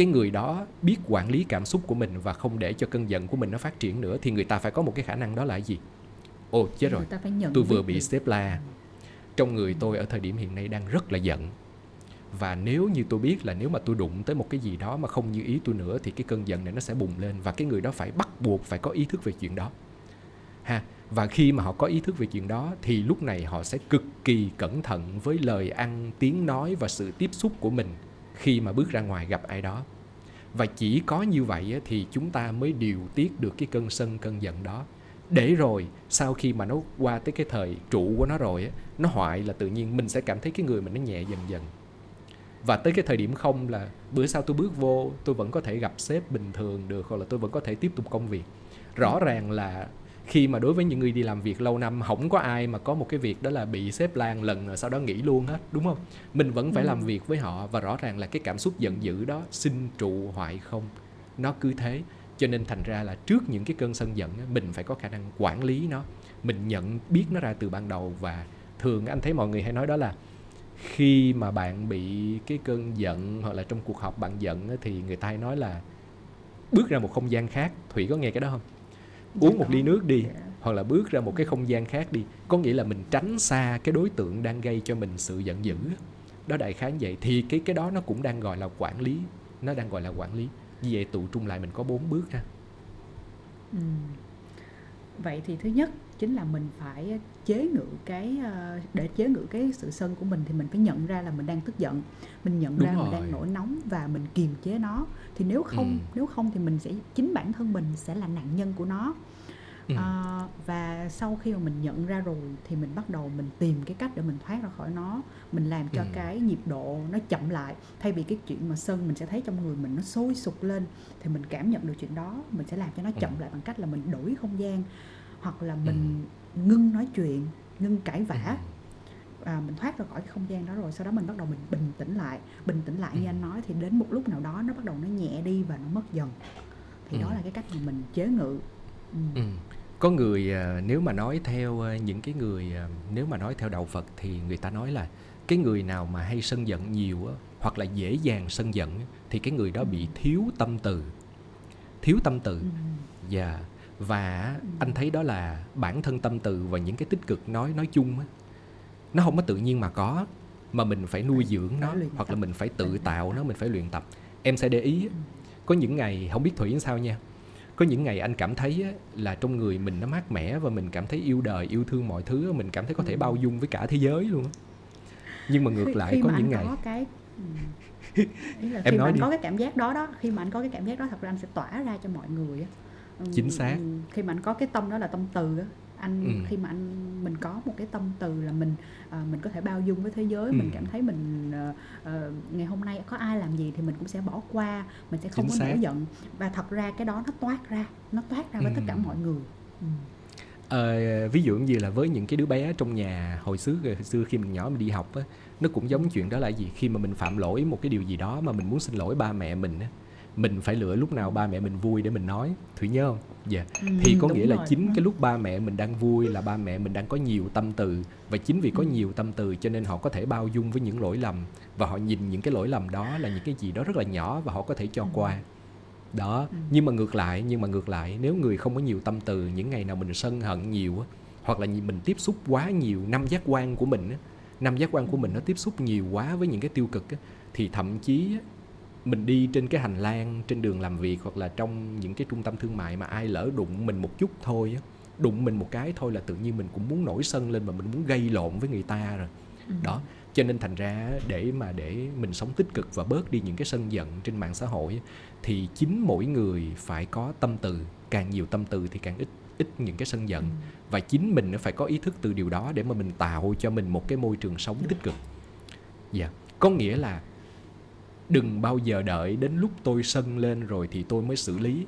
cái 0.00 0.06
người 0.06 0.30
đó 0.30 0.66
biết 0.82 0.96
quản 1.08 1.30
lý 1.30 1.44
cảm 1.44 1.64
xúc 1.64 1.82
của 1.86 1.94
mình 1.94 2.20
và 2.22 2.32
không 2.32 2.58
để 2.58 2.72
cho 2.72 2.86
cơn 2.90 3.10
giận 3.10 3.26
của 3.26 3.36
mình 3.36 3.50
nó 3.50 3.58
phát 3.58 3.80
triển 3.80 4.00
nữa 4.00 4.16
thì 4.22 4.30
người 4.30 4.44
ta 4.44 4.58
phải 4.58 4.72
có 4.72 4.82
một 4.82 4.92
cái 4.94 5.04
khả 5.04 5.14
năng 5.14 5.34
đó 5.34 5.44
là 5.44 5.56
gì? 5.56 5.78
Ồ 6.50 6.68
chết 6.78 6.92
rồi. 6.92 7.06
Người 7.24 7.50
tôi 7.54 7.64
vừa 7.64 7.82
bị 7.82 7.94
được. 7.94 8.00
sếp 8.00 8.26
la. 8.26 8.60
Trong 9.36 9.54
người 9.54 9.76
tôi 9.80 9.96
ở 9.96 10.04
thời 10.04 10.20
điểm 10.20 10.36
hiện 10.36 10.54
nay 10.54 10.68
đang 10.68 10.88
rất 10.88 11.12
là 11.12 11.18
giận. 11.18 11.48
Và 12.38 12.54
nếu 12.54 12.88
như 12.88 13.04
tôi 13.08 13.20
biết 13.20 13.46
là 13.46 13.54
nếu 13.54 13.68
mà 13.68 13.78
tôi 13.78 13.96
đụng 13.96 14.22
tới 14.22 14.36
một 14.36 14.50
cái 14.50 14.60
gì 14.60 14.76
đó 14.76 14.96
mà 14.96 15.08
không 15.08 15.32
như 15.32 15.42
ý 15.42 15.60
tôi 15.64 15.74
nữa 15.74 15.98
thì 16.02 16.10
cái 16.10 16.24
cơn 16.28 16.48
giận 16.48 16.64
này 16.64 16.72
nó 16.72 16.80
sẽ 16.80 16.94
bùng 16.94 17.12
lên 17.18 17.40
và 17.40 17.52
cái 17.52 17.66
người 17.66 17.80
đó 17.80 17.90
phải 17.90 18.10
bắt 18.10 18.40
buộc 18.40 18.64
phải 18.64 18.78
có 18.78 18.90
ý 18.90 19.04
thức 19.04 19.24
về 19.24 19.32
chuyện 19.32 19.54
đó. 19.54 19.70
Ha 20.62 20.82
và 21.10 21.26
khi 21.26 21.52
mà 21.52 21.62
họ 21.62 21.72
có 21.72 21.86
ý 21.86 22.00
thức 22.00 22.18
về 22.18 22.26
chuyện 22.26 22.48
đó 22.48 22.74
thì 22.82 23.02
lúc 23.02 23.22
này 23.22 23.44
họ 23.44 23.62
sẽ 23.62 23.78
cực 23.90 24.04
kỳ 24.24 24.50
cẩn 24.56 24.82
thận 24.82 25.18
với 25.18 25.38
lời 25.38 25.70
ăn 25.70 26.10
tiếng 26.18 26.46
nói 26.46 26.74
và 26.74 26.88
sự 26.88 27.10
tiếp 27.18 27.30
xúc 27.32 27.52
của 27.60 27.70
mình 27.70 27.86
khi 28.40 28.60
mà 28.60 28.72
bước 28.72 28.90
ra 28.90 29.00
ngoài 29.00 29.26
gặp 29.26 29.42
ai 29.42 29.62
đó. 29.62 29.82
Và 30.54 30.66
chỉ 30.66 31.02
có 31.06 31.22
như 31.22 31.44
vậy 31.44 31.80
thì 31.84 32.06
chúng 32.10 32.30
ta 32.30 32.52
mới 32.52 32.72
điều 32.72 33.00
tiết 33.14 33.40
được 33.40 33.54
cái 33.58 33.68
cơn 33.70 33.90
sân, 33.90 34.18
cơn 34.18 34.42
giận 34.42 34.62
đó. 34.62 34.84
Để 35.30 35.54
rồi, 35.54 35.86
sau 36.08 36.34
khi 36.34 36.52
mà 36.52 36.64
nó 36.64 36.76
qua 36.98 37.18
tới 37.18 37.32
cái 37.32 37.46
thời 37.50 37.76
trụ 37.90 38.14
của 38.18 38.26
nó 38.26 38.38
rồi 38.38 38.70
nó 38.98 39.08
hoại 39.08 39.42
là 39.42 39.52
tự 39.52 39.66
nhiên 39.66 39.96
mình 39.96 40.08
sẽ 40.08 40.20
cảm 40.20 40.40
thấy 40.40 40.52
cái 40.52 40.66
người 40.66 40.82
mình 40.82 40.94
nó 40.94 41.00
nhẹ 41.00 41.22
dần 41.22 41.38
dần. 41.48 41.62
Và 42.64 42.76
tới 42.76 42.92
cái 42.92 43.04
thời 43.06 43.16
điểm 43.16 43.34
không 43.34 43.68
là 43.68 43.88
bữa 44.12 44.26
sau 44.26 44.42
tôi 44.42 44.56
bước 44.56 44.76
vô, 44.76 45.12
tôi 45.24 45.34
vẫn 45.34 45.50
có 45.50 45.60
thể 45.60 45.76
gặp 45.76 45.92
sếp 45.96 46.30
bình 46.30 46.52
thường 46.52 46.88
được, 46.88 47.06
hoặc 47.08 47.16
là 47.16 47.26
tôi 47.28 47.38
vẫn 47.38 47.50
có 47.50 47.60
thể 47.60 47.74
tiếp 47.74 47.92
tục 47.96 48.10
công 48.10 48.28
việc. 48.28 48.44
Rõ 48.94 49.20
ràng 49.20 49.50
là 49.50 49.88
khi 50.30 50.48
mà 50.48 50.58
đối 50.58 50.72
với 50.72 50.84
những 50.84 50.98
người 50.98 51.12
đi 51.12 51.22
làm 51.22 51.42
việc 51.42 51.60
lâu 51.60 51.78
năm 51.78 52.00
không 52.06 52.28
có 52.28 52.38
ai 52.38 52.66
mà 52.66 52.78
có 52.78 52.94
một 52.94 53.08
cái 53.08 53.18
việc 53.20 53.42
đó 53.42 53.50
là 53.50 53.64
bị 53.64 53.92
sếp 53.92 54.16
lan 54.16 54.42
lần 54.42 54.66
rồi 54.66 54.76
sau 54.76 54.90
đó 54.90 54.98
nghỉ 54.98 55.14
luôn 55.14 55.46
hết 55.46 55.58
đúng 55.72 55.84
không? 55.84 55.96
Mình 56.34 56.50
vẫn 56.50 56.72
phải 56.72 56.82
Ừ. 56.82 56.86
làm 56.86 57.00
việc 57.00 57.26
với 57.26 57.38
họ 57.38 57.66
và 57.66 57.80
rõ 57.80 57.96
ràng 57.96 58.18
là 58.18 58.26
cái 58.26 58.40
cảm 58.44 58.58
xúc 58.58 58.78
giận 58.78 59.02
dữ 59.02 59.24
đó 59.24 59.42
sinh 59.50 59.88
trụ 59.98 60.30
hoại 60.34 60.58
không. 60.58 60.82
Nó 61.38 61.54
cứ 61.60 61.72
thế. 61.76 62.02
Cho 62.38 62.46
nên 62.46 62.64
thành 62.64 62.82
ra 62.84 63.02
là 63.02 63.14
trước 63.26 63.48
những 63.48 63.64
cái 63.64 63.74
cơn 63.78 63.94
sân 63.94 64.16
giận 64.16 64.30
mình 64.52 64.72
phải 64.72 64.84
có 64.84 64.94
khả 64.94 65.08
năng 65.08 65.30
quản 65.38 65.64
lý 65.64 65.86
nó. 65.86 66.02
Mình 66.42 66.68
nhận 66.68 66.98
biết 67.08 67.24
nó 67.30 67.40
ra 67.40 67.52
từ 67.58 67.68
ban 67.68 67.88
đầu 67.88 68.14
và 68.20 68.44
thường 68.78 69.06
anh 69.06 69.20
thấy 69.20 69.32
mọi 69.32 69.48
người 69.48 69.62
hay 69.62 69.72
nói 69.72 69.86
đó 69.86 69.96
là 69.96 70.14
khi 70.76 71.32
mà 71.32 71.50
bạn 71.50 71.88
bị 71.88 72.38
cái 72.46 72.58
cơn 72.64 72.98
giận 72.98 73.42
hoặc 73.42 73.52
là 73.52 73.62
trong 73.62 73.80
cuộc 73.84 73.98
họp 73.98 74.18
bạn 74.18 74.32
giận 74.38 74.76
thì 74.80 75.02
người 75.06 75.16
ta 75.16 75.28
hay 75.28 75.38
nói 75.38 75.56
là 75.56 75.80
bước 76.72 76.88
ra 76.88 76.98
một 76.98 77.12
không 77.12 77.30
gian 77.30 77.48
khác. 77.48 77.72
Thủy 77.94 78.06
có 78.10 78.16
nghe 78.16 78.30
cái 78.30 78.40
đó 78.40 78.48
không 78.50 78.60
uống 79.40 79.58
một 79.58 79.66
ly 79.70 79.82
nước 79.82 80.04
đi 80.04 80.22
Dạ. 80.22 80.40
hoặc 80.60 80.72
là 80.72 80.82
bước 80.82 81.10
ra 81.10 81.20
một 81.20 81.32
cái 81.36 81.46
không 81.46 81.68
gian 81.68 81.84
khác 81.86 82.12
đi. 82.12 82.24
Có 82.48 82.58
nghĩa 82.58 82.72
là 82.72 82.84
mình 82.84 83.04
tránh 83.10 83.38
xa 83.38 83.78
cái 83.84 83.92
đối 83.92 84.10
tượng 84.10 84.42
đang 84.42 84.60
gây 84.60 84.80
cho 84.84 84.94
mình 84.94 85.18
sự 85.18 85.38
giận 85.38 85.64
dữ. 85.64 85.76
Đó 86.46 86.56
đại 86.56 86.72
khái 86.72 86.92
vậy. 87.00 87.16
Thì 87.20 87.42
cái 87.42 87.60
cái 87.64 87.74
đó 87.74 87.90
nó 87.90 88.00
cũng 88.00 88.22
đang 88.22 88.40
gọi 88.40 88.56
là 88.56 88.68
quản 88.78 89.00
lý. 89.00 89.18
Nó 89.62 89.74
đang 89.74 89.88
gọi 89.88 90.00
là 90.00 90.08
quản 90.08 90.34
lý. 90.34 90.48
Như 90.82 90.88
vậy 90.92 91.04
tụ 91.04 91.26
trung 91.26 91.46
lại 91.46 91.58
mình 91.60 91.70
có 91.72 91.82
bốn 91.82 92.10
bước 92.10 92.30
ha. 92.32 92.44
Ừ. 93.72 93.78
Vậy 95.22 95.42
thì 95.46 95.56
thứ 95.56 95.68
nhất 95.70 95.90
chính 96.18 96.34
là 96.34 96.44
mình 96.44 96.68
phải 96.78 97.20
chế 97.44 97.66
ngự 97.74 97.84
cái 98.04 98.38
ờ, 98.44 98.80
để 98.94 99.08
chế 99.16 99.28
ngự 99.28 99.46
cái 99.50 99.72
sự 99.72 99.90
sân 99.90 100.14
của 100.16 100.24
mình 100.24 100.40
thì 100.46 100.54
mình 100.54 100.68
phải 100.68 100.78
nhận 100.80 101.06
ra 101.06 101.22
là 101.22 101.30
mình 101.30 101.46
đang 101.46 101.60
tức 101.60 101.78
giận, 101.78 102.02
mình 102.44 102.60
nhận 102.60 102.76
Đúng 102.78 102.86
ra 102.86 102.92
mình 102.92 103.02
rồi. 103.04 103.12
đang 103.12 103.32
nổi 103.32 103.46
nóng 103.48 103.78
và 103.84 104.06
mình 104.06 104.22
kiềm 104.34 104.48
chế 104.62 104.78
nó. 104.78 105.06
Thì 105.34 105.44
nếu 105.48 105.62
không 105.62 105.98
Ừ. 105.98 106.04
nếu 106.14 106.26
không 106.26 106.50
thì 106.54 106.60
mình 106.60 106.78
sẽ 106.78 106.90
chính 107.14 107.34
bản 107.34 107.52
thân 107.52 107.72
mình 107.72 107.84
sẽ 107.96 108.14
là 108.14 108.26
nạn 108.26 108.46
nhân 108.56 108.72
của 108.76 108.84
nó. 108.84 109.14
Ừ. 109.90 109.96
Ờ, 109.96 110.48
và 110.66 111.08
sau 111.08 111.38
khi 111.42 111.52
mà 111.52 111.58
mình 111.58 111.82
nhận 111.82 112.06
ra 112.06 112.20
rồi 112.20 112.36
thì 112.68 112.76
mình 112.76 112.90
bắt 112.94 113.10
đầu 113.10 113.30
mình 113.36 113.46
tìm 113.58 113.82
cái 113.86 113.94
cách 113.98 114.10
để 114.14 114.22
mình 114.22 114.36
thoát 114.46 114.62
ra 114.62 114.68
khỏi 114.76 114.90
nó 114.90 115.22
mình 115.52 115.64
làm 115.64 115.88
cho 115.88 116.02
Ừ. 116.02 116.08
cái 116.12 116.40
nhịp 116.40 116.58
độ 116.66 116.98
nó 117.10 117.18
chậm 117.28 117.48
lại 117.50 117.74
thay 118.00 118.12
vì 118.12 118.22
cái 118.22 118.38
chuyện 118.46 118.68
mà 118.68 118.76
sân 118.76 119.06
mình 119.06 119.16
sẽ 119.16 119.26
thấy 119.26 119.42
trong 119.46 119.62
người 119.62 119.76
mình 119.76 119.96
nó 119.96 120.02
sôi 120.02 120.34
sục 120.34 120.62
lên 120.62 120.86
thì 121.20 121.30
mình 121.30 121.46
cảm 121.46 121.70
nhận 121.70 121.86
được 121.86 121.94
chuyện 121.98 122.14
đó 122.14 122.42
mình 122.50 122.66
sẽ 122.66 122.76
làm 122.76 122.88
cho 122.96 123.02
nó 123.02 123.10
chậm 123.10 123.30
Ừ. 123.30 123.40
lại 123.40 123.50
bằng 123.52 123.60
cách 123.60 123.78
là 123.80 123.86
mình 123.86 124.10
đổi 124.10 124.34
không 124.40 124.58
gian 124.58 124.82
hoặc 125.40 125.62
là 125.62 125.74
mình 125.74 126.24
ngưng 126.54 126.92
nói 126.92 127.08
chuyện 127.14 127.46
ngưng 127.78 128.00
cãi 128.00 128.24
vã 128.24 128.58
à, 129.44 129.60
mình 129.66 129.76
thoát 129.76 129.98
ra 129.98 130.04
khỏi 130.10 130.20
cái 130.20 130.28
không 130.28 130.44
gian 130.48 130.66
đó 130.66 130.74
rồi 130.74 130.92
sau 130.92 131.04
đó 131.04 131.10
mình 131.10 131.26
bắt 131.26 131.36
đầu 131.36 131.46
mình 131.46 131.58
bình 131.70 131.92
tĩnh 131.98 132.14
lại 132.14 132.38
bình 132.66 132.82
tĩnh 132.84 132.98
lại 132.98 133.10
như 133.14 133.24
Ừ. 133.24 133.28
anh 133.28 133.40
nói 133.40 133.62
thì 133.68 133.74
đến 133.74 133.98
một 133.98 134.06
lúc 134.10 134.28
nào 134.28 134.40
đó 134.40 134.62
nó 134.64 134.74
bắt 134.74 134.84
đầu 134.84 134.96
nó 135.02 135.08
nhẹ 135.08 135.42
đi 135.42 135.62
và 135.62 135.76
nó 135.76 135.88
mất 135.92 136.12
dần 136.12 136.30
thì 137.10 137.18
đó 137.18 137.28
Ừ. 137.28 137.34
là 137.34 137.40
cái 137.42 137.52
cách 137.52 137.64
mà 137.74 137.80
mình 137.84 138.02
chế 138.14 138.26
ngự 138.28 138.58
ừ. 139.12 139.18
Ừ. 139.34 139.42
Có 140.00 140.10
người 140.10 140.52
à, 140.52 140.80
nếu 140.86 141.00
mà 141.00 141.12
nói 141.12 141.40
theo 141.44 141.80
à, 141.80 141.96
những 141.96 142.20
cái 142.20 142.34
người 142.38 142.76
à, 142.76 142.88
nếu 143.14 143.26
mà 143.26 143.36
nói 143.36 143.54
theo 143.58 143.68
đạo 143.68 143.84
Phật 143.84 144.06
thì 144.16 144.40
người 144.48 144.56
ta 144.56 144.70
nói 144.70 144.92
là 144.92 145.08
cái 145.48 145.58
người 145.58 145.82
nào 145.82 146.06
mà 146.06 146.22
hay 146.22 146.42
sân 146.42 146.68
giận 146.68 146.92
nhiều 146.92 147.18
hoặc 147.60 147.78
là 147.78 147.84
dễ 147.84 148.12
dàng 148.12 148.48
sân 148.48 148.74
giận 148.74 148.90
thì 149.30 149.38
cái 149.38 149.52
người 149.52 149.70
đó 149.70 149.84
bị 149.84 150.08
thiếu 150.14 150.44
tâm 150.58 150.78
từ. 150.78 151.04
Thiếu 152.02 152.18
tâm 152.24 152.40
từ. 152.40 152.58
Ừ. 152.58 152.66
Dạ. 153.28 153.60
Và 153.98 154.56
Ừ. 154.62 154.68
anh 154.78 154.92
thấy 154.92 155.10
đó 155.10 155.22
là 155.22 155.64
bản 155.74 156.02
thân 156.02 156.20
tâm 156.20 156.38
từ 156.38 156.66
và 156.70 156.78
những 156.78 156.96
cái 156.96 157.06
tích 157.10 157.26
cực 157.26 157.48
nói 157.48 157.72
nói 157.76 157.88
chung 157.92 158.18
nó 159.14 159.22
không 159.22 159.36
có 159.36 159.42
tự 159.42 159.56
nhiên 159.56 159.80
mà 159.80 159.88
có 159.88 160.26
mà 160.72 160.84
mình 160.84 161.06
phải 161.06 161.22
nuôi 161.22 161.44
dưỡng 161.44 161.72
nó 161.80 161.94
hoặc 162.16 162.30
là 162.30 162.36
mình 162.36 162.52
phải 162.52 162.68
tự 162.68 162.98
tạo 162.98 163.32
nó 163.32 163.42
mình 163.42 163.56
phải 163.56 163.68
luyện 163.68 163.90
tập. 163.90 164.04
Em 164.42 164.56
sẽ 164.56 164.68
để 164.68 164.80
ý 164.80 165.08
có 165.66 165.74
những 165.74 165.96
ngày 165.96 166.30
không 166.32 166.42
biết 166.42 166.52
Thủy 166.56 166.80
sao 166.80 166.98
nha 166.98 167.18
có 167.80 167.86
những 167.86 168.04
ngày 168.04 168.20
anh 168.20 168.34
cảm 168.34 168.54
thấy 168.54 168.82
á, 168.82 168.90
là 169.16 169.34
trong 169.34 169.56
người 169.56 169.78
mình 169.78 170.00
nó 170.00 170.06
mát 170.06 170.32
mẻ 170.32 170.58
và 170.58 170.70
mình 170.70 170.90
cảm 170.90 171.06
thấy 171.06 171.18
yêu 171.18 171.40
đời 171.40 171.66
yêu 171.66 171.84
thương 171.84 172.08
mọi 172.08 172.22
thứ 172.22 172.52
mình 172.52 172.70
cảm 172.70 172.86
thấy 172.86 172.94
có 172.94 173.02
thể 173.04 173.12
Ừ. 173.12 173.18
bao 173.18 173.36
dung 173.36 173.58
với 173.58 173.68
cả 173.68 173.86
thế 173.86 173.96
giới 173.96 174.24
luôn 174.24 174.44
á. 174.44 174.50
nhưng 175.48 175.64
mà 175.64 175.70
ngược 175.70 175.84
khi, 175.86 175.94
lại 175.94 176.12
khi 176.12 176.20
có 176.22 176.28
mà 176.28 176.38
những 176.38 176.50
ngày 176.50 176.64
có 176.68 176.76
cái 176.84 177.06
ừ. 177.36 177.44
Là 178.62 178.80
Em 178.84 178.84
khi 178.84 178.90
mà 178.90 178.96
nói 178.98 179.08
anh 179.08 179.14
đi. 179.14 179.20
có 179.20 179.30
cái 179.30 179.38
cảm 179.42 179.56
giác 179.56 179.76
đó 179.76 179.92
đó 179.92 180.08
khi 180.20 180.30
mà 180.30 180.42
anh 180.42 180.50
có 180.50 180.60
cái 180.60 180.70
cảm 180.72 180.84
giác 180.84 180.98
đó 180.98 181.06
thật 181.10 181.20
ra 181.20 181.28
anh 181.30 181.38
sẽ 181.38 181.48
tỏa 181.54 181.82
ra 181.82 181.96
cho 182.02 182.08
mọi 182.14 182.28
người 182.28 182.60
á 182.60 182.66
Ừ, 183.18 183.24
Chính 183.32 183.50
xác. 183.50 183.76
ừ, 183.78 183.98
khi 184.10 184.22
mà 184.22 184.32
anh 184.32 184.40
có 184.40 184.54
cái 184.54 184.68
tâm 184.72 184.90
đó 184.90 184.98
là 184.98 185.06
tâm 185.06 185.20
từ 185.34 185.58
á 185.58 185.64
anh 186.00 186.24
Ừ. 186.24 186.30
khi 186.48 186.56
mà 186.56 186.68
anh 186.68 187.24
mình 187.24 187.36
có 187.36 187.60
một 187.64 187.74
cái 187.76 187.86
tâm 187.90 188.02
từ 188.18 188.42
là 188.42 188.52
mình 188.52 188.74
à, 189.10 189.24
mình 189.30 189.40
có 189.40 189.50
thể 189.50 189.60
bao 189.60 189.80
dung 189.80 190.02
với 190.02 190.12
thế 190.12 190.22
giới 190.22 190.52
mình 190.52 190.70
Ừ. 190.70 190.74
cảm 190.74 190.86
thấy 190.86 191.02
mình 191.02 191.50
ờ, 191.52 191.72
ờ, 192.04 192.32
ngày 192.52 192.66
hôm 192.66 192.80
nay 192.80 193.02
có 193.06 193.16
ai 193.16 193.38
làm 193.38 193.56
gì 193.56 193.72
thì 193.76 193.82
mình 193.82 193.94
cũng 193.98 194.08
sẽ 194.08 194.20
bỏ 194.20 194.40
qua 194.52 194.84
mình 195.10 195.20
sẽ 195.20 195.28
không 195.28 195.46
Chính 195.48 195.58
có 195.58 195.64
nổi 195.66 195.78
giận 195.80 196.06
và 196.38 196.48
thật 196.48 196.70
ra 196.70 196.90
cái 196.98 197.04
đó 197.04 197.22
nó 197.26 197.32
toát 197.40 197.68
ra 197.70 197.86
nó 198.12 198.22
toát 198.28 198.52
ra 198.52 198.60
với 198.60 198.72
tất 198.76 198.82
cả 198.86 198.94
Ừ. 198.94 199.00
mọi 199.04 199.16
người 199.16 199.40
ừ. 199.80 199.86
Ờ, 200.68 201.28
ví 201.28 201.42
dụ 201.42 201.56
như 201.56 201.78
là 201.78 201.90
với 201.90 202.08
những 202.08 202.26
cái 202.26 202.36
đứa 202.36 202.46
bé 202.46 202.72
trong 202.72 202.94
nhà 202.94 203.40
hồi 203.42 203.58
xưa 203.58 203.74
hồi 203.84 203.96
xưa 204.02 204.24
khi 204.24 204.38
mình 204.38 204.52
nhỏ 204.52 204.68
mình 204.68 204.78
đi 204.78 204.90
học 204.90 205.14
á 205.14 205.22
nó 205.60 205.68
cũng 205.72 205.90
giống 205.90 206.08
chuyện 206.08 206.28
đó 206.30 206.38
là 206.38 206.48
gì 206.48 206.70
khi 206.74 206.88
mà 206.88 206.98
mình 206.98 207.14
phạm 207.14 207.36
lỗi 207.36 207.64
một 207.64 207.78
cái 207.82 207.90
điều 207.90 208.02
gì 208.02 208.16
đó 208.16 208.40
mà 208.40 208.52
mình 208.52 208.70
muốn 208.70 208.80
xin 208.80 208.94
lỗi 208.94 209.14
ba 209.14 209.32
mẹ 209.32 209.54
mình 209.54 209.80
á 209.80 209.86
mình 210.40 210.60
phải 210.60 210.74
lựa 210.76 210.94
lúc 210.94 211.12
nào 211.12 211.30
ba 211.30 211.46
mẹ 211.46 211.60
mình 211.60 211.76
vui 211.78 212.02
để 212.02 212.10
mình 212.10 212.26
nói. 212.26 212.54
Thủy 212.76 212.88
nhớ 212.88 213.08
không? 213.08 213.18
Dạ. 213.46 213.64
Ừ, 213.80 213.86
thì 214.02 214.16
có 214.20 214.28
nghĩa 214.28 214.46
là 214.46 214.56
rồi, 214.56 214.64
chính 214.68 214.86
đúng 214.86 214.94
cái 214.94 215.04
lúc 215.04 215.20
ba 215.20 215.36
mẹ 215.36 215.58
mình 215.58 215.76
đang 215.76 215.94
vui 215.94 216.28
là 216.28 216.40
ba 216.40 216.56
mẹ 216.56 216.78
mình 216.78 216.92
đang 216.92 217.06
có 217.06 217.16
nhiều 217.16 217.44
tâm 217.54 217.72
từ. 217.72 218.02
Và 218.30 218.36
chính 218.38 218.60
vì 218.60 218.70
có 218.70 218.82
Ừ. 218.82 218.88
nhiều 218.88 219.12
tâm 219.12 219.32
từ 219.32 219.56
cho 219.56 219.70
nên 219.70 219.84
họ 219.84 219.96
có 219.96 220.10
thể 220.10 220.26
bao 220.26 220.48
dung 220.48 220.70
với 220.70 220.80
những 220.80 221.00
lỗi 221.00 221.16
lầm. 221.18 221.36
Và 221.76 221.86
họ 221.86 221.96
nhìn 221.96 222.30
những 222.30 222.40
cái 222.40 222.54
lỗi 222.54 222.68
lầm 222.68 222.88
đó 222.90 223.18
là 223.18 223.28
những 223.28 223.44
cái 223.44 223.54
gì 223.58 223.72
đó 223.72 223.84
rất 223.84 223.96
là 223.96 224.02
nhỏ 224.02 224.40
và 224.40 224.52
họ 224.52 224.62
có 224.62 224.74
thể 224.74 224.86
cho 224.86 225.02
Ừ. 225.02 225.08
qua. 225.14 225.38
Đó 226.12 226.46
Ừ. 226.50 226.56
nhưng 226.70 226.84
mà 226.84 226.92
ngược 226.92 227.14
lại 227.14 227.44
nhưng 227.48 227.60
mà 227.60 227.68
ngược 227.68 227.88
lại 227.88 228.18
nếu 228.20 228.34
người 228.34 228.56
không 228.56 228.74
có 228.74 228.80
nhiều 228.80 229.00
tâm 229.00 229.20
từ 229.20 229.48
những 229.48 229.70
ngày 229.70 229.84
nào 229.84 229.96
mình 229.96 230.14
sân 230.14 230.40
hận 230.40 230.70
nhiều 230.70 231.04
hoặc 231.42 231.60
là 231.60 231.66
mình 231.66 232.00
tiếp 232.04 232.14
xúc 232.18 232.36
quá 232.48 232.70
nhiều 232.70 233.00
năm 233.08 233.26
giác 233.26 233.42
quan 233.46 233.76
của 233.76 233.86
mình 233.86 234.10
năm 234.60 234.76
giác 234.76 234.88
quan 234.92 235.06
của 235.06 235.16
mình 235.16 235.30
nó 235.34 235.40
tiếp 235.40 235.58
xúc 235.58 235.80
nhiều 235.80 236.06
quá 236.12 236.36
với 236.36 236.48
những 236.48 236.60
cái 236.60 236.68
tiêu 236.68 236.86
cực 236.86 237.04
thì 237.54 237.68
thậm 237.72 237.98
chí 237.98 238.36
mình 239.04 239.26
đi 239.26 239.48
trên 239.52 239.68
cái 239.68 239.80
hành 239.80 239.96
lang 239.98 240.42
trên 240.46 240.62
đường 240.62 240.80
làm 240.80 240.98
việc 240.98 241.18
hoặc 241.22 241.36
là 241.36 241.48
trong 241.48 242.00
những 242.00 242.14
cái 242.14 242.26
trung 242.30 242.42
tâm 242.42 242.56
thương 242.56 242.76
mại 242.76 242.96
mà 242.96 243.06
ai 243.06 243.28
lỡ 243.28 243.50
đụng 243.56 243.86
mình 243.86 244.02
một 244.02 244.18
chút 244.18 244.30
thôi 244.42 244.72
á 244.76 244.82
đụng 245.18 245.44
mình 245.44 245.56
một 245.56 245.68
cái 245.70 245.92
thôi 245.96 246.12
là 246.12 246.20
tự 246.20 246.34
nhiên 246.34 246.56
mình 246.56 246.66
cũng 246.72 246.88
muốn 246.88 247.04
nổi 247.04 247.22
sân 247.22 247.50
lên 247.50 247.66
mà 247.66 247.72
mình 247.72 247.90
muốn 247.92 248.06
gây 248.06 248.30
lộn 248.30 248.58
với 248.58 248.68
người 248.68 248.82
ta 248.82 249.16
rồi 249.16 249.28
Ừ. 249.68 249.74
đó 249.82 250.00
cho 250.34 250.42
nên 250.42 250.58
thành 250.58 250.74
ra 250.74 251.10
để 251.28 251.52
mà 251.52 251.72
để 251.72 252.08
mình 252.20 252.32
sống 252.32 252.52
tích 252.56 252.66
cực 252.74 252.94
và 252.94 253.04
bớt 253.04 253.30
đi 253.30 253.40
những 253.44 253.56
cái 253.56 253.64
sân 253.66 253.92
giận 253.92 254.08
trên 254.24 254.36
mạng 254.36 254.54
xã 254.54 254.66
hội 254.66 255.00
thì 255.42 255.68
chính 255.74 256.00
mỗi 256.00 256.26
người 256.26 256.72
phải 256.76 257.06
có 257.06 257.32
tâm 257.40 257.56
từ 257.62 257.80
càng 258.10 258.30
nhiều 258.30 258.46
tâm 258.46 258.64
từ 258.64 258.86
thì 258.90 258.98
càng 258.98 259.18
ít 259.18 259.28
ít 259.58 259.66
những 259.78 259.96
cái 259.96 260.06
sân 260.06 260.28
giận 260.28 260.44
Ừ. 260.44 260.50
và 260.90 261.00
chính 261.00 261.34
mình 261.34 261.52
phải 261.58 261.72
có 261.72 261.84
ý 261.84 261.98
thức 261.98 262.14
từ 262.22 262.32
điều 262.32 262.48
đó 262.50 262.72
để 262.74 262.82
mà 262.82 262.94
mình 262.94 263.10
tạo 263.18 263.54
cho 263.58 263.70
mình 263.70 263.88
một 263.88 264.08
cái 264.08 264.18
môi 264.18 264.36
trường 264.36 264.58
sống 264.58 264.76
tích 264.88 265.02
cực 265.02 265.14
dạ 266.12 266.30
có 266.58 266.70
nghĩa 266.70 266.96
là 266.96 267.20
đừng 268.30 268.62
bao 268.62 268.78
giờ 268.78 269.02
đợi 269.02 269.36
đến 269.36 269.56
lúc 269.56 269.70
tôi 269.82 270.02
sân 270.02 270.38
lên 270.38 270.66
rồi 270.66 270.88
thì 270.90 271.02
tôi 271.02 271.22
mới 271.22 271.36
xử 271.36 271.58
lý. 271.58 271.86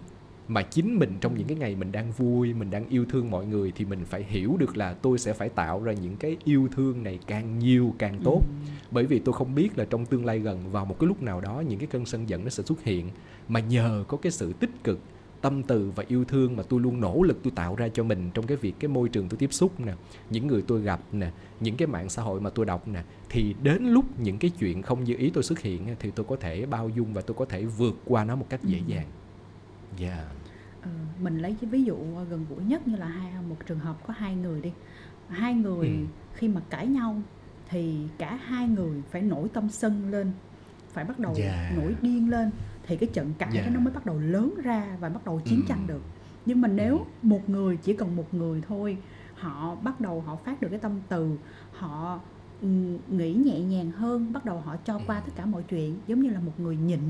Mà 0.49 0.63
chính 0.63 0.99
mình 0.99 1.17
trong 1.21 1.39
những 1.39 1.47
cái 1.47 1.57
ngày 1.57 1.77
mình 1.77 1.93
đang 1.93 2.13
vui 2.13 2.55
mình 2.55 2.71
đang 2.71 2.89
yêu 2.89 3.05
thương 3.11 3.31
mọi 3.31 3.47
người 3.47 3.73
thì 3.77 3.85
mình 3.85 4.05
phải 4.05 4.25
hiểu 4.25 4.57
được 4.59 4.77
là 4.77 4.95
tôi 4.95 5.19
sẽ 5.19 5.33
phải 5.33 5.49
tạo 5.49 5.83
ra 5.83 5.93
những 5.93 6.17
cái 6.17 6.37
yêu 6.45 6.69
thương 6.77 7.03
này 7.03 7.19
càng 7.27 7.59
nhiều 7.59 7.95
càng 7.99 8.21
tốt. 8.25 8.41
Ừ. 8.41 8.71
bởi 8.91 9.07
vì 9.07 9.19
tôi 9.19 9.33
không 9.33 9.55
biết 9.55 9.79
là 9.79 9.85
trong 9.85 10.07
tương 10.07 10.25
lai 10.25 10.39
gần 10.39 10.71
vào 10.73 10.85
một 10.85 10.97
cái 11.01 11.09
lúc 11.09 11.23
nào 11.23 11.41
đó 11.41 11.63
những 11.69 11.79
cái 11.79 11.87
cơn 11.87 12.07
sân 12.07 12.29
giận 12.29 12.45
nó 12.45 12.51
sẽ 12.51 12.63
xuất 12.63 12.85
hiện. 12.85 13.11
Mà 13.49 13.61
nhờ 13.61 14.05
có 14.09 14.17
cái 14.17 14.33
sự 14.33 14.53
tích 14.53 14.85
cực 14.85 14.99
tâm 15.43 15.63
từ 15.63 15.93
và 15.97 16.05
yêu 16.09 16.25
thương 16.25 16.57
mà 16.57 16.63
tôi 16.69 16.81
luôn 16.81 17.01
nỗ 17.01 17.23
lực 17.23 17.39
tôi 17.43 17.53
tạo 17.57 17.75
ra 17.77 17.89
cho 17.89 18.05
mình 18.05 18.31
trong 18.35 18.47
cái 18.47 18.57
việc 18.57 18.75
cái 18.81 18.89
môi 18.89 19.09
trường 19.09 19.29
tôi 19.29 19.39
tiếp 19.39 19.53
xúc 19.53 19.81
nè 19.81 19.93
những 20.31 20.47
người 20.47 20.63
tôi 20.69 20.81
gặp 20.83 21.01
nè 21.13 21.31
những 21.61 21.77
cái 21.77 21.87
mạng 21.89 22.09
xã 22.09 22.23
hội 22.23 22.41
mà 22.41 22.51
tôi 22.51 22.67
đọc 22.67 22.89
nè 22.89 23.03
thì 23.29 23.55
đến 23.63 23.85
lúc 23.85 24.05
những 24.21 24.39
cái 24.39 24.51
chuyện 24.51 24.83
không 24.83 25.05
như 25.05 25.15
ý 25.19 25.31
tôi 25.31 25.43
xuất 25.45 25.59
hiện 25.61 25.97
thì 25.99 26.11
tôi 26.11 26.27
có 26.29 26.37
thể 26.37 26.67
bao 26.67 26.89
dung 26.89 27.13
và 27.15 27.21
tôi 27.23 27.35
có 27.35 27.45
thể 27.45 27.65
vượt 27.65 27.95
qua 28.05 28.25
nó 28.25 28.37
một 28.37 28.47
cách 28.49 28.61
dễ 28.65 28.79
Ừ. 28.79 28.85
dàng 28.87 29.07
dạ 29.99 30.25
Ờ, 30.83 30.91
mình 31.23 31.39
lấy 31.39 31.57
cái 31.61 31.71
ví 31.71 31.85
dụ 31.85 31.97
gần 32.31 32.47
gũi 32.51 32.65
nhất 32.65 32.89
như 32.89 32.97
là 32.97 33.07
hai 33.07 33.33
một 33.49 33.57
trường 33.67 33.79
hợp 33.79 33.97
có 34.07 34.15
hai 34.17 34.35
người 34.35 34.61
đi 34.61 34.73
hai 35.29 35.55
người 35.55 35.89
Ừ. 35.89 35.95
khi 36.35 36.49
mà 36.49 36.61
cãi 36.71 36.87
nhau 36.87 37.23
thì 37.69 37.99
cả 38.19 38.35
hai 38.45 38.69
người 38.69 39.03
phải 39.11 39.23
nổi 39.23 39.49
tâm 39.53 39.69
sân 39.71 40.11
lên 40.11 40.33
phải 40.93 41.05
bắt 41.05 41.19
đầu 41.19 41.35
Dạ. 41.39 41.73
nổi 41.77 41.95
điên 42.03 42.31
lên 42.31 42.51
thì 42.87 42.97
cái 42.97 43.09
trận 43.13 43.33
cãi 43.39 43.51
Dạ. 43.55 43.63
đó 43.63 43.71
nó 43.75 43.81
mới 43.81 43.93
bắt 43.95 44.07
đầu 44.07 44.19
lớn 44.19 44.55
ra 44.63 44.97
và 45.01 45.09
bắt 45.09 45.25
đầu 45.25 45.41
chiến 45.45 45.61
Ừ. 45.61 45.65
tranh 45.69 45.87
được 45.87 46.03
nhưng 46.47 46.61
mà 46.61 46.69
nếu 46.69 47.07
một 47.23 47.49
người 47.49 47.77
chỉ 47.77 47.93
cần 47.97 48.17
một 48.17 48.35
người 48.35 48.63
thôi 48.69 48.97
họ 49.35 49.75
bắt 49.75 50.01
đầu 50.01 50.21
họ 50.21 50.37
phát 50.37 50.61
được 50.61 50.69
cái 50.71 50.79
tâm 50.79 50.93
từ 51.09 51.37
họ 51.73 52.21
ừ, 52.63 52.69
nghĩ 53.11 53.35
nhẹ 53.35 53.61
nhàng 53.61 53.91
hơn 53.91 54.33
bắt 54.33 54.45
đầu 54.45 54.61
họ 54.61 54.77
cho 54.85 55.01
qua 55.07 55.17
Ừ. 55.17 55.23
tất 55.27 55.33
cả 55.37 55.47
mọi 55.47 55.63
chuyện 55.63 55.97
giống 56.07 56.21
như 56.23 56.31
là 56.31 56.41
một 56.41 56.61
người 56.61 56.77
nhịn 56.77 57.01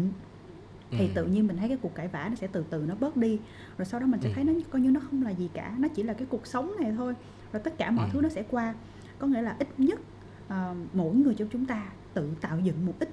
thì 0.91 1.07
Ừ. 1.07 1.13
tự 1.15 1.27
nhiên 1.27 1.47
mình 1.47 1.57
thấy 1.57 1.69
cái 1.69 1.79
cuộc 1.83 1.95
cãi 1.95 2.09
vã 2.09 2.27
nó 2.29 2.35
sẽ 2.35 2.47
từ 2.47 2.65
từ 2.71 2.85
nó 2.89 2.95
bớt 3.01 3.17
đi 3.17 3.39
rồi 3.79 3.87
sau 3.87 4.01
đó 4.01 4.07
mình 4.07 4.21
sẽ 4.21 4.31
thấy 4.35 4.45
nó 4.45 4.53
coi 4.71 4.81
như 4.83 4.91
nó 4.91 5.01
không 5.01 5.23
là 5.23 5.31
gì 5.31 5.51
cả 5.55 5.75
nó 5.79 5.89
chỉ 5.89 6.03
là 6.03 6.13
cái 6.15 6.27
cuộc 6.31 6.47
sống 6.47 6.73
này 6.81 6.93
thôi 6.97 7.15
rồi 7.53 7.63
tất 7.65 7.79
cả 7.79 7.91
mọi 7.91 8.09
thứ 8.13 8.21
nó 8.21 8.29
sẽ 8.29 8.43
qua 8.51 8.75
có 9.19 9.27
nghĩa 9.27 9.43
là 9.43 9.57
ít 9.59 9.69
nhất 9.79 10.01
ờ, 10.49 10.75
mỗi 10.93 11.15
người 11.15 11.35
trong 11.35 11.49
chúng 11.53 11.67
ta 11.67 11.93
tự 12.15 12.31
tạo 12.41 12.59
dựng 12.61 12.87
một 12.87 12.95
ít 12.99 13.09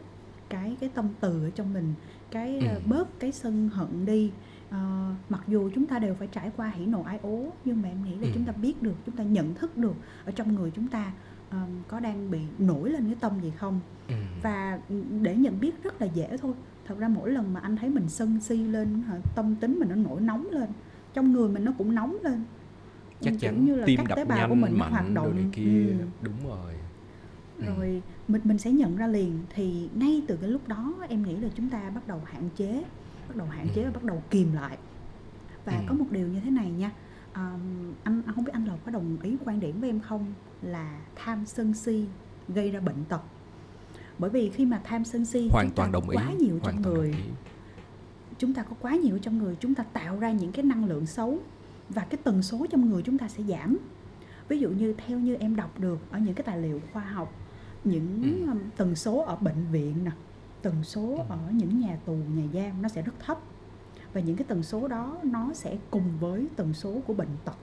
cái 0.50 0.78
cái 0.80 0.89
tâm 0.95 1.08
từ 1.19 1.43
ở 1.45 1.50
trong 1.50 1.74
mình 1.74 1.93
cái 2.31 2.59
ờ, 2.67 2.73
Ừ. 2.75 2.81
bớt 2.85 3.19
cái 3.19 3.31
sân 3.31 3.69
hận 3.73 4.05
đi 4.05 4.31
Ờ, 4.71 5.11
mặc 5.29 5.41
dù 5.47 5.69
chúng 5.75 5.85
ta 5.85 5.99
đều 5.99 6.13
phải 6.15 6.27
trải 6.27 6.51
qua 6.57 6.71
hỉ 6.75 6.85
nộ 6.85 7.01
ái 7.03 7.19
ố 7.23 7.45
nhưng 7.65 7.81
mà 7.81 7.89
em 7.89 8.03
nghĩ 8.05 8.11
là 8.15 8.21
Ừ. 8.27 8.31
chúng 8.33 8.45
ta 8.45 8.51
biết 8.51 8.83
được 8.83 8.93
chúng 9.05 9.15
ta 9.15 9.23
nhận 9.23 9.53
thức 9.55 9.77
được 9.77 9.93
ở 10.25 10.31
trong 10.31 10.55
người 10.55 10.71
chúng 10.75 10.87
ta 10.87 11.11
ờ, 11.49 11.57
có 11.87 11.99
đang 11.99 12.31
bị 12.31 12.39
nổi 12.59 12.89
lên 12.89 13.05
cái 13.05 13.15
tâm 13.19 13.31
gì 13.41 13.51
không 13.57 13.79
Ừ. 14.07 14.15
và 14.43 14.79
để 15.21 15.35
nhận 15.35 15.59
biết 15.59 15.83
rất 15.83 16.01
là 16.01 16.07
dễ 16.13 16.37
thôi 16.37 16.53
thật 16.87 16.95
ra 16.99 17.07
mỗi 17.07 17.31
lần 17.31 17.53
mà 17.53 17.59
anh 17.59 17.75
thấy 17.75 17.89
mình 17.89 18.09
sân 18.09 18.39
si 18.41 18.57
lên 18.57 19.03
tâm 19.35 19.55
tính 19.55 19.77
mình 19.79 19.89
nó 19.89 19.95
nổi 19.95 20.21
nóng 20.21 20.47
lên 20.51 20.69
trong 21.13 21.31
người 21.33 21.49
mình 21.49 21.65
nó 21.65 21.71
cũng 21.77 21.95
nóng 21.95 22.17
lên 22.23 22.43
chắc 23.21 23.33
chắn 23.39 23.65
như 23.65 23.75
là 23.75 23.85
tim 23.85 23.97
các 23.99 24.07
đập 24.07 24.15
tế 24.15 24.25
bào 24.25 24.37
nhanh 24.37 24.49
của 24.49 24.55
mình 24.55 24.79
mạnh 24.79 24.91
hoạt 24.91 25.05
đồ 25.13 25.23
động 25.25 25.35
này 25.35 25.45
kia 25.51 25.85
Ừ. 25.99 26.05
đúng 26.21 26.47
rồi 26.49 26.73
Ừ. 27.57 27.65
rồi 27.65 28.01
mình 28.29 28.41
mình 28.43 28.57
sẽ 28.57 28.71
nhận 28.71 28.95
ra 28.95 29.07
liền. 29.07 29.39
Thì 29.49 29.89
ngay 29.95 30.21
từ 30.27 30.35
cái 30.41 30.49
lúc 30.49 30.67
đó 30.67 30.93
em 31.09 31.23
nghĩ 31.23 31.35
là 31.35 31.49
chúng 31.55 31.69
ta 31.69 31.89
bắt 31.89 32.07
đầu 32.07 32.21
hạn 32.25 32.49
chế 32.55 32.83
bắt 33.27 33.35
đầu 33.35 33.47
hạn 33.47 33.67
chế 33.75 33.81
Ừ. 33.83 33.85
và 33.85 33.91
bắt 33.93 34.03
đầu 34.03 34.23
kìm 34.29 34.53
lại. 34.53 34.77
Và 35.65 35.73
Ừ. 35.73 35.83
có 35.87 35.95
một 35.95 36.05
điều 36.11 36.27
như 36.27 36.39
thế 36.39 36.49
này 36.51 36.71
nha. 36.71 36.91
Um, 37.35 37.93
anh 38.03 38.21
anh 38.25 38.35
không 38.35 38.43
biết 38.43 38.51
anh 38.53 38.65
lộc 38.65 38.85
có 38.85 38.91
đồng 38.91 39.17
ý 39.23 39.37
quan 39.45 39.59
điểm 39.59 39.81
với 39.81 39.89
em 39.89 39.99
không? 39.99 40.33
Là 40.61 40.99
tham 41.15 41.45
sân 41.45 41.73
si 41.73 42.05
gây 42.47 42.71
ra 42.71 42.79
bệnh 42.79 43.03
tật. 43.09 43.21
Bởi 44.19 44.29
vì 44.29 44.49
khi 44.49 44.65
mà 44.65 44.81
tham 44.83 45.05
sân 45.05 45.25
si 45.25 45.49
hoàn 45.51 45.69
toàn 45.75 45.91
đồng 45.91 46.09
ý 46.09 46.17
quá 46.17 46.33
nhiều 46.39 46.59
hoàn 46.61 46.75
trong 46.75 46.83
toàn 46.83 46.95
người. 46.95 47.15
chúng 48.37 48.53
ta 48.53 48.63
có 48.63 48.75
quá 48.81 48.95
nhiều 48.95 49.17
trong 49.19 49.37
người 49.37 49.55
chúng 49.59 49.75
ta 49.75 49.83
tạo 49.83 50.19
ra 50.19 50.31
những 50.31 50.51
cái 50.51 50.65
năng 50.65 50.85
lượng 50.85 51.05
xấu 51.05 51.39
và 51.89 52.01
cái 52.09 52.17
tần 52.23 52.43
số 52.43 52.65
trong 52.69 52.89
người 52.89 53.01
chúng 53.01 53.17
ta 53.17 53.27
sẽ 53.27 53.43
giảm. 53.43 53.77
Ví 54.47 54.59
dụ 54.59 54.69
như 54.69 54.93
theo 55.07 55.19
như 55.19 55.35
em 55.35 55.55
đọc 55.55 55.79
được 55.79 55.99
ở 56.11 56.19
những 56.19 56.33
cái 56.33 56.43
tài 56.43 56.57
liệu 56.61 56.81
khoa 56.93 57.03
học 57.03 57.33
những 57.83 58.21
Ừ. 58.47 58.51
um, 58.51 58.59
tần 58.77 58.95
số 58.95 59.17
ở 59.21 59.35
bệnh 59.35 59.65
viện 59.71 60.03
nè 60.03 60.11
tần 60.61 60.83
số 60.83 61.15
Ừ. 61.17 61.23
ở 61.29 61.39
những 61.51 61.79
nhà 61.79 61.97
tù 62.05 62.13
nhà 62.13 62.43
giam 62.53 62.81
nó 62.81 62.89
sẽ 62.89 63.01
rất 63.01 63.13
thấp 63.19 63.37
và 64.13 64.21
những 64.21 64.35
cái 64.35 64.45
tần 64.47 64.63
số 64.63 64.87
đó 64.87 65.17
nó 65.23 65.53
sẽ 65.53 65.77
cùng 65.91 66.17
với 66.19 66.47
tần 66.55 66.73
số 66.73 67.01
của 67.07 67.13
bệnh 67.13 67.37
tật 67.45 67.55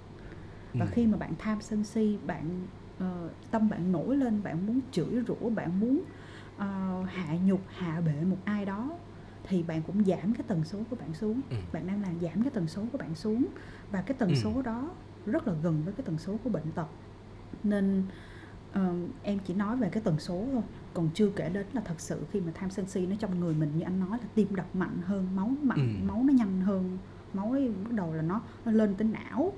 và 0.75 0.85
Ừ. 0.87 0.91
khi 0.93 1.07
mà 1.07 1.17
bạn 1.19 1.33
tham 1.39 1.61
sân 1.61 1.85
si 1.85 2.19
bạn 2.27 2.67
ờ, 2.99 3.29
tâm 3.51 3.69
bạn 3.69 3.93
nổi 3.93 4.17
lên 4.17 4.43
bạn 4.43 4.67
muốn 4.67 4.81
chửi 4.93 5.23
rủa 5.29 5.51
bạn 5.51 5.81
muốn 5.81 6.01
ờ, 6.57 7.03
hạ 7.07 7.37
nhục 7.45 7.61
hạ 7.69 8.01
bệ 8.07 8.25
một 8.25 8.37
ai 8.45 8.65
đó 8.65 8.91
thì 9.49 9.63
bạn 9.63 9.83
cũng 9.87 10.05
giảm 10.05 10.35
cái 10.35 10.45
tần 10.49 10.65
số 10.65 10.79
của 10.91 10.97
bạn 10.97 11.15
xuống 11.15 11.41
Ừ. 11.51 11.57
bạn 11.73 11.87
đang 11.87 12.03
làm 12.03 12.21
giảm 12.21 12.43
cái 12.43 12.51
tần 12.51 12.69
số 12.69 12.83
của 12.93 12.99
bạn 12.99 13.15
xuống 13.15 13.47
và 13.91 14.03
cái 14.03 14.17
tần 14.19 14.29
Ừ. 14.29 14.35
số 14.35 14.63
đó 14.63 14.91
rất 15.27 15.49
là 15.49 15.55
gần 15.63 15.83
với 15.85 15.93
cái 15.95 16.05
tần 16.07 16.19
số 16.19 16.37
của 16.45 16.51
bệnh 16.51 16.73
tật 16.75 16.87
nên 17.63 18.03
ờ, 18.77 18.95
em 19.23 19.39
chỉ 19.47 19.55
nói 19.55 19.77
về 19.77 19.89
cái 19.93 20.03
tần 20.03 20.19
số 20.19 20.45
thôi 20.53 20.63
còn 20.95 21.09
chưa 21.15 21.29
kể 21.37 21.49
đến 21.49 21.67
là 21.73 21.81
thật 21.85 21.95
sự 21.99 22.23
khi 22.33 22.41
mà 22.41 22.53
tham 22.55 22.71
sân 22.71 22.87
si 22.87 23.07
nó 23.07 23.17
trong 23.19 23.41
người 23.41 23.55
mình 23.55 23.71
như 23.77 23.85
anh 23.85 24.01
nói 24.01 24.19
là 24.23 24.27
tim 24.35 24.55
đập 24.55 24.67
mạnh 24.75 24.97
hơn 25.05 25.27
máu 25.37 25.51
mạnh 25.63 25.79
Ừ. 26.01 26.07
máu 26.09 26.23
nó 26.27 26.33
nhanh 26.33 26.61
hơn 26.61 26.99
máu 27.35 27.53
ấy 27.53 27.69
bắt 27.85 27.93
đầu 27.93 28.15
là 28.15 28.23
nó 28.23 28.41
nó 28.65 28.73
lên 28.73 28.95
tới 28.95 29.09
não 29.09 29.53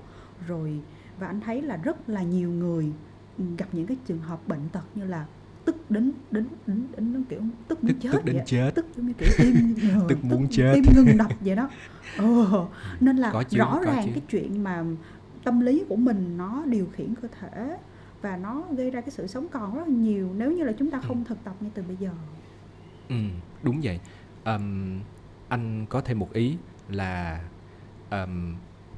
rồi 0.46 0.80
và 1.20 1.26
anh 1.26 1.40
thấy 1.40 1.62
là 1.62 1.76
rất 1.76 2.08
là 2.08 2.22
nhiều 2.22 2.50
người 2.50 2.92
ừ, 3.38 3.44
gặp 3.58 3.68
những 3.72 3.86
cái 3.86 3.96
trường 4.06 4.18
hợp 4.20 4.48
bệnh 4.48 4.68
tật 4.72 4.82
như 4.94 5.04
là 5.04 5.26
tức 5.64 5.90
đến 5.90 6.12
đến 6.30 6.46
đến, 6.66 6.86
đến, 6.96 7.12
đến 7.12 7.24
kiểu 7.28 7.40
tức 7.68 7.84
muốn 7.84 7.92
tức 7.94 7.98
chết 8.02 8.10
tức 8.12 8.24
đến 8.24 8.36
vậy. 8.36 8.44
chết 8.46 8.70
tức 8.74 8.86
giống 8.96 9.06
như 9.06 9.12
kiểu 9.18 9.28
tim 9.38 9.74
ờ, 9.94 10.04
Tức 10.08 10.24
muốn 10.24 10.48
chết. 10.50 10.72
tim 10.74 10.84
ngừng 10.94 11.16
đập 11.18 11.32
vậy 11.40 11.56
đó 11.56 11.68
ờ, 12.16 12.66
nên 13.00 13.16
là 13.16 13.30
Có 13.32 13.42
chứ, 13.42 13.58
rõ 13.58 13.74
có 13.84 13.90
ràng 13.92 14.02
chứ. 14.04 14.10
cái 14.14 14.22
chuyện 14.28 14.64
mà 14.64 14.84
tâm 15.44 15.60
lý 15.60 15.84
của 15.88 15.96
mình 15.96 16.36
nó 16.38 16.62
điều 16.66 16.86
khiển 16.92 17.14
cơ 17.14 17.28
thể 17.40 17.76
và 18.22 18.36
nó 18.36 18.62
gây 18.76 18.90
ra 18.90 19.00
cái 19.00 19.10
sự 19.10 19.26
sống 19.26 19.48
còn 19.48 19.74
rất 19.74 19.88
là 19.88 19.94
nhiều 19.94 20.30
nếu 20.36 20.52
như 20.52 20.64
là 20.64 20.72
chúng 20.78 20.90
ta 20.90 20.98
Ừ. 20.98 21.04
không 21.08 21.24
thực 21.24 21.44
tập 21.44 21.54
ngay 21.60 21.70
từ 21.74 21.82
bây 21.82 21.96
giờ 21.96 22.10
Ừ, 23.08 23.16
đúng 23.62 23.80
vậy. 23.82 24.00
Ờm, 24.44 25.00
anh 25.48 25.86
có 25.86 26.00
thêm 26.00 26.18
một 26.18 26.32
ý 26.32 26.56
là 26.88 27.44
ờm, 28.10 28.56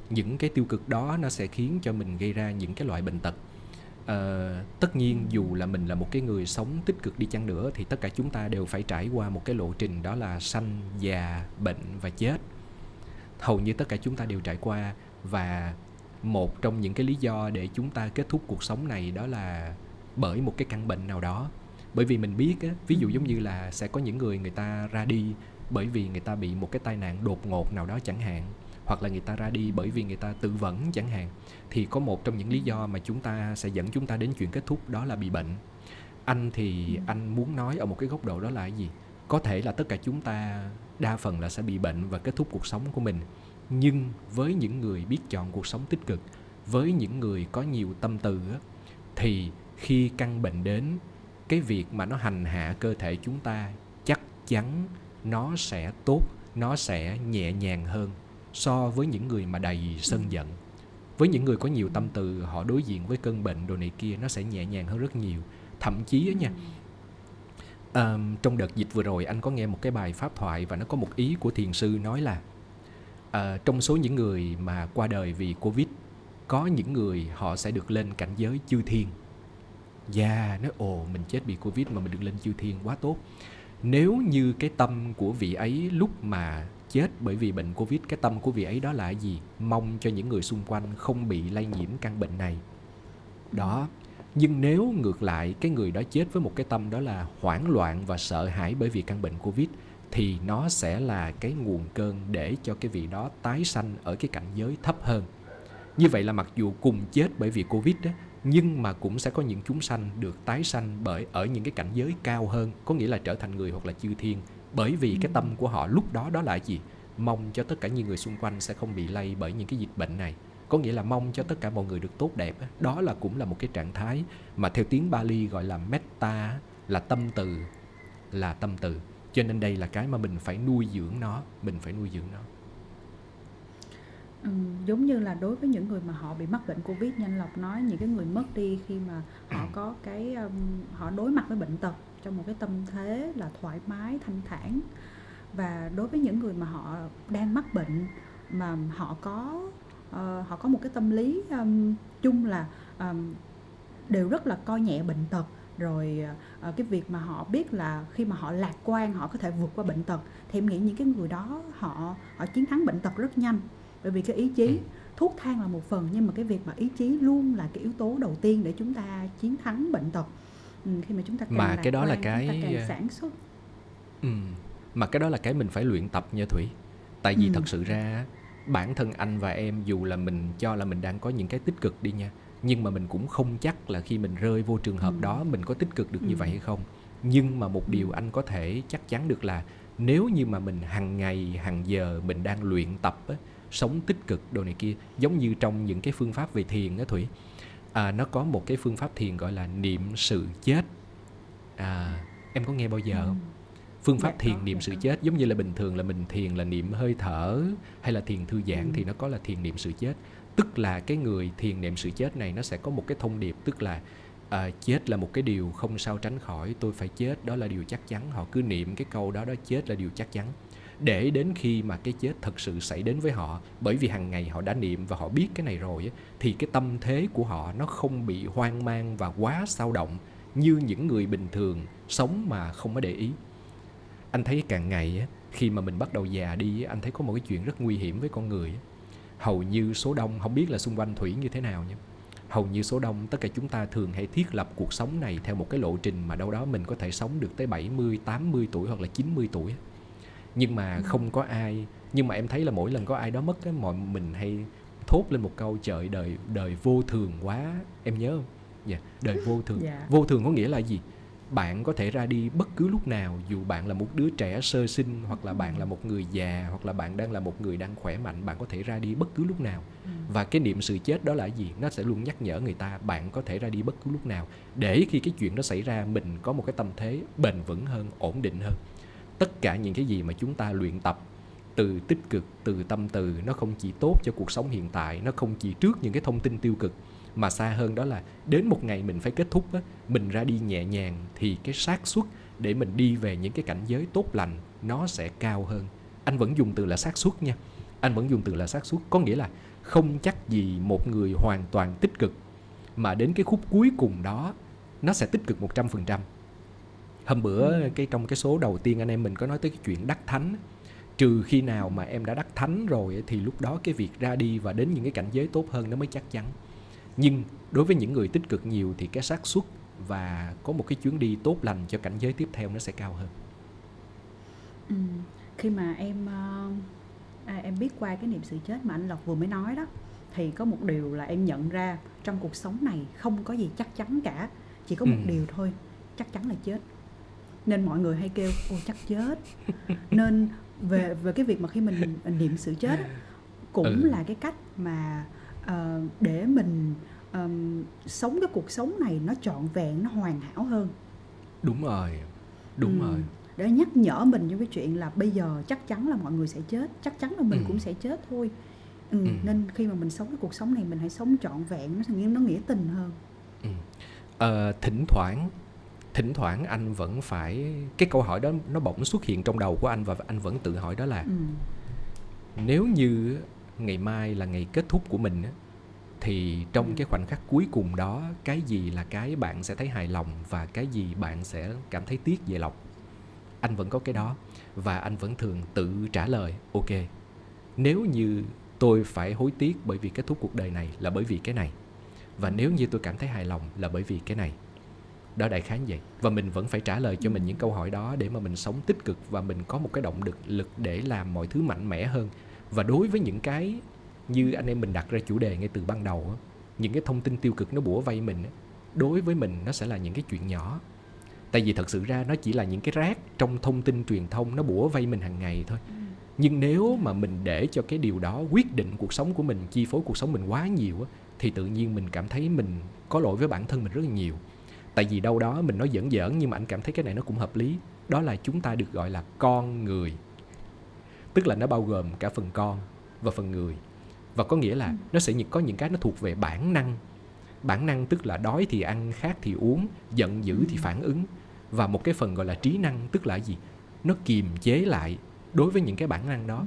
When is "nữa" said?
7.45-7.71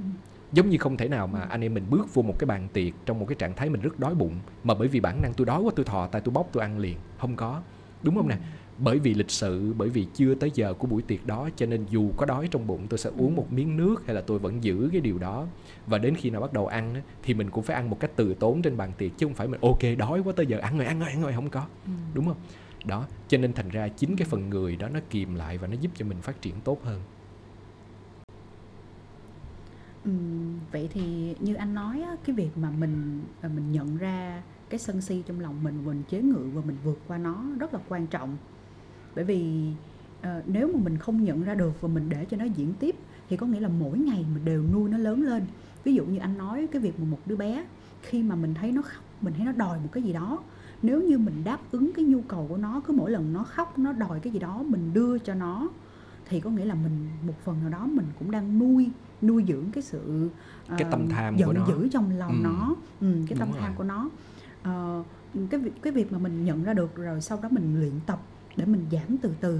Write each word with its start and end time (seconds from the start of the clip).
Giống 0.51 0.69
như 0.69 0.77
không 0.77 0.97
thể 0.97 1.07
nào 1.07 1.27
mà 1.27 1.41
anh 1.41 1.61
em 1.61 1.73
mình 1.73 1.85
bước 1.89 2.13
vô 2.13 2.21
một 2.21 2.35
cái 2.39 2.45
bàn 2.45 2.67
tiệc 2.73 2.93
trong 3.05 3.19
một 3.19 3.25
cái 3.25 3.35
trạng 3.35 3.55
thái 3.55 3.69
mình 3.69 3.81
rất 3.81 3.99
đói 3.99 4.15
bụng 4.15 4.35
mà 4.63 4.73
bởi 4.73 4.87
vì 4.87 4.99
bản 4.99 5.21
năng 5.21 5.33
tôi 5.33 5.45
đói 5.45 5.61
quá 5.61 5.71
tôi 5.75 5.85
thò 5.85 6.07
tay 6.07 6.21
tôi 6.21 6.33
bóc 6.33 6.49
tôi 6.51 6.63
ăn 6.63 6.79
liền. 6.79 6.97
Không 7.19 7.35
có. 7.35 7.61
Đúng 8.03 8.15
không 8.15 8.27
nè 8.27 8.37
bởi 8.77 8.99
vì 8.99 9.13
lịch 9.13 9.31
sự 9.31 9.73
bởi 9.77 9.89
vì 9.89 10.07
chưa 10.13 10.35
tới 10.35 10.51
giờ 10.53 10.73
của 10.73 10.87
buổi 10.87 11.01
tiệc 11.01 11.25
đó 11.25 11.49
cho 11.55 11.65
nên 11.65 11.85
dù 11.89 12.11
có 12.17 12.25
đói 12.25 12.47
trong 12.51 12.67
bụng 12.67 12.87
tôi 12.89 12.97
sẽ 12.97 13.09
uống 13.17 13.35
một 13.35 13.53
miếng 13.53 13.77
nước 13.77 13.95
hay 14.05 14.15
là 14.15 14.21
tôi 14.21 14.39
vẫn 14.39 14.63
giữ 14.63 14.89
cái 14.91 15.01
điều 15.01 15.17
đó. 15.17 15.47
Và 15.87 15.97
đến 15.97 16.15
khi 16.15 16.29
nào 16.29 16.41
bắt 16.41 16.53
đầu 16.53 16.67
ăn 16.67 17.01
thì 17.23 17.33
mình 17.33 17.49
cũng 17.49 17.63
phải 17.63 17.75
ăn 17.75 17.89
một 17.89 17.99
cách 17.99 18.11
từ 18.15 18.33
tốn 18.33 18.61
trên 18.61 18.77
bàn 18.77 18.91
tiệc 18.97 19.11
chứ 19.17 19.25
không 19.25 19.35
phải 19.35 19.47
mình 19.47 19.61
ok 19.61 19.79
đói 19.97 20.19
quá 20.19 20.33
tới 20.35 20.45
giờ 20.45 20.57
ăn 20.57 20.77
rồi 20.77 20.87
ăn 20.87 20.99
rồi 20.99 21.09
ăn 21.09 21.21
rồi 21.21 21.33
không 21.33 21.49
có. 21.49 21.65
Đúng 22.13 22.25
không? 22.25 22.37
Đó 22.85 23.07
cho 23.27 23.37
nên 23.37 23.53
thành 23.53 23.69
ra 23.69 23.87
chính 23.87 24.15
cái 24.15 24.27
phần 24.27 24.49
người 24.49 24.75
đó 24.75 24.89
nó 24.89 24.99
kìm 25.09 25.35
lại 25.35 25.57
và 25.57 25.67
nó 25.67 25.75
giúp 25.81 25.91
cho 25.95 26.05
mình 26.05 26.21
phát 26.21 26.41
triển 26.41 26.53
tốt 26.63 26.83
hơn. 26.83 27.01
Ừm, 30.03 30.59
vậy 30.71 30.89
thì 30.93 31.35
như 31.39 31.55
anh 31.55 31.73
nói 31.73 32.01
á, 32.01 32.15
cái 32.25 32.35
việc 32.35 32.49
mà 32.55 32.69
mình 32.69 33.21
à, 33.41 33.49
mình 33.55 33.71
nhận 33.71 33.97
ra 33.97 34.43
cái 34.69 34.79
sân 34.79 35.01
si 35.01 35.23
trong 35.25 35.39
lòng 35.39 35.63
mình 35.63 35.85
mình 35.85 36.03
chế 36.09 36.21
ngự 36.21 36.49
và 36.53 36.61
mình 36.65 36.77
vượt 36.83 36.99
qua 37.07 37.17
nó 37.17 37.43
rất 37.59 37.73
là 37.73 37.79
quan 37.89 38.07
trọng 38.07 38.37
bởi 39.15 39.23
vì 39.25 39.71
ờ, 40.21 40.41
nếu 40.47 40.71
mà 40.73 40.79
mình 40.83 40.97
không 40.97 41.23
nhận 41.23 41.43
ra 41.43 41.55
được 41.55 41.81
và 41.81 41.87
mình 41.87 42.09
để 42.09 42.25
cho 42.25 42.37
nó 42.37 42.45
diễn 42.45 42.73
tiếp 42.79 42.95
thì 43.29 43.37
có 43.37 43.47
nghĩa 43.47 43.59
là 43.59 43.69
mỗi 43.79 43.97
ngày 43.99 44.25
mình 44.33 44.45
đều 44.45 44.63
nuôi 44.73 44.89
nó 44.89 44.97
lớn 44.97 45.21
lên 45.21 45.43
ví 45.83 45.93
dụ 45.93 46.05
như 46.05 46.19
anh 46.19 46.37
nói 46.37 46.67
cái 46.71 46.81
việc 46.81 46.99
mà 46.99 47.05
một 47.05 47.19
đứa 47.25 47.35
bé 47.35 47.65
khi 48.01 48.23
mà 48.23 48.35
mình 48.35 48.53
thấy 48.53 48.71
nó 48.71 48.81
khóc 48.81 49.03
mình 49.21 49.33
thấy 49.37 49.45
nó 49.45 49.51
đòi 49.51 49.79
một 49.79 49.89
cái 49.91 50.03
gì 50.03 50.13
đó 50.13 50.39
nếu 50.81 51.01
như 51.01 51.17
mình 51.17 51.43
đáp 51.43 51.59
ứng 51.71 51.91
cái 51.95 52.05
nhu 52.05 52.21
cầu 52.21 52.45
của 52.49 52.57
nó 52.57 52.81
cứ 52.87 52.93
mỗi 52.93 53.11
lần 53.11 53.33
nó 53.33 53.43
khóc 53.43 53.79
nó 53.79 53.91
đòi 53.93 54.19
cái 54.19 54.33
gì 54.33 54.39
đó 54.39 54.63
mình 54.67 54.93
đưa 54.93 55.17
cho 55.19 55.33
nó 55.33 55.69
thì 56.29 56.39
có 56.39 56.49
nghĩa 56.49 56.65
là 56.65 56.75
mình 56.75 57.07
một 57.27 57.33
phần 57.43 57.55
nào 57.61 57.69
đó 57.69 57.85
mình 57.91 58.05
cũng 58.19 58.31
đang 58.31 58.59
nuôi 58.59 58.89
nuôi 59.21 59.45
dưỡng 59.47 59.65
cái 59.71 59.81
sự 59.83 60.29
Cái 60.69 60.83
ờ, 60.83 60.87
tâm 60.91 61.07
tham 61.09 61.37
giận 61.37 61.47
của 61.47 61.53
nó. 61.53 61.67
dữ 61.67 61.87
trong 61.91 62.11
lòng 62.17 62.31
Ừ. 62.31 62.43
nó 62.43 62.75
ừ, 63.01 63.07
cái 63.27 63.37
tâm 63.39 63.47
Đúng 63.47 63.57
tham 63.57 63.67
rồi. 63.69 63.75
của 63.77 63.83
nó 63.83 64.09
Ờ, 64.63 65.03
cái 65.49 65.59
việc 65.59 65.71
cái 65.81 65.93
việc 65.93 66.11
mà 66.11 66.17
mình 66.19 66.45
nhận 66.45 66.63
ra 66.63 66.73
được 66.73 66.95
rồi 66.95 67.21
sau 67.21 67.39
đó 67.43 67.49
mình 67.51 67.79
luyện 67.79 67.91
tập 68.05 68.21
để 68.57 68.65
mình 68.65 68.85
giảm 68.91 69.17
từ 69.17 69.33
từ 69.41 69.59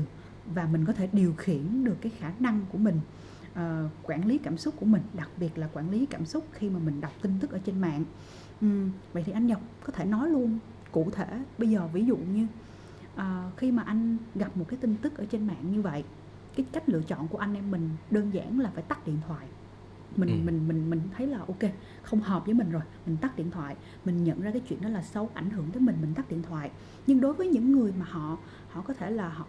và 0.53 0.67
mình 0.71 0.85
có 0.85 0.93
thể 0.93 1.09
điều 1.13 1.33
khiển 1.33 1.83
được 1.83 1.95
cái 2.01 2.11
khả 2.19 2.31
năng 2.39 2.65
của 2.71 2.77
mình 2.77 2.99
uh, 3.51 3.59
quản 4.03 4.27
lý 4.27 4.37
cảm 4.37 4.57
xúc 4.57 4.73
của 4.79 4.85
mình 4.85 5.01
đặc 5.13 5.29
biệt 5.37 5.57
là 5.57 5.69
quản 5.73 5.89
lý 5.89 6.05
cảm 6.05 6.25
xúc 6.25 6.45
khi 6.51 6.69
mà 6.69 6.79
mình 6.79 7.01
đọc 7.01 7.11
tin 7.21 7.39
tức 7.39 7.51
ở 7.51 7.59
trên 7.65 7.81
mạng. 7.81 8.03
Uhm, 8.65 8.89
vậy 9.13 9.23
thì 9.25 9.31
anh 9.31 9.47
Nhật 9.47 9.59
có 9.85 9.93
thể 9.93 10.05
nói 10.05 10.29
luôn 10.29 10.59
cụ 10.91 11.09
thể 11.11 11.41
bây 11.57 11.69
giờ 11.69 11.87
ví 11.93 12.05
dụ 12.05 12.17
như 12.17 12.47
uh, 13.15 13.57
khi 13.57 13.71
mà 13.71 13.83
anh 13.83 14.17
gặp 14.35 14.57
một 14.57 14.65
cái 14.67 14.77
tin 14.81 14.95
tức 15.01 15.17
ở 15.17 15.25
trên 15.25 15.47
mạng 15.47 15.71
như 15.71 15.81
vậy 15.81 16.03
cái 16.55 16.65
cách 16.71 16.89
lựa 16.89 17.01
chọn 17.01 17.27
của 17.27 17.37
anh 17.37 17.53
em 17.53 17.71
mình 17.71 17.89
đơn 18.11 18.33
giản 18.33 18.59
là 18.59 18.71
phải 18.73 18.83
tắt 18.83 19.07
điện 19.07 19.17
thoại 19.27 19.47
mình 20.18 20.30
Ừ. 20.30 20.36
mình 20.45 20.68
mình 20.68 20.89
mình 20.89 21.01
thấy 21.18 21.28
là 21.28 21.38
ok 21.38 21.72
không 22.03 22.20
hợp 22.22 22.45
với 22.45 22.53
mình 22.53 22.70
rồi 22.72 22.82
mình 23.05 23.18
tắt 23.18 23.36
điện 23.36 23.51
thoại. 23.51 23.76
Mình 24.05 24.24
nhận 24.24 24.41
ra 24.41 24.51
cái 24.51 24.61
chuyện 24.70 24.82
đó 24.82 24.89
là 24.89 25.01
xấu 25.01 25.30
ảnh 25.34 25.49
hưởng 25.49 25.72
tới 25.72 25.82
mình 25.82 25.95
mình 26.01 26.13
tắt 26.13 26.30
điện 26.30 26.41
thoại. 26.43 26.72
Nhưng 27.07 27.22
đối 27.22 27.34
với 27.34 27.47
những 27.47 27.72
người 27.72 27.93
mà 27.99 28.05
họ 28.05 28.38
họ 28.70 28.82
có 28.82 28.93
thể 28.93 29.11
là 29.11 29.30
họ 29.30 29.45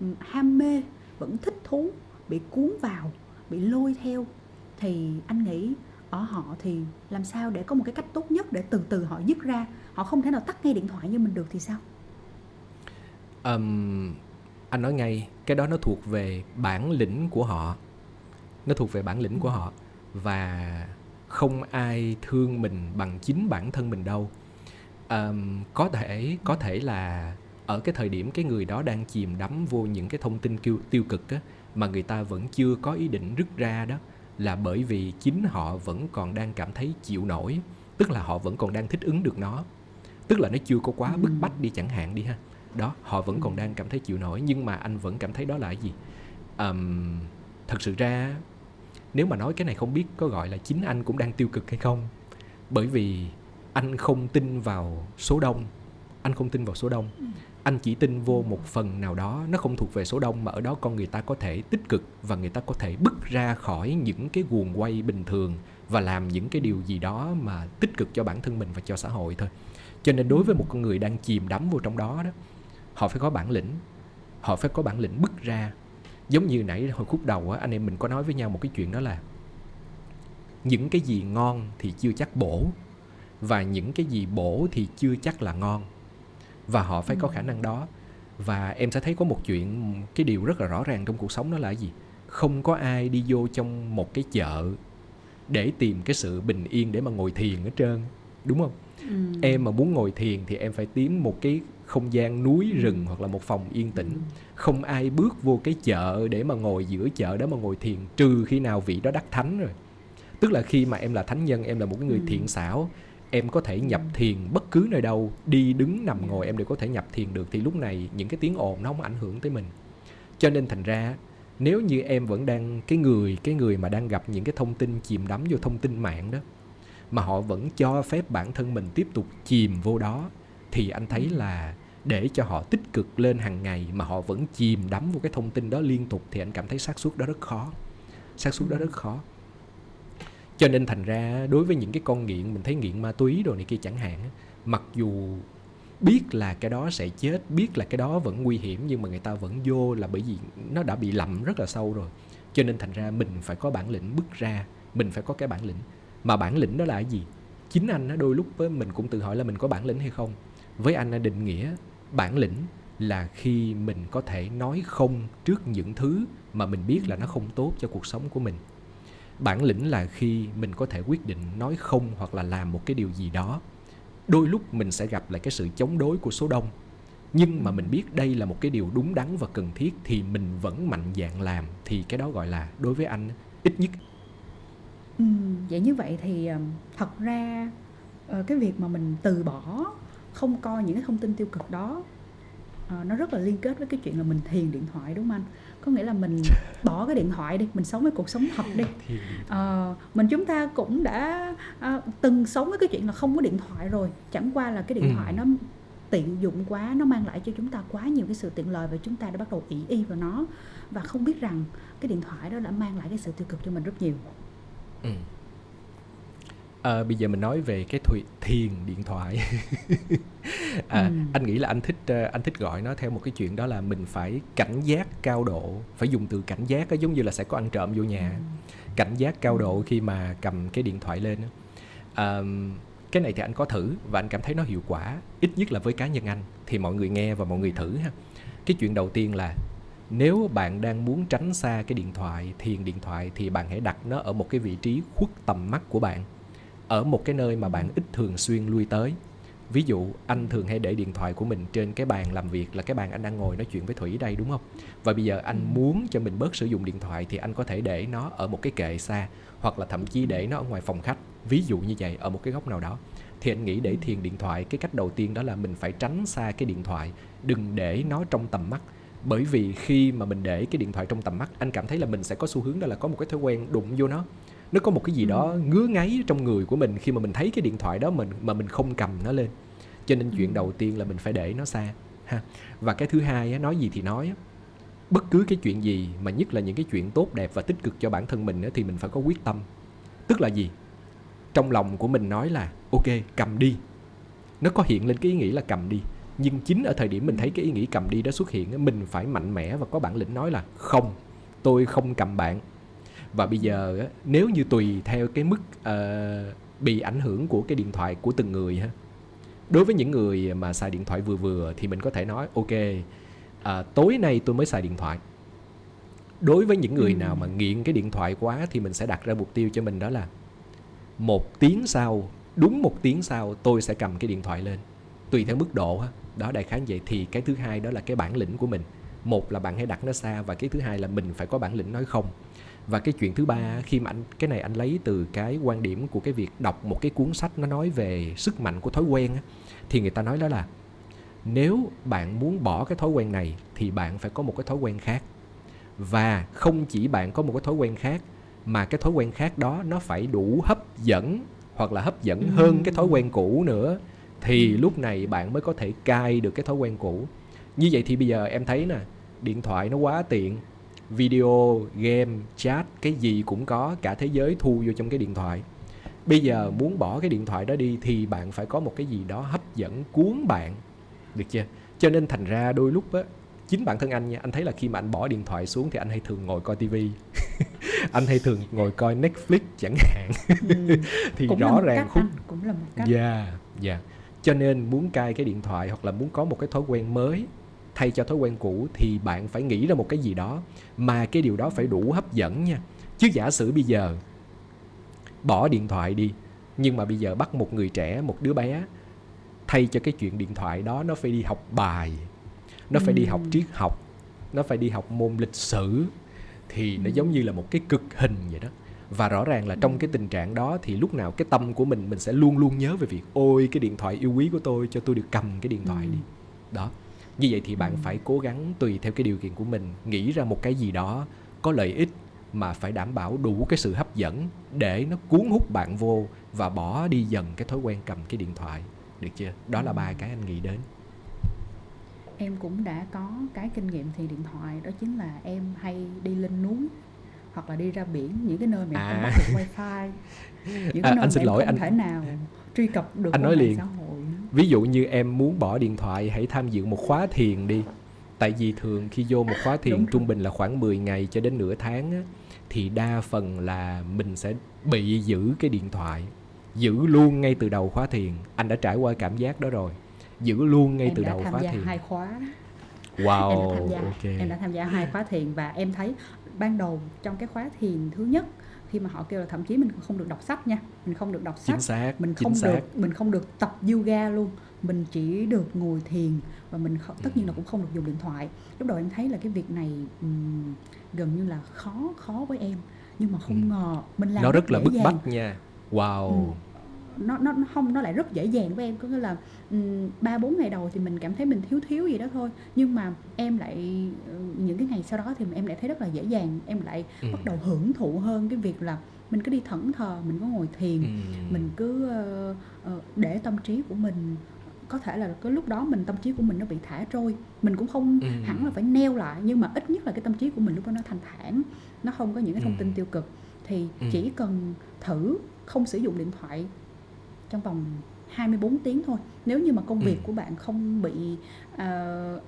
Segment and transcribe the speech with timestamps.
[0.00, 0.82] ừm, ham mê
[1.18, 1.90] vẫn thích thú
[2.28, 3.12] bị cuốn vào
[3.50, 4.26] bị lôi theo
[4.76, 5.72] thì anh nghĩ
[6.10, 6.80] ở họ thì
[7.10, 9.66] làm sao để có một cái cách tốt nhất để từ từ họ dứt ra?
[9.94, 11.76] Họ không thể nào tắt ngay điện thoại như mình được thì sao?
[13.42, 14.14] Ừm,
[14.70, 17.76] anh nói ngay cái đó nó thuộc về bản lĩnh của họ.
[18.66, 19.72] Nó thuộc về bản lĩnh của họ
[20.14, 20.86] và
[21.28, 24.30] không ai thương mình bằng chính bản thân mình đâu.
[25.08, 27.34] Um, có thể có thể là
[27.66, 30.58] ở cái thời điểm cái người đó đang chìm đắm vô những cái thông tin
[30.58, 31.40] tiêu tiêu cực á,
[31.74, 33.96] mà người ta vẫn chưa có ý định rứt ra đó
[34.38, 37.60] là bởi vì chính họ vẫn còn đang cảm thấy chịu nổi
[38.00, 39.64] tức là họ vẫn còn đang thích ứng được nó.
[40.28, 42.36] Tức là nó chưa có quá bức bách đi chẳng hạn đi ha.
[42.74, 45.44] Đó họ vẫn còn đang cảm thấy chịu nổi nhưng mà anh vẫn cảm thấy
[45.44, 45.92] đó là cái gì?
[46.58, 47.18] Um,
[47.68, 48.36] thật sự ra
[49.14, 51.48] nếu mà nói cái này không biết có gọi là chính anh cũng đang tiêu
[51.48, 52.08] cực hay không?
[52.70, 53.26] Bởi vì
[53.72, 55.64] anh không tin vào số đông.
[56.22, 57.10] Anh không tin vào số đông.
[57.62, 59.44] Anh chỉ tin vô một phần nào đó.
[59.48, 61.88] Nó không thuộc về số đông mà ở đó con người ta có thể tích
[61.88, 65.54] cực và người ta có thể bứt ra khỏi những cái guồng quay bình thường
[65.88, 68.80] và làm những cái điều gì đó mà tích cực cho bản thân mình và
[68.84, 69.48] cho xã hội thôi.
[70.02, 72.30] Cho nên đối với một con người đang chìm đắm vô trong đó đó
[72.94, 73.68] họ phải có bản lĩnh.
[74.40, 75.72] Họ phải có bản lĩnh bứt ra
[76.30, 78.58] giống như nãy hồi khúc đầu á anh em mình có nói với nhau một
[78.60, 79.20] cái chuyện đó là
[80.64, 82.66] những cái gì ngon thì chưa chắc bổ
[83.40, 85.82] và những cái gì bổ thì chưa chắc là ngon
[86.66, 87.86] và họ phải có khả năng đó.
[88.38, 91.32] Và em sẽ thấy có một chuyện cái điều rất là rõ ràng trong cuộc
[91.32, 91.90] sống đó là gì?
[92.26, 94.72] Không có ai đi vô trong một cái chợ
[95.48, 98.00] để tìm cái sự bình yên để mà ngồi thiền hết trơn
[98.44, 98.72] đúng không?
[99.08, 99.32] Ừm.
[99.42, 103.04] em mà muốn ngồi thiền thì em phải tìm một cái không gian núi rừng
[103.06, 104.10] hoặc là một phòng yên tĩnh.
[104.54, 107.96] Không ai bước vô cái chợ để mà ngồi giữa chợ đó mà ngồi thiền
[108.16, 109.70] trừ khi nào vị đó đắc thánh rồi.
[110.40, 112.24] Tức là khi mà em là thánh nhân em là một cái người Ừ.
[112.26, 112.90] thiện xảo
[113.30, 116.64] em có thể nhập thiền bất cứ nơi đâu đi đứng nằm ngồi em đều
[116.64, 119.16] có thể nhập thiền được thì lúc này những cái tiếng ồn nó không ảnh
[119.20, 119.64] hưởng tới mình.
[120.38, 121.14] Cho nên thành ra
[121.58, 124.74] nếu như em vẫn đang cái người cái người mà đang gặp những cái thông
[124.74, 126.38] tin chìm đắm vô thông tin mạng đó
[127.10, 130.30] mà họ vẫn cho phép bản thân mình tiếp tục chìm vô đó
[130.70, 131.36] thì anh thấy Ừ.
[131.36, 135.20] là để cho họ tích cực lên hàng ngày mà họ vẫn chìm đắm vào
[135.20, 137.72] cái thông tin đó liên tục thì anh cảm thấy xác suất đó rất khó
[138.36, 138.84] xác suất đó Ừ.
[138.84, 139.18] rất khó
[140.56, 143.42] cho nên thành ra đối với những cái con nghiện mình thấy nghiện ma túy
[143.42, 144.18] đồ này kia chẳng hạn
[144.64, 145.36] mặc dù
[146.00, 149.08] biết là cái đó sẽ chết biết là cái đó vẫn nguy hiểm nhưng mà
[149.08, 150.36] người ta vẫn vô là bởi vì
[150.72, 152.08] nó đã bị lầm rất là sâu rồi
[152.52, 155.48] cho nên thành ra mình phải có bản lĩnh bước ra mình phải có cái
[155.48, 155.76] bản lĩnh
[156.24, 157.22] mà bản lĩnh đó là cái gì?
[157.70, 159.98] Chính anh á, đôi lúc với mình cũng tự hỏi là mình có bản lĩnh
[159.98, 160.32] hay không?
[160.78, 161.74] Với anh định nghĩa
[162.12, 162.54] bản lĩnh
[162.98, 167.26] là khi mình có thể nói không trước những thứ mà mình biết là nó
[167.26, 168.54] không tốt cho cuộc sống của mình.
[169.38, 172.86] Bản lĩnh là khi mình có thể quyết định nói không hoặc là làm một
[172.86, 173.60] cái điều gì đó.
[174.28, 176.68] Đôi lúc mình sẽ gặp lại cái sự chống đối của số đông.
[177.32, 180.22] Nhưng mà mình biết đây là một cái điều đúng đắn và cần thiết thì
[180.22, 183.30] mình vẫn mạnh dạn làm thì cái đó gọi là, đối với anh
[183.62, 183.90] ít nhất
[185.20, 185.24] Ừ,
[185.70, 186.62] vậy như vậy thì ừm,
[186.96, 187.70] thật ra
[188.28, 189.86] ờ, cái việc mà mình từ bỏ
[190.32, 192.02] không coi những cái thông tin tiêu cực đó
[192.88, 195.24] ờ, nó rất là liên kết với cái chuyện là mình thiền điện thoại đúng
[195.24, 195.42] không anh?
[195.84, 196.42] Có nghĩa là mình
[196.84, 198.84] bỏ cái điện thoại đi, mình sống với cuộc sống thật đi.
[199.48, 203.42] Ờ, mình chúng ta cũng đã à, từng sống với cái chuyện là không có
[203.42, 205.14] điện thoại rồi, chẳng qua là cái điện Ừ.
[205.16, 205.44] thoại nó
[206.10, 208.88] tiện dụng quá, nó mang lại cho chúng ta quá nhiều cái sự tiện lợi
[208.90, 210.46] và chúng ta đã bắt đầu ỷ y vào nó
[210.90, 211.64] và không biết rằng
[212.00, 214.14] cái điện thoại đó đã mang lại cái sự tiêu cực cho mình rất nhiều.
[215.02, 215.10] Ừ.
[216.82, 219.38] Ờ, bây giờ mình nói về cái thùy, thiền điện thoại
[220.88, 221.12] à, Ừ.
[221.32, 223.66] anh nghĩ là anh thích ờ, anh thích gọi nó theo một cái chuyện đó
[223.66, 227.22] là mình phải cảnh giác cao độ phải dùng từ cảnh giác á, giống như
[227.22, 228.38] là sẽ có ăn trộm vô nhà
[228.96, 231.48] cảnh giác cao độ khi mà cầm cái điện thoại lên á.
[232.14, 232.72] Ờm,
[233.12, 235.72] cái này thì anh có thử và anh cảm thấy nó hiệu quả ít nhất
[235.72, 238.10] là với cá nhân anh thì mọi người nghe và mọi người thử ha
[238.66, 239.54] cái chuyện đầu tiên là
[240.10, 243.80] nếu bạn đang muốn tránh xa cái điện thoại thiền điện thoại thì bạn hãy
[243.80, 246.24] đặt nó ở một cái vị trí khuất tầm mắt của bạn
[246.88, 249.14] ở một cái nơi mà bạn ít thường xuyên lui tới.
[249.72, 252.76] Ví dụ anh thường hay để điện thoại của mình trên cái bàn làm việc
[252.76, 254.60] là cái bàn anh đang ngồi nói chuyện với thủy đây đúng không?
[255.04, 257.64] Và bây giờ anh muốn cho mình bớt sử dụng điện thoại thì anh có
[257.64, 259.28] thể để nó ở một cái kệ xa
[259.60, 261.18] hoặc là thậm chí để nó ở ngoài phòng khách.
[261.48, 262.98] Ví dụ như vậy ở một cái góc nào đó.
[263.40, 265.92] Thì anh nghĩ để thiền điện thoại cái cách đầu tiên đó là mình phải
[265.92, 268.80] tránh xa cái điện thoại đừng để nó trong tầm mắt
[269.24, 271.98] bởi vì khi mà mình để cái điện thoại trong tầm mắt anh cảm thấy
[271.98, 274.08] là mình sẽ có xu hướng đó là có một cái thói quen đụng vô
[274.08, 274.24] nó.
[274.72, 277.32] Nó có một cái gì đó ngứa ngáy trong người của mình khi mà mình
[277.32, 279.48] thấy cái điện thoại đó mình mà mình không cầm nó lên.
[280.06, 281.92] Cho nên chuyện đầu tiên là mình phải để nó xa
[282.24, 282.42] ha.
[282.80, 284.32] Và cái thứ hai nói gì thì nói
[285.10, 287.82] bất cứ cái chuyện gì mà nhất là những cái chuyện tốt đẹp và tích
[287.82, 289.60] cực cho bản thân mình thì mình phải có quyết tâm.
[290.26, 290.70] Tức là gì?
[291.54, 293.06] Trong lòng của mình nói là ok
[293.36, 293.76] cầm đi.
[294.60, 296.00] Nó có hiện lên cái ý nghĩ là cầm đi
[296.42, 298.84] nhưng chính ở thời điểm mình thấy cái ý nghĩ cầm đi đó xuất hiện
[298.84, 301.12] mình phải mạnh mẽ và có bản lĩnh nói là không
[301.62, 302.60] tôi không cầm bạn.
[303.32, 307.76] Và bây giờ nếu như tùy theo cái mức ờ, bị ảnh hưởng của cái
[307.76, 308.90] điện thoại của từng người ha
[309.70, 312.48] đối với những người mà xài điện thoại vừa vừa thì mình có thể nói
[312.54, 312.72] ok
[313.62, 315.18] à, tối nay tôi mới xài điện thoại.
[316.40, 317.16] Đối với những người Ừ.
[317.16, 319.82] nào mà nghiện cái điện thoại quá thì mình sẽ đặt ra mục tiêu cho
[319.82, 320.26] mình đó là
[321.18, 324.78] một tiếng sau đúng một tiếng sau tôi sẽ cầm cái điện thoại lên.
[325.30, 327.00] Tùy theo mức độ ha đó đại khái vậy.
[327.06, 328.82] Thì cái thứ hai đó là cái bản lĩnh của mình.
[329.24, 331.58] Một là bạn hãy đặt nó xa và cái thứ hai là mình phải có
[331.58, 332.26] bản lĩnh nói không.
[332.86, 335.82] Và cái chuyện thứ ba khi mà anh cái này anh lấy từ cái quan
[335.82, 338.90] điểm của cái việc đọc một cái cuốn sách nó nói về sức mạnh của
[338.90, 339.40] thói quen á,
[339.88, 340.66] thì người ta nói đó là
[341.44, 344.76] nếu bạn muốn bỏ cái thói quen này thì bạn phải có một cái thói
[344.76, 345.22] quen khác.
[345.98, 348.22] Và không chỉ bạn có một cái thói quen khác
[348.66, 352.48] mà cái thói quen khác đó nó phải đủ hấp dẫn hoặc là hấp dẫn
[352.48, 353.98] hơn cái thói quen cũ nữa
[354.40, 357.26] thì lúc này bạn mới có thể cai được cái thói quen cũ.
[357.76, 358.98] Như vậy thì bây giờ em thấy nè
[359.42, 360.56] điện thoại nó quá tiện
[361.10, 365.34] video game chat cái gì cũng có cả thế giới thu vô trong cái điện
[365.34, 365.62] thoại.
[366.26, 369.06] Bây giờ muốn bỏ cái điện thoại đó đi thì bạn phải có một cái
[369.06, 370.74] gì đó hấp dẫn cuốn bạn.
[371.34, 371.64] Được chưa?
[371.98, 373.22] Cho nên thành ra đôi lúc á
[373.70, 375.90] chính bản thân anh nha anh thấy là khi mà anh bỏ điện thoại xuống
[375.90, 377.10] thì anh hay thường ngồi coi tivi
[378.12, 380.30] anh hay thường ngồi coi netflix chẳng hạn.
[380.68, 380.96] Ừ.
[381.36, 383.08] thì cũng là rõ một ràng cách khúc anh, cũng là một cách.
[383.08, 383.98] Dạ, dạ.
[384.42, 387.14] Cho nên muốn cai cái điện thoại hoặc là muốn có một cái thói quen
[387.14, 387.46] mới
[387.94, 390.62] thay cho thói quen cũ thì bạn phải nghĩ ra một cái gì đó
[390.96, 392.80] mà cái điều đó phải đủ hấp dẫn nha.
[393.18, 394.16] Chứ giả sử bây giờ
[395.42, 396.32] bỏ điện thoại đi
[396.76, 398.84] nhưng mà bây giờ bắt một người trẻ, một đứa bé
[399.66, 402.12] thay cho cái chuyện điện thoại đó nó phải đi học bài,
[402.90, 403.98] nó phải đi học triết học,
[404.52, 406.04] nó phải đi học môn lịch sử
[406.68, 408.68] thì nó giống như là một cái cực hình vậy đó
[409.10, 411.84] và rõ ràng là trong cái tình trạng đó thì lúc nào cái tâm của
[411.84, 414.58] mình mình sẽ luôn luôn nhớ về việc ôi cái điện thoại yêu quý của
[414.58, 416.12] tôi cho tôi được cầm cái điện thoại Ừ.
[416.12, 416.18] đi.
[416.72, 416.90] Đó.
[417.38, 417.96] Như vậy thì bạn Ừ.
[418.02, 420.92] phải cố gắng tùy theo cái điều kiện của mình nghĩ ra một cái gì
[420.92, 421.26] đó
[421.62, 422.08] có lợi ích
[422.52, 424.48] mà phải đảm bảo đủ cái sự hấp dẫn
[424.78, 428.36] để nó cuốn hút bạn vô và bỏ đi dần cái thói quen cầm cái
[428.36, 428.82] điện thoại.
[429.20, 429.52] Được chưa?
[429.68, 430.78] Đó là ba cái anh nghĩ đến.
[432.38, 436.06] Em cũng đã có cái kinh nghiệm thì điện thoại đó chính là em hay
[436.22, 436.88] đi lên núi
[437.54, 439.30] hoặc là đi ra biển những cái nơi mà em không À.
[439.30, 440.10] bắt được wifi
[440.94, 442.22] những cái À, nơi anh xin lỗi, không anh- thể nào
[442.76, 443.76] truy cập được Anh nói liền.
[443.76, 444.20] xã hội
[444.52, 447.82] ví dụ như em muốn bỏ điện thoại hãy tham dự một khóa thiền đi.
[448.38, 450.06] Tại vì thường khi vô một khóa Đúng thiền rồi.
[450.12, 452.20] trung bình là khoảng 10 ngày cho đến nửa tháng á,
[452.70, 456.24] thì đa phần là mình sẽ bị giữ cái điện thoại
[456.74, 458.32] giữ luôn ngay từ đầu khóa thiền.
[458.56, 459.92] Anh đã trải qua cảm giác đó rồi.
[460.40, 461.80] Giữ luôn ngay em từ đã đầu tham khóa gia thiền.
[461.84, 462.28] hai khóa
[463.18, 464.24] wow em đã tham gia ok.
[464.38, 466.14] em đã tham gia hai khóa thiền và em thấy
[466.60, 468.46] ban đầu trong cái khóa thiền thứ nhất
[468.86, 470.78] khi mà họ kêu là thậm chí mình không được đọc sách nha.
[471.06, 472.66] Mình không được đọc sách chính xác mình chính không xác.
[472.68, 474.50] được mình không được tập yoga luôn.
[474.82, 476.40] Mình chỉ được ngồi thiền
[476.70, 478.48] và mình không, tất nhiên là cũng không được dùng điện thoại.
[478.78, 480.74] Lúc đầu em thấy là cái việc này ừm,
[481.12, 482.78] gần như là khó khó với em.
[483.18, 483.66] Nhưng mà không Ừ.
[483.68, 485.04] ngờ mình làm nó rất là dễ bức dàng.
[485.04, 485.60] bách nha.
[485.90, 486.50] Wow.
[486.50, 486.54] Ừ.
[487.18, 489.36] nó nó nó không nó lại rất dễ dàng với em có nghĩa là
[490.20, 492.94] ba bốn ngày đầu thì mình cảm thấy mình thiếu thiếu gì đó thôi nhưng
[492.94, 493.74] mà em lại
[494.26, 496.80] ừ, những cái ngày sau đó thì em lại thấy rất là dễ dàng em
[496.84, 497.28] lại Ừ.
[497.32, 498.98] bắt đầu hưởng thụ hơn cái việc là
[499.30, 501.06] mình cứ đi thẫn thờ mình có ngồi thiền Ừ.
[501.50, 502.54] mình cứ ờ,
[502.84, 504.36] ờ, để tâm trí của mình
[504.88, 507.36] có thể là cái lúc đó mình tâm trí của mình nó bị thả trôi
[507.62, 508.28] mình cũng không Ừ.
[508.44, 510.74] hẳn là phải neo lại nhưng mà ít nhất là cái tâm trí của mình
[510.74, 511.62] lúc đó nó thanh thản
[512.02, 512.76] nó không có những cái thông Ừ.
[512.78, 513.30] tin tiêu cực
[513.64, 514.06] thì Ừ.
[514.10, 516.66] chỉ cần thử không sử dụng điện thoại
[517.50, 517.84] trong vòng
[518.28, 520.20] 24 tiếng thôi nếu như mà công việc Ừ.
[520.22, 521.12] của bạn không bị
[521.76, 522.40] ờ,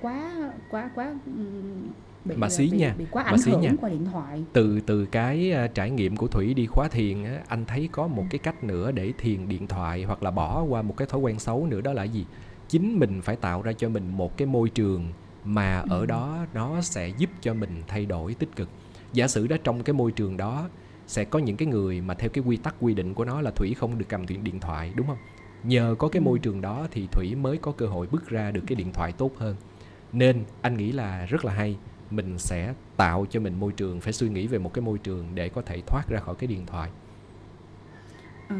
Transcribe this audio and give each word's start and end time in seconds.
quá 0.00 0.32
quá 0.68 0.90
quá 0.94 1.14
ừm, 1.26 1.82
bị 2.24 2.36
Mà 2.36 2.48
xí 2.48 2.70
bị, 2.70 2.78
nha, 2.78 2.94
bị 2.98 3.06
quá 3.10 3.22
ảnh 3.22 3.38
xí 3.38 3.50
hưởng 3.50 3.60
nha. 3.60 3.72
qua 3.80 3.90
điện 3.90 4.04
thoại 4.04 4.44
từ 4.52 4.80
từ 4.80 5.06
cái 5.06 5.52
à, 5.52 5.66
trải 5.66 5.90
nghiệm 5.90 6.16
của 6.16 6.26
thủy 6.26 6.54
đi 6.54 6.66
khóa 6.66 6.88
thiền 6.88 7.24
á, 7.24 7.42
anh 7.48 7.64
thấy 7.66 7.88
có 7.92 8.06
một 8.06 8.24
cái 8.30 8.38
cách 8.38 8.64
nữa 8.64 8.90
để 8.92 9.12
thiền 9.18 9.48
điện 9.48 9.66
thoại 9.66 10.04
hoặc 10.04 10.22
là 10.22 10.30
bỏ 10.30 10.62
qua 10.62 10.82
một 10.82 10.96
cái 10.96 11.08
thói 11.10 11.20
quen 11.20 11.38
xấu 11.38 11.66
nữa 11.66 11.80
đó 11.80 11.92
là 11.92 12.04
gì 12.04 12.26
chính 12.68 12.98
mình 12.98 13.22
phải 13.22 13.36
tạo 13.36 13.62
ra 13.62 13.72
cho 13.72 13.88
mình 13.88 14.08
một 14.10 14.36
cái 14.36 14.46
môi 14.46 14.68
trường 14.68 15.12
mà 15.44 15.78
ở 15.88 16.00
Ừ. 16.00 16.06
đó 16.06 16.46
nó 16.54 16.80
sẽ 16.80 17.08
giúp 17.08 17.30
cho 17.40 17.54
mình 17.54 17.82
thay 17.86 18.06
đổi 18.06 18.34
tích 18.34 18.56
cực 18.56 18.68
giả 19.12 19.28
sử 19.28 19.46
đó 19.46 19.56
trong 19.64 19.82
cái 19.82 19.94
môi 19.94 20.12
trường 20.12 20.36
đó 20.36 20.68
sẽ 21.08 21.24
có 21.24 21.38
những 21.40 21.56
cái 21.58 21.68
người 21.68 22.02
mà 22.02 22.14
theo 22.14 22.30
cái 22.30 22.44
quy 22.46 22.58
tắc 22.58 22.76
quy 22.80 22.94
định 22.94 23.14
của 23.14 23.26
nó 23.26 23.42
là 23.42 23.52
thủy 23.52 23.74
không 23.74 23.98
được 23.98 24.06
cầm 24.08 24.26
điện 24.26 24.60
thoại 24.60 24.92
đúng 24.96 25.08
không? 25.08 25.18
Nhờ 25.64 25.96
có 25.98 26.08
cái 26.08 26.20
Ừ. 26.20 26.24
môi 26.24 26.40
trường 26.40 26.62
đó 26.62 26.88
thì 26.92 27.08
thủy 27.12 27.36
mới 27.36 27.58
có 27.58 27.72
cơ 27.72 27.86
hội 27.86 28.08
bước 28.12 28.28
ra 28.28 28.52
được 28.52 28.64
cái 28.66 28.76
điện 28.76 28.92
thoại 28.92 29.12
tốt 29.12 29.32
hơn. 29.38 29.56
Nên 30.12 30.46
anh 30.62 30.76
nghĩ 30.76 30.92
là 30.92 31.26
rất 31.26 31.44
là 31.46 31.54
hay 31.54 31.78
mình 32.10 32.38
sẽ 32.38 32.74
tạo 32.96 33.26
cho 33.30 33.40
mình 33.40 33.54
môi 33.60 33.72
trường 33.72 34.00
phải 34.00 34.12
suy 34.12 34.30
nghĩ 34.30 34.48
về 34.48 34.58
một 34.58 34.74
cái 34.74 34.82
môi 34.82 34.98
trường 34.98 35.34
để 35.34 35.50
có 35.50 35.62
thể 35.62 35.82
thoát 35.86 36.04
ra 36.08 36.20
khỏi 36.20 36.36
cái 36.38 36.48
điện 36.48 36.66
thoại. 36.66 36.90
Ờ, 38.48 38.56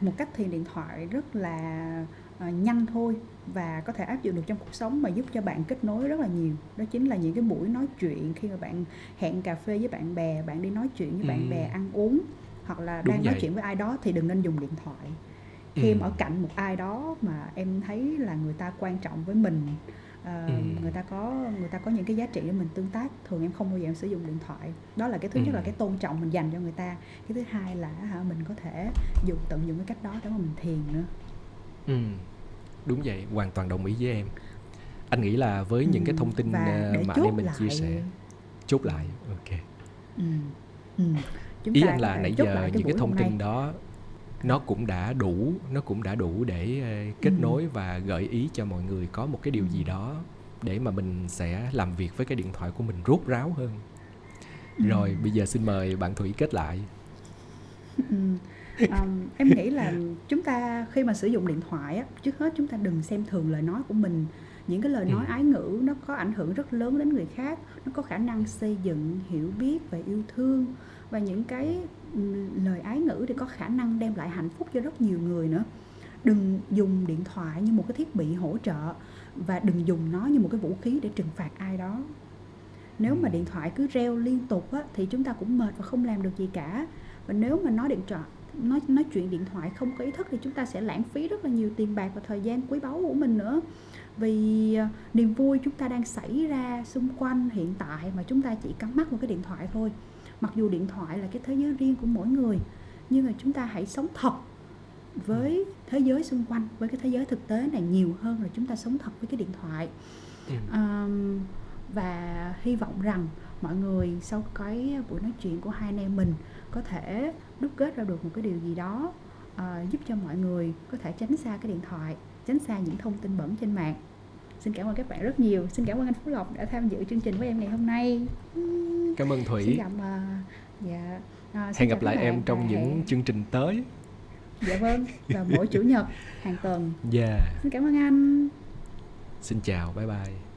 một 0.00 0.14
cách 0.18 0.28
thiền 0.34 0.50
điện 0.50 0.64
thoại 0.64 1.06
rất 1.06 1.36
là 1.36 2.06
ờ, 2.38 2.48
nhanh 2.50 2.86
thôi 2.86 3.16
và 3.54 3.80
có 3.80 3.92
thể 3.92 4.04
áp 4.04 4.22
dụng 4.22 4.36
được 4.36 4.42
trong 4.46 4.58
cuộc 4.58 4.74
sống 4.74 5.02
mà 5.02 5.08
giúp 5.08 5.26
cho 5.32 5.40
bạn 5.40 5.64
kết 5.64 5.84
nối 5.84 6.08
rất 6.08 6.20
là 6.20 6.26
nhiều 6.26 6.54
đó 6.76 6.84
chính 6.90 7.06
là 7.08 7.16
những 7.16 7.34
cái 7.34 7.42
buổi 7.42 7.68
nói 7.68 7.86
chuyện 8.00 8.32
khi 8.34 8.48
mà 8.48 8.56
bạn 8.56 8.84
hẹn 9.18 9.42
cà 9.42 9.54
phê 9.54 9.78
với 9.78 9.88
bạn 9.88 10.14
bè 10.14 10.42
bạn 10.42 10.62
đi 10.62 10.70
nói 10.70 10.88
chuyện 10.96 11.16
với 11.18 11.28
bạn 11.28 11.40
Ừ. 11.46 11.50
bè 11.50 11.62
ăn 11.64 11.90
uống 11.92 12.20
hoặc 12.64 12.78
là 12.80 13.02
Đúng 13.02 13.08
đang 13.16 13.24
nói 13.24 13.32
vậy. 13.34 13.40
chuyện 13.40 13.54
với 13.54 13.62
ai 13.62 13.74
đó 13.74 13.96
thì 14.02 14.12
đừng 14.12 14.28
nên 14.28 14.42
dùng 14.42 14.60
điện 14.60 14.70
thoại 14.84 15.10
khi 15.74 15.88
em 15.88 16.00
Ừ. 16.00 16.04
ở 16.04 16.12
cạnh 16.18 16.42
một 16.42 16.48
ai 16.54 16.76
đó 16.76 17.16
mà 17.22 17.50
em 17.54 17.80
thấy 17.86 18.18
là 18.18 18.34
người 18.34 18.54
ta 18.54 18.72
quan 18.78 18.98
trọng 18.98 19.24
với 19.24 19.34
mình 19.34 19.62
ờ, 20.24 20.44
Ừ. 20.48 20.52
người 20.82 20.90
ta 20.92 21.02
có 21.02 21.50
người 21.60 21.68
ta 21.68 21.78
có 21.78 21.90
những 21.90 22.04
cái 22.04 22.16
giá 22.16 22.26
trị 22.26 22.40
để 22.46 22.52
mình 22.52 22.68
tương 22.74 22.86
tác 22.86 23.10
thường 23.24 23.42
em 23.42 23.52
không 23.52 23.70
bao 23.70 23.78
giờ 23.78 23.84
em 23.88 23.94
sử 23.94 24.08
dụng 24.08 24.26
điện 24.26 24.38
thoại 24.46 24.72
đó 24.96 25.08
là 25.08 25.18
cái 25.18 25.30
thứ 25.30 25.40
nhất 25.40 25.52
Ừ. 25.52 25.56
là 25.56 25.62
cái 25.62 25.74
tôn 25.78 25.96
trọng 26.00 26.20
mình 26.20 26.30
dành 26.30 26.50
cho 26.52 26.58
người 26.60 26.72
ta 26.72 26.96
cái 27.28 27.34
thứ 27.34 27.42
hai 27.50 27.76
là 27.76 27.88
hả 27.88 28.22
mình 28.28 28.38
có 28.48 28.54
thể 28.56 28.90
dùng 29.26 29.38
tận 29.48 29.60
dụng 29.66 29.76
cái 29.76 29.86
cách 29.86 30.02
đó 30.02 30.14
để 30.24 30.30
mà 30.30 30.36
mình 30.36 30.52
thiền 30.56 30.78
nữa 30.92 31.04
ừ. 31.86 31.94
Đúng 32.86 33.02
vậy 33.04 33.24
hoàn 33.32 33.50
toàn 33.50 33.68
đồng 33.68 33.84
ý 33.84 33.94
với 34.00 34.10
em 34.12 34.26
anh 35.10 35.20
nghĩ 35.20 35.36
là 35.36 35.62
với 35.62 35.86
những 35.86 36.04
cái 36.04 36.12
Ừ, 36.12 36.18
thông 36.18 36.32
tin 36.32 36.52
ờ, 36.52 36.60
mà 37.06 37.14
anh 37.14 37.24
em 37.24 37.36
mình 37.36 37.46
chia 37.58 37.66
lại- 37.66 37.76
sẻ 37.76 38.02
chốt 38.66 38.84
lại 38.84 39.06
ok 39.28 39.58
ừ. 40.16 40.22
Ừ. 40.98 41.04
Chúng 41.64 41.74
ý 41.74 41.82
anh 41.82 42.00
là 42.00 42.16
nãy 42.18 42.34
giờ 42.36 42.44
cái 42.54 42.70
những 42.70 42.82
cái 42.82 42.94
thông 42.98 43.16
tin 43.16 43.28
nay. 43.28 43.38
đó 43.38 43.72
nó 44.42 44.58
cũng 44.58 44.86
đã 44.86 45.12
đủ 45.12 45.52
nó 45.72 45.80
cũng 45.80 46.02
đã 46.02 46.14
đủ 46.14 46.44
để 46.44 46.80
ờ, 46.82 47.14
kết 47.22 47.30
Ừ. 47.30 47.40
nối 47.40 47.66
và 47.66 47.98
gợi 47.98 48.22
ý 48.28 48.48
cho 48.52 48.64
mọi 48.64 48.82
người 48.82 49.08
có 49.12 49.26
một 49.26 49.38
cái 49.42 49.50
điều 49.50 49.64
Ừ. 49.64 49.68
gì 49.68 49.84
đó 49.84 50.16
để 50.62 50.78
mà 50.78 50.90
mình 50.90 51.24
sẽ 51.28 51.70
làm 51.72 51.94
việc 51.96 52.16
với 52.16 52.26
cái 52.26 52.36
điện 52.36 52.52
thoại 52.52 52.70
của 52.70 52.84
mình 52.84 52.96
rốt 53.06 53.20
ráo 53.26 53.52
hơn 53.56 53.70
Ừ. 54.78 54.84
rồi 54.88 55.16
bây 55.22 55.30
giờ 55.30 55.46
xin 55.46 55.66
mời 55.66 55.96
bạn 55.96 56.14
thủy 56.14 56.34
kết 56.36 56.54
lại 56.54 56.80
Ừ. 58.10 58.16
Um, 58.78 59.08
em 59.36 59.48
nghĩ 59.48 59.70
là 59.70 59.92
chúng 60.28 60.42
ta 60.42 60.86
khi 60.92 61.04
mà 61.04 61.14
sử 61.14 61.26
dụng 61.28 61.46
điện 61.46 61.60
thoại 61.70 61.96
á, 61.96 62.04
trước 62.22 62.38
hết 62.38 62.52
chúng 62.56 62.66
ta 62.66 62.76
đừng 62.76 63.02
xem 63.02 63.24
thường 63.26 63.50
lời 63.50 63.62
nói 63.62 63.82
của 63.88 63.94
mình. 63.94 64.26
Những 64.66 64.82
cái 64.82 64.92
lời 64.92 65.04
nói 65.04 65.24
Ừ. 65.28 65.32
ái 65.32 65.42
ngữ 65.44 65.78
nó 65.82 65.94
có 66.06 66.14
ảnh 66.14 66.32
hưởng 66.32 66.52
rất 66.54 66.72
lớn 66.72 66.98
đến 66.98 67.08
người 67.08 67.26
khác 67.34 67.58
nó 67.86 67.92
có 67.94 68.02
khả 68.02 68.18
năng 68.18 68.46
xây 68.46 68.76
dựng 68.82 69.20
hiểu 69.28 69.50
biết 69.58 69.90
và 69.90 69.98
yêu 70.06 70.22
thương. 70.34 70.66
Và 71.10 71.18
những 71.18 71.44
cái 71.44 71.78
ừ, 72.14 72.20
lời 72.64 72.80
ái 72.80 73.00
ngữ 73.00 73.24
thì 73.28 73.34
có 73.34 73.46
khả 73.46 73.68
năng 73.68 73.98
đem 73.98 74.14
lại 74.14 74.28
hạnh 74.28 74.48
phúc 74.48 74.68
cho 74.74 74.80
rất 74.80 75.00
nhiều 75.00 75.18
người 75.20 75.48
nữa. 75.48 75.64
Đừng 76.24 76.60
dùng 76.70 77.06
điện 77.06 77.24
thoại 77.34 77.62
như 77.62 77.72
một 77.72 77.84
cái 77.88 77.94
thiết 77.96 78.14
bị 78.14 78.34
hỗ 78.34 78.58
trợ 78.62 78.94
và 79.36 79.58
đừng 79.58 79.86
dùng 79.86 80.12
nó 80.12 80.26
như 80.26 80.38
một 80.40 80.48
cái 80.52 80.60
vũ 80.60 80.76
khí 80.82 81.00
để 81.02 81.08
trừng 81.14 81.28
phạt 81.36 81.50
ai 81.58 81.76
đó. 81.76 82.00
Nếu 82.98 83.14
mà 83.14 83.28
Ừ. 83.28 83.32
điện 83.32 83.44
thoại 83.44 83.72
cứ 83.76 83.86
reo 83.86 84.16
liên 84.16 84.38
tục 84.48 84.72
á, 84.72 84.82
thì 84.94 85.06
chúng 85.06 85.24
ta 85.24 85.32
cũng 85.32 85.58
mệt 85.58 85.74
và 85.78 85.84
không 85.84 86.04
làm 86.04 86.22
được 86.22 86.36
gì 86.38 86.48
cả. 86.52 86.86
Và 87.26 87.34
nếu 87.34 87.60
mà 87.64 87.70
nói 87.70 87.88
điện 87.88 88.00
thoại 88.08 88.22
nói 88.58 88.80
nói 88.88 89.04
chuyện 89.04 89.30
điện 89.30 89.44
thoại 89.52 89.70
không 89.70 89.92
có 89.98 90.04
ý 90.04 90.10
thức 90.10 90.26
thì 90.30 90.38
chúng 90.42 90.52
ta 90.52 90.66
sẽ 90.66 90.80
lãng 90.80 91.02
phí 91.02 91.28
rất 91.28 91.44
là 91.44 91.50
nhiều 91.50 91.70
tiền 91.76 91.94
bạc 91.94 92.10
và 92.14 92.20
thời 92.26 92.40
gian 92.40 92.60
quý 92.68 92.80
báu 92.80 93.00
của 93.06 93.14
mình 93.14 93.38
nữa. 93.38 93.60
Vì 94.16 94.74
à, 94.74 94.88
niềm 95.14 95.34
vui 95.34 95.58
chúng 95.64 95.74
ta 95.74 95.88
đang 95.88 96.04
xảy 96.04 96.46
ra 96.46 96.84
xung 96.84 97.08
quanh 97.18 97.50
hiện 97.50 97.74
tại 97.78 98.12
mà 98.16 98.22
chúng 98.22 98.42
ta 98.42 98.54
chỉ 98.54 98.74
cắm 98.78 98.96
mắt 98.96 99.10
vào 99.10 99.18
cái 99.18 99.28
điện 99.28 99.42
thoại 99.42 99.68
thôi. 99.72 99.92
Mặc 100.40 100.52
dù 100.54 100.68
điện 100.68 100.86
thoại 100.86 101.18
là 101.18 101.26
cái 101.32 101.42
thế 101.44 101.54
giới 101.54 101.72
riêng 101.72 101.96
của 101.96 102.06
mỗi 102.06 102.26
người 102.26 102.58
nhưng 103.10 103.26
mà 103.26 103.32
chúng 103.38 103.52
ta 103.52 103.64
hãy 103.64 103.86
sống 103.86 104.06
thật 104.14 104.32
với 105.26 105.64
thế 105.86 105.98
giới 105.98 106.24
xung 106.24 106.44
quanh 106.48 106.68
với 106.78 106.88
cái 106.88 107.00
thế 107.02 107.08
giới 107.08 107.24
thực 107.24 107.46
tế 107.46 107.68
này 107.72 107.82
nhiều 107.82 108.16
hơn 108.20 108.42
là 108.42 108.48
chúng 108.54 108.66
ta 108.66 108.76
sống 108.76 108.98
thật 108.98 109.10
với 109.20 109.28
cái 109.28 109.38
điện 109.38 109.48
thoại. 109.62 109.88
Um, 110.72 111.40
và 111.94 112.54
hy 112.62 112.76
vọng 112.76 113.02
rằng 113.02 113.28
mọi 113.62 113.76
người 113.76 114.18
sau 114.20 114.44
cái 114.54 114.98
buổi 115.10 115.20
nói 115.20 115.32
chuyện 115.42 115.60
của 115.60 115.70
hai 115.70 115.88
anh 115.88 115.98
em 115.98 116.16
mình 116.16 116.34
có 116.78 116.82
thể 116.90 117.32
đúc 117.60 117.70
kết 117.76 117.96
ra 117.96 118.04
được 118.04 118.24
một 118.24 118.30
cái 118.34 118.42
điều 118.42 118.58
gì 118.58 118.74
đó 118.74 119.12
ờ, 119.56 119.84
giúp 119.90 119.98
cho 120.08 120.14
mọi 120.14 120.36
người 120.36 120.72
có 120.92 120.98
thể 121.02 121.12
tránh 121.12 121.36
xa 121.36 121.58
cái 121.62 121.72
điện 121.72 121.80
thoại 121.90 122.16
tránh 122.46 122.58
xa 122.58 122.78
những 122.78 122.96
thông 122.96 123.18
tin 123.18 123.36
bẩn 123.38 123.54
trên 123.60 123.74
mạng. 123.74 123.94
Xin 124.60 124.72
cảm 124.72 124.86
ơn 124.86 124.94
các 124.94 125.08
bạn 125.08 125.22
rất 125.22 125.40
nhiều. 125.40 125.68
Xin 125.68 125.84
cảm 125.86 125.98
ơn 125.98 126.06
anh 126.06 126.14
phú 126.14 126.30
lộc 126.30 126.56
đã 126.56 126.64
tham 126.64 126.88
dự 126.88 127.04
chương 127.04 127.20
trình 127.20 127.36
với 127.38 127.48
em 127.48 127.60
ngày 127.60 127.68
hôm 127.68 127.86
nay. 127.86 128.26
Cảm 129.16 129.32
ơn 129.32 129.38
xin 129.38 129.48
thủy. 129.48 129.76
gặp 129.78 129.90
ờ, 130.00 130.18
dạ. 130.80 131.20
Ờ, 131.54 131.72
xin 131.72 131.80
hẹn 131.80 131.88
chào 131.88 131.88
gặp 131.88 131.94
các 132.00 132.02
lại 132.06 132.16
bạn 132.16 132.24
em 132.24 132.34
và 132.36 132.42
trong 132.46 132.68
những 132.68 132.80
hẹn- 132.84 133.04
chương 133.06 133.22
trình 133.22 133.44
tới. 133.50 133.84
Dạ 134.68 134.76
vâng 134.80 135.04
vào 135.28 135.46
mỗi 135.56 135.66
chủ 135.66 135.82
nhật 135.82 136.06
hàng 136.42 136.56
tuần. 136.62 136.92
Yeah 137.12 137.40
xin 137.62 137.70
cảm 137.72 137.84
ơn 137.84 137.96
anh. 137.96 138.48
Xin 139.40 139.60
chào 139.60 139.92
bye 139.96 140.06
bye 140.06 140.47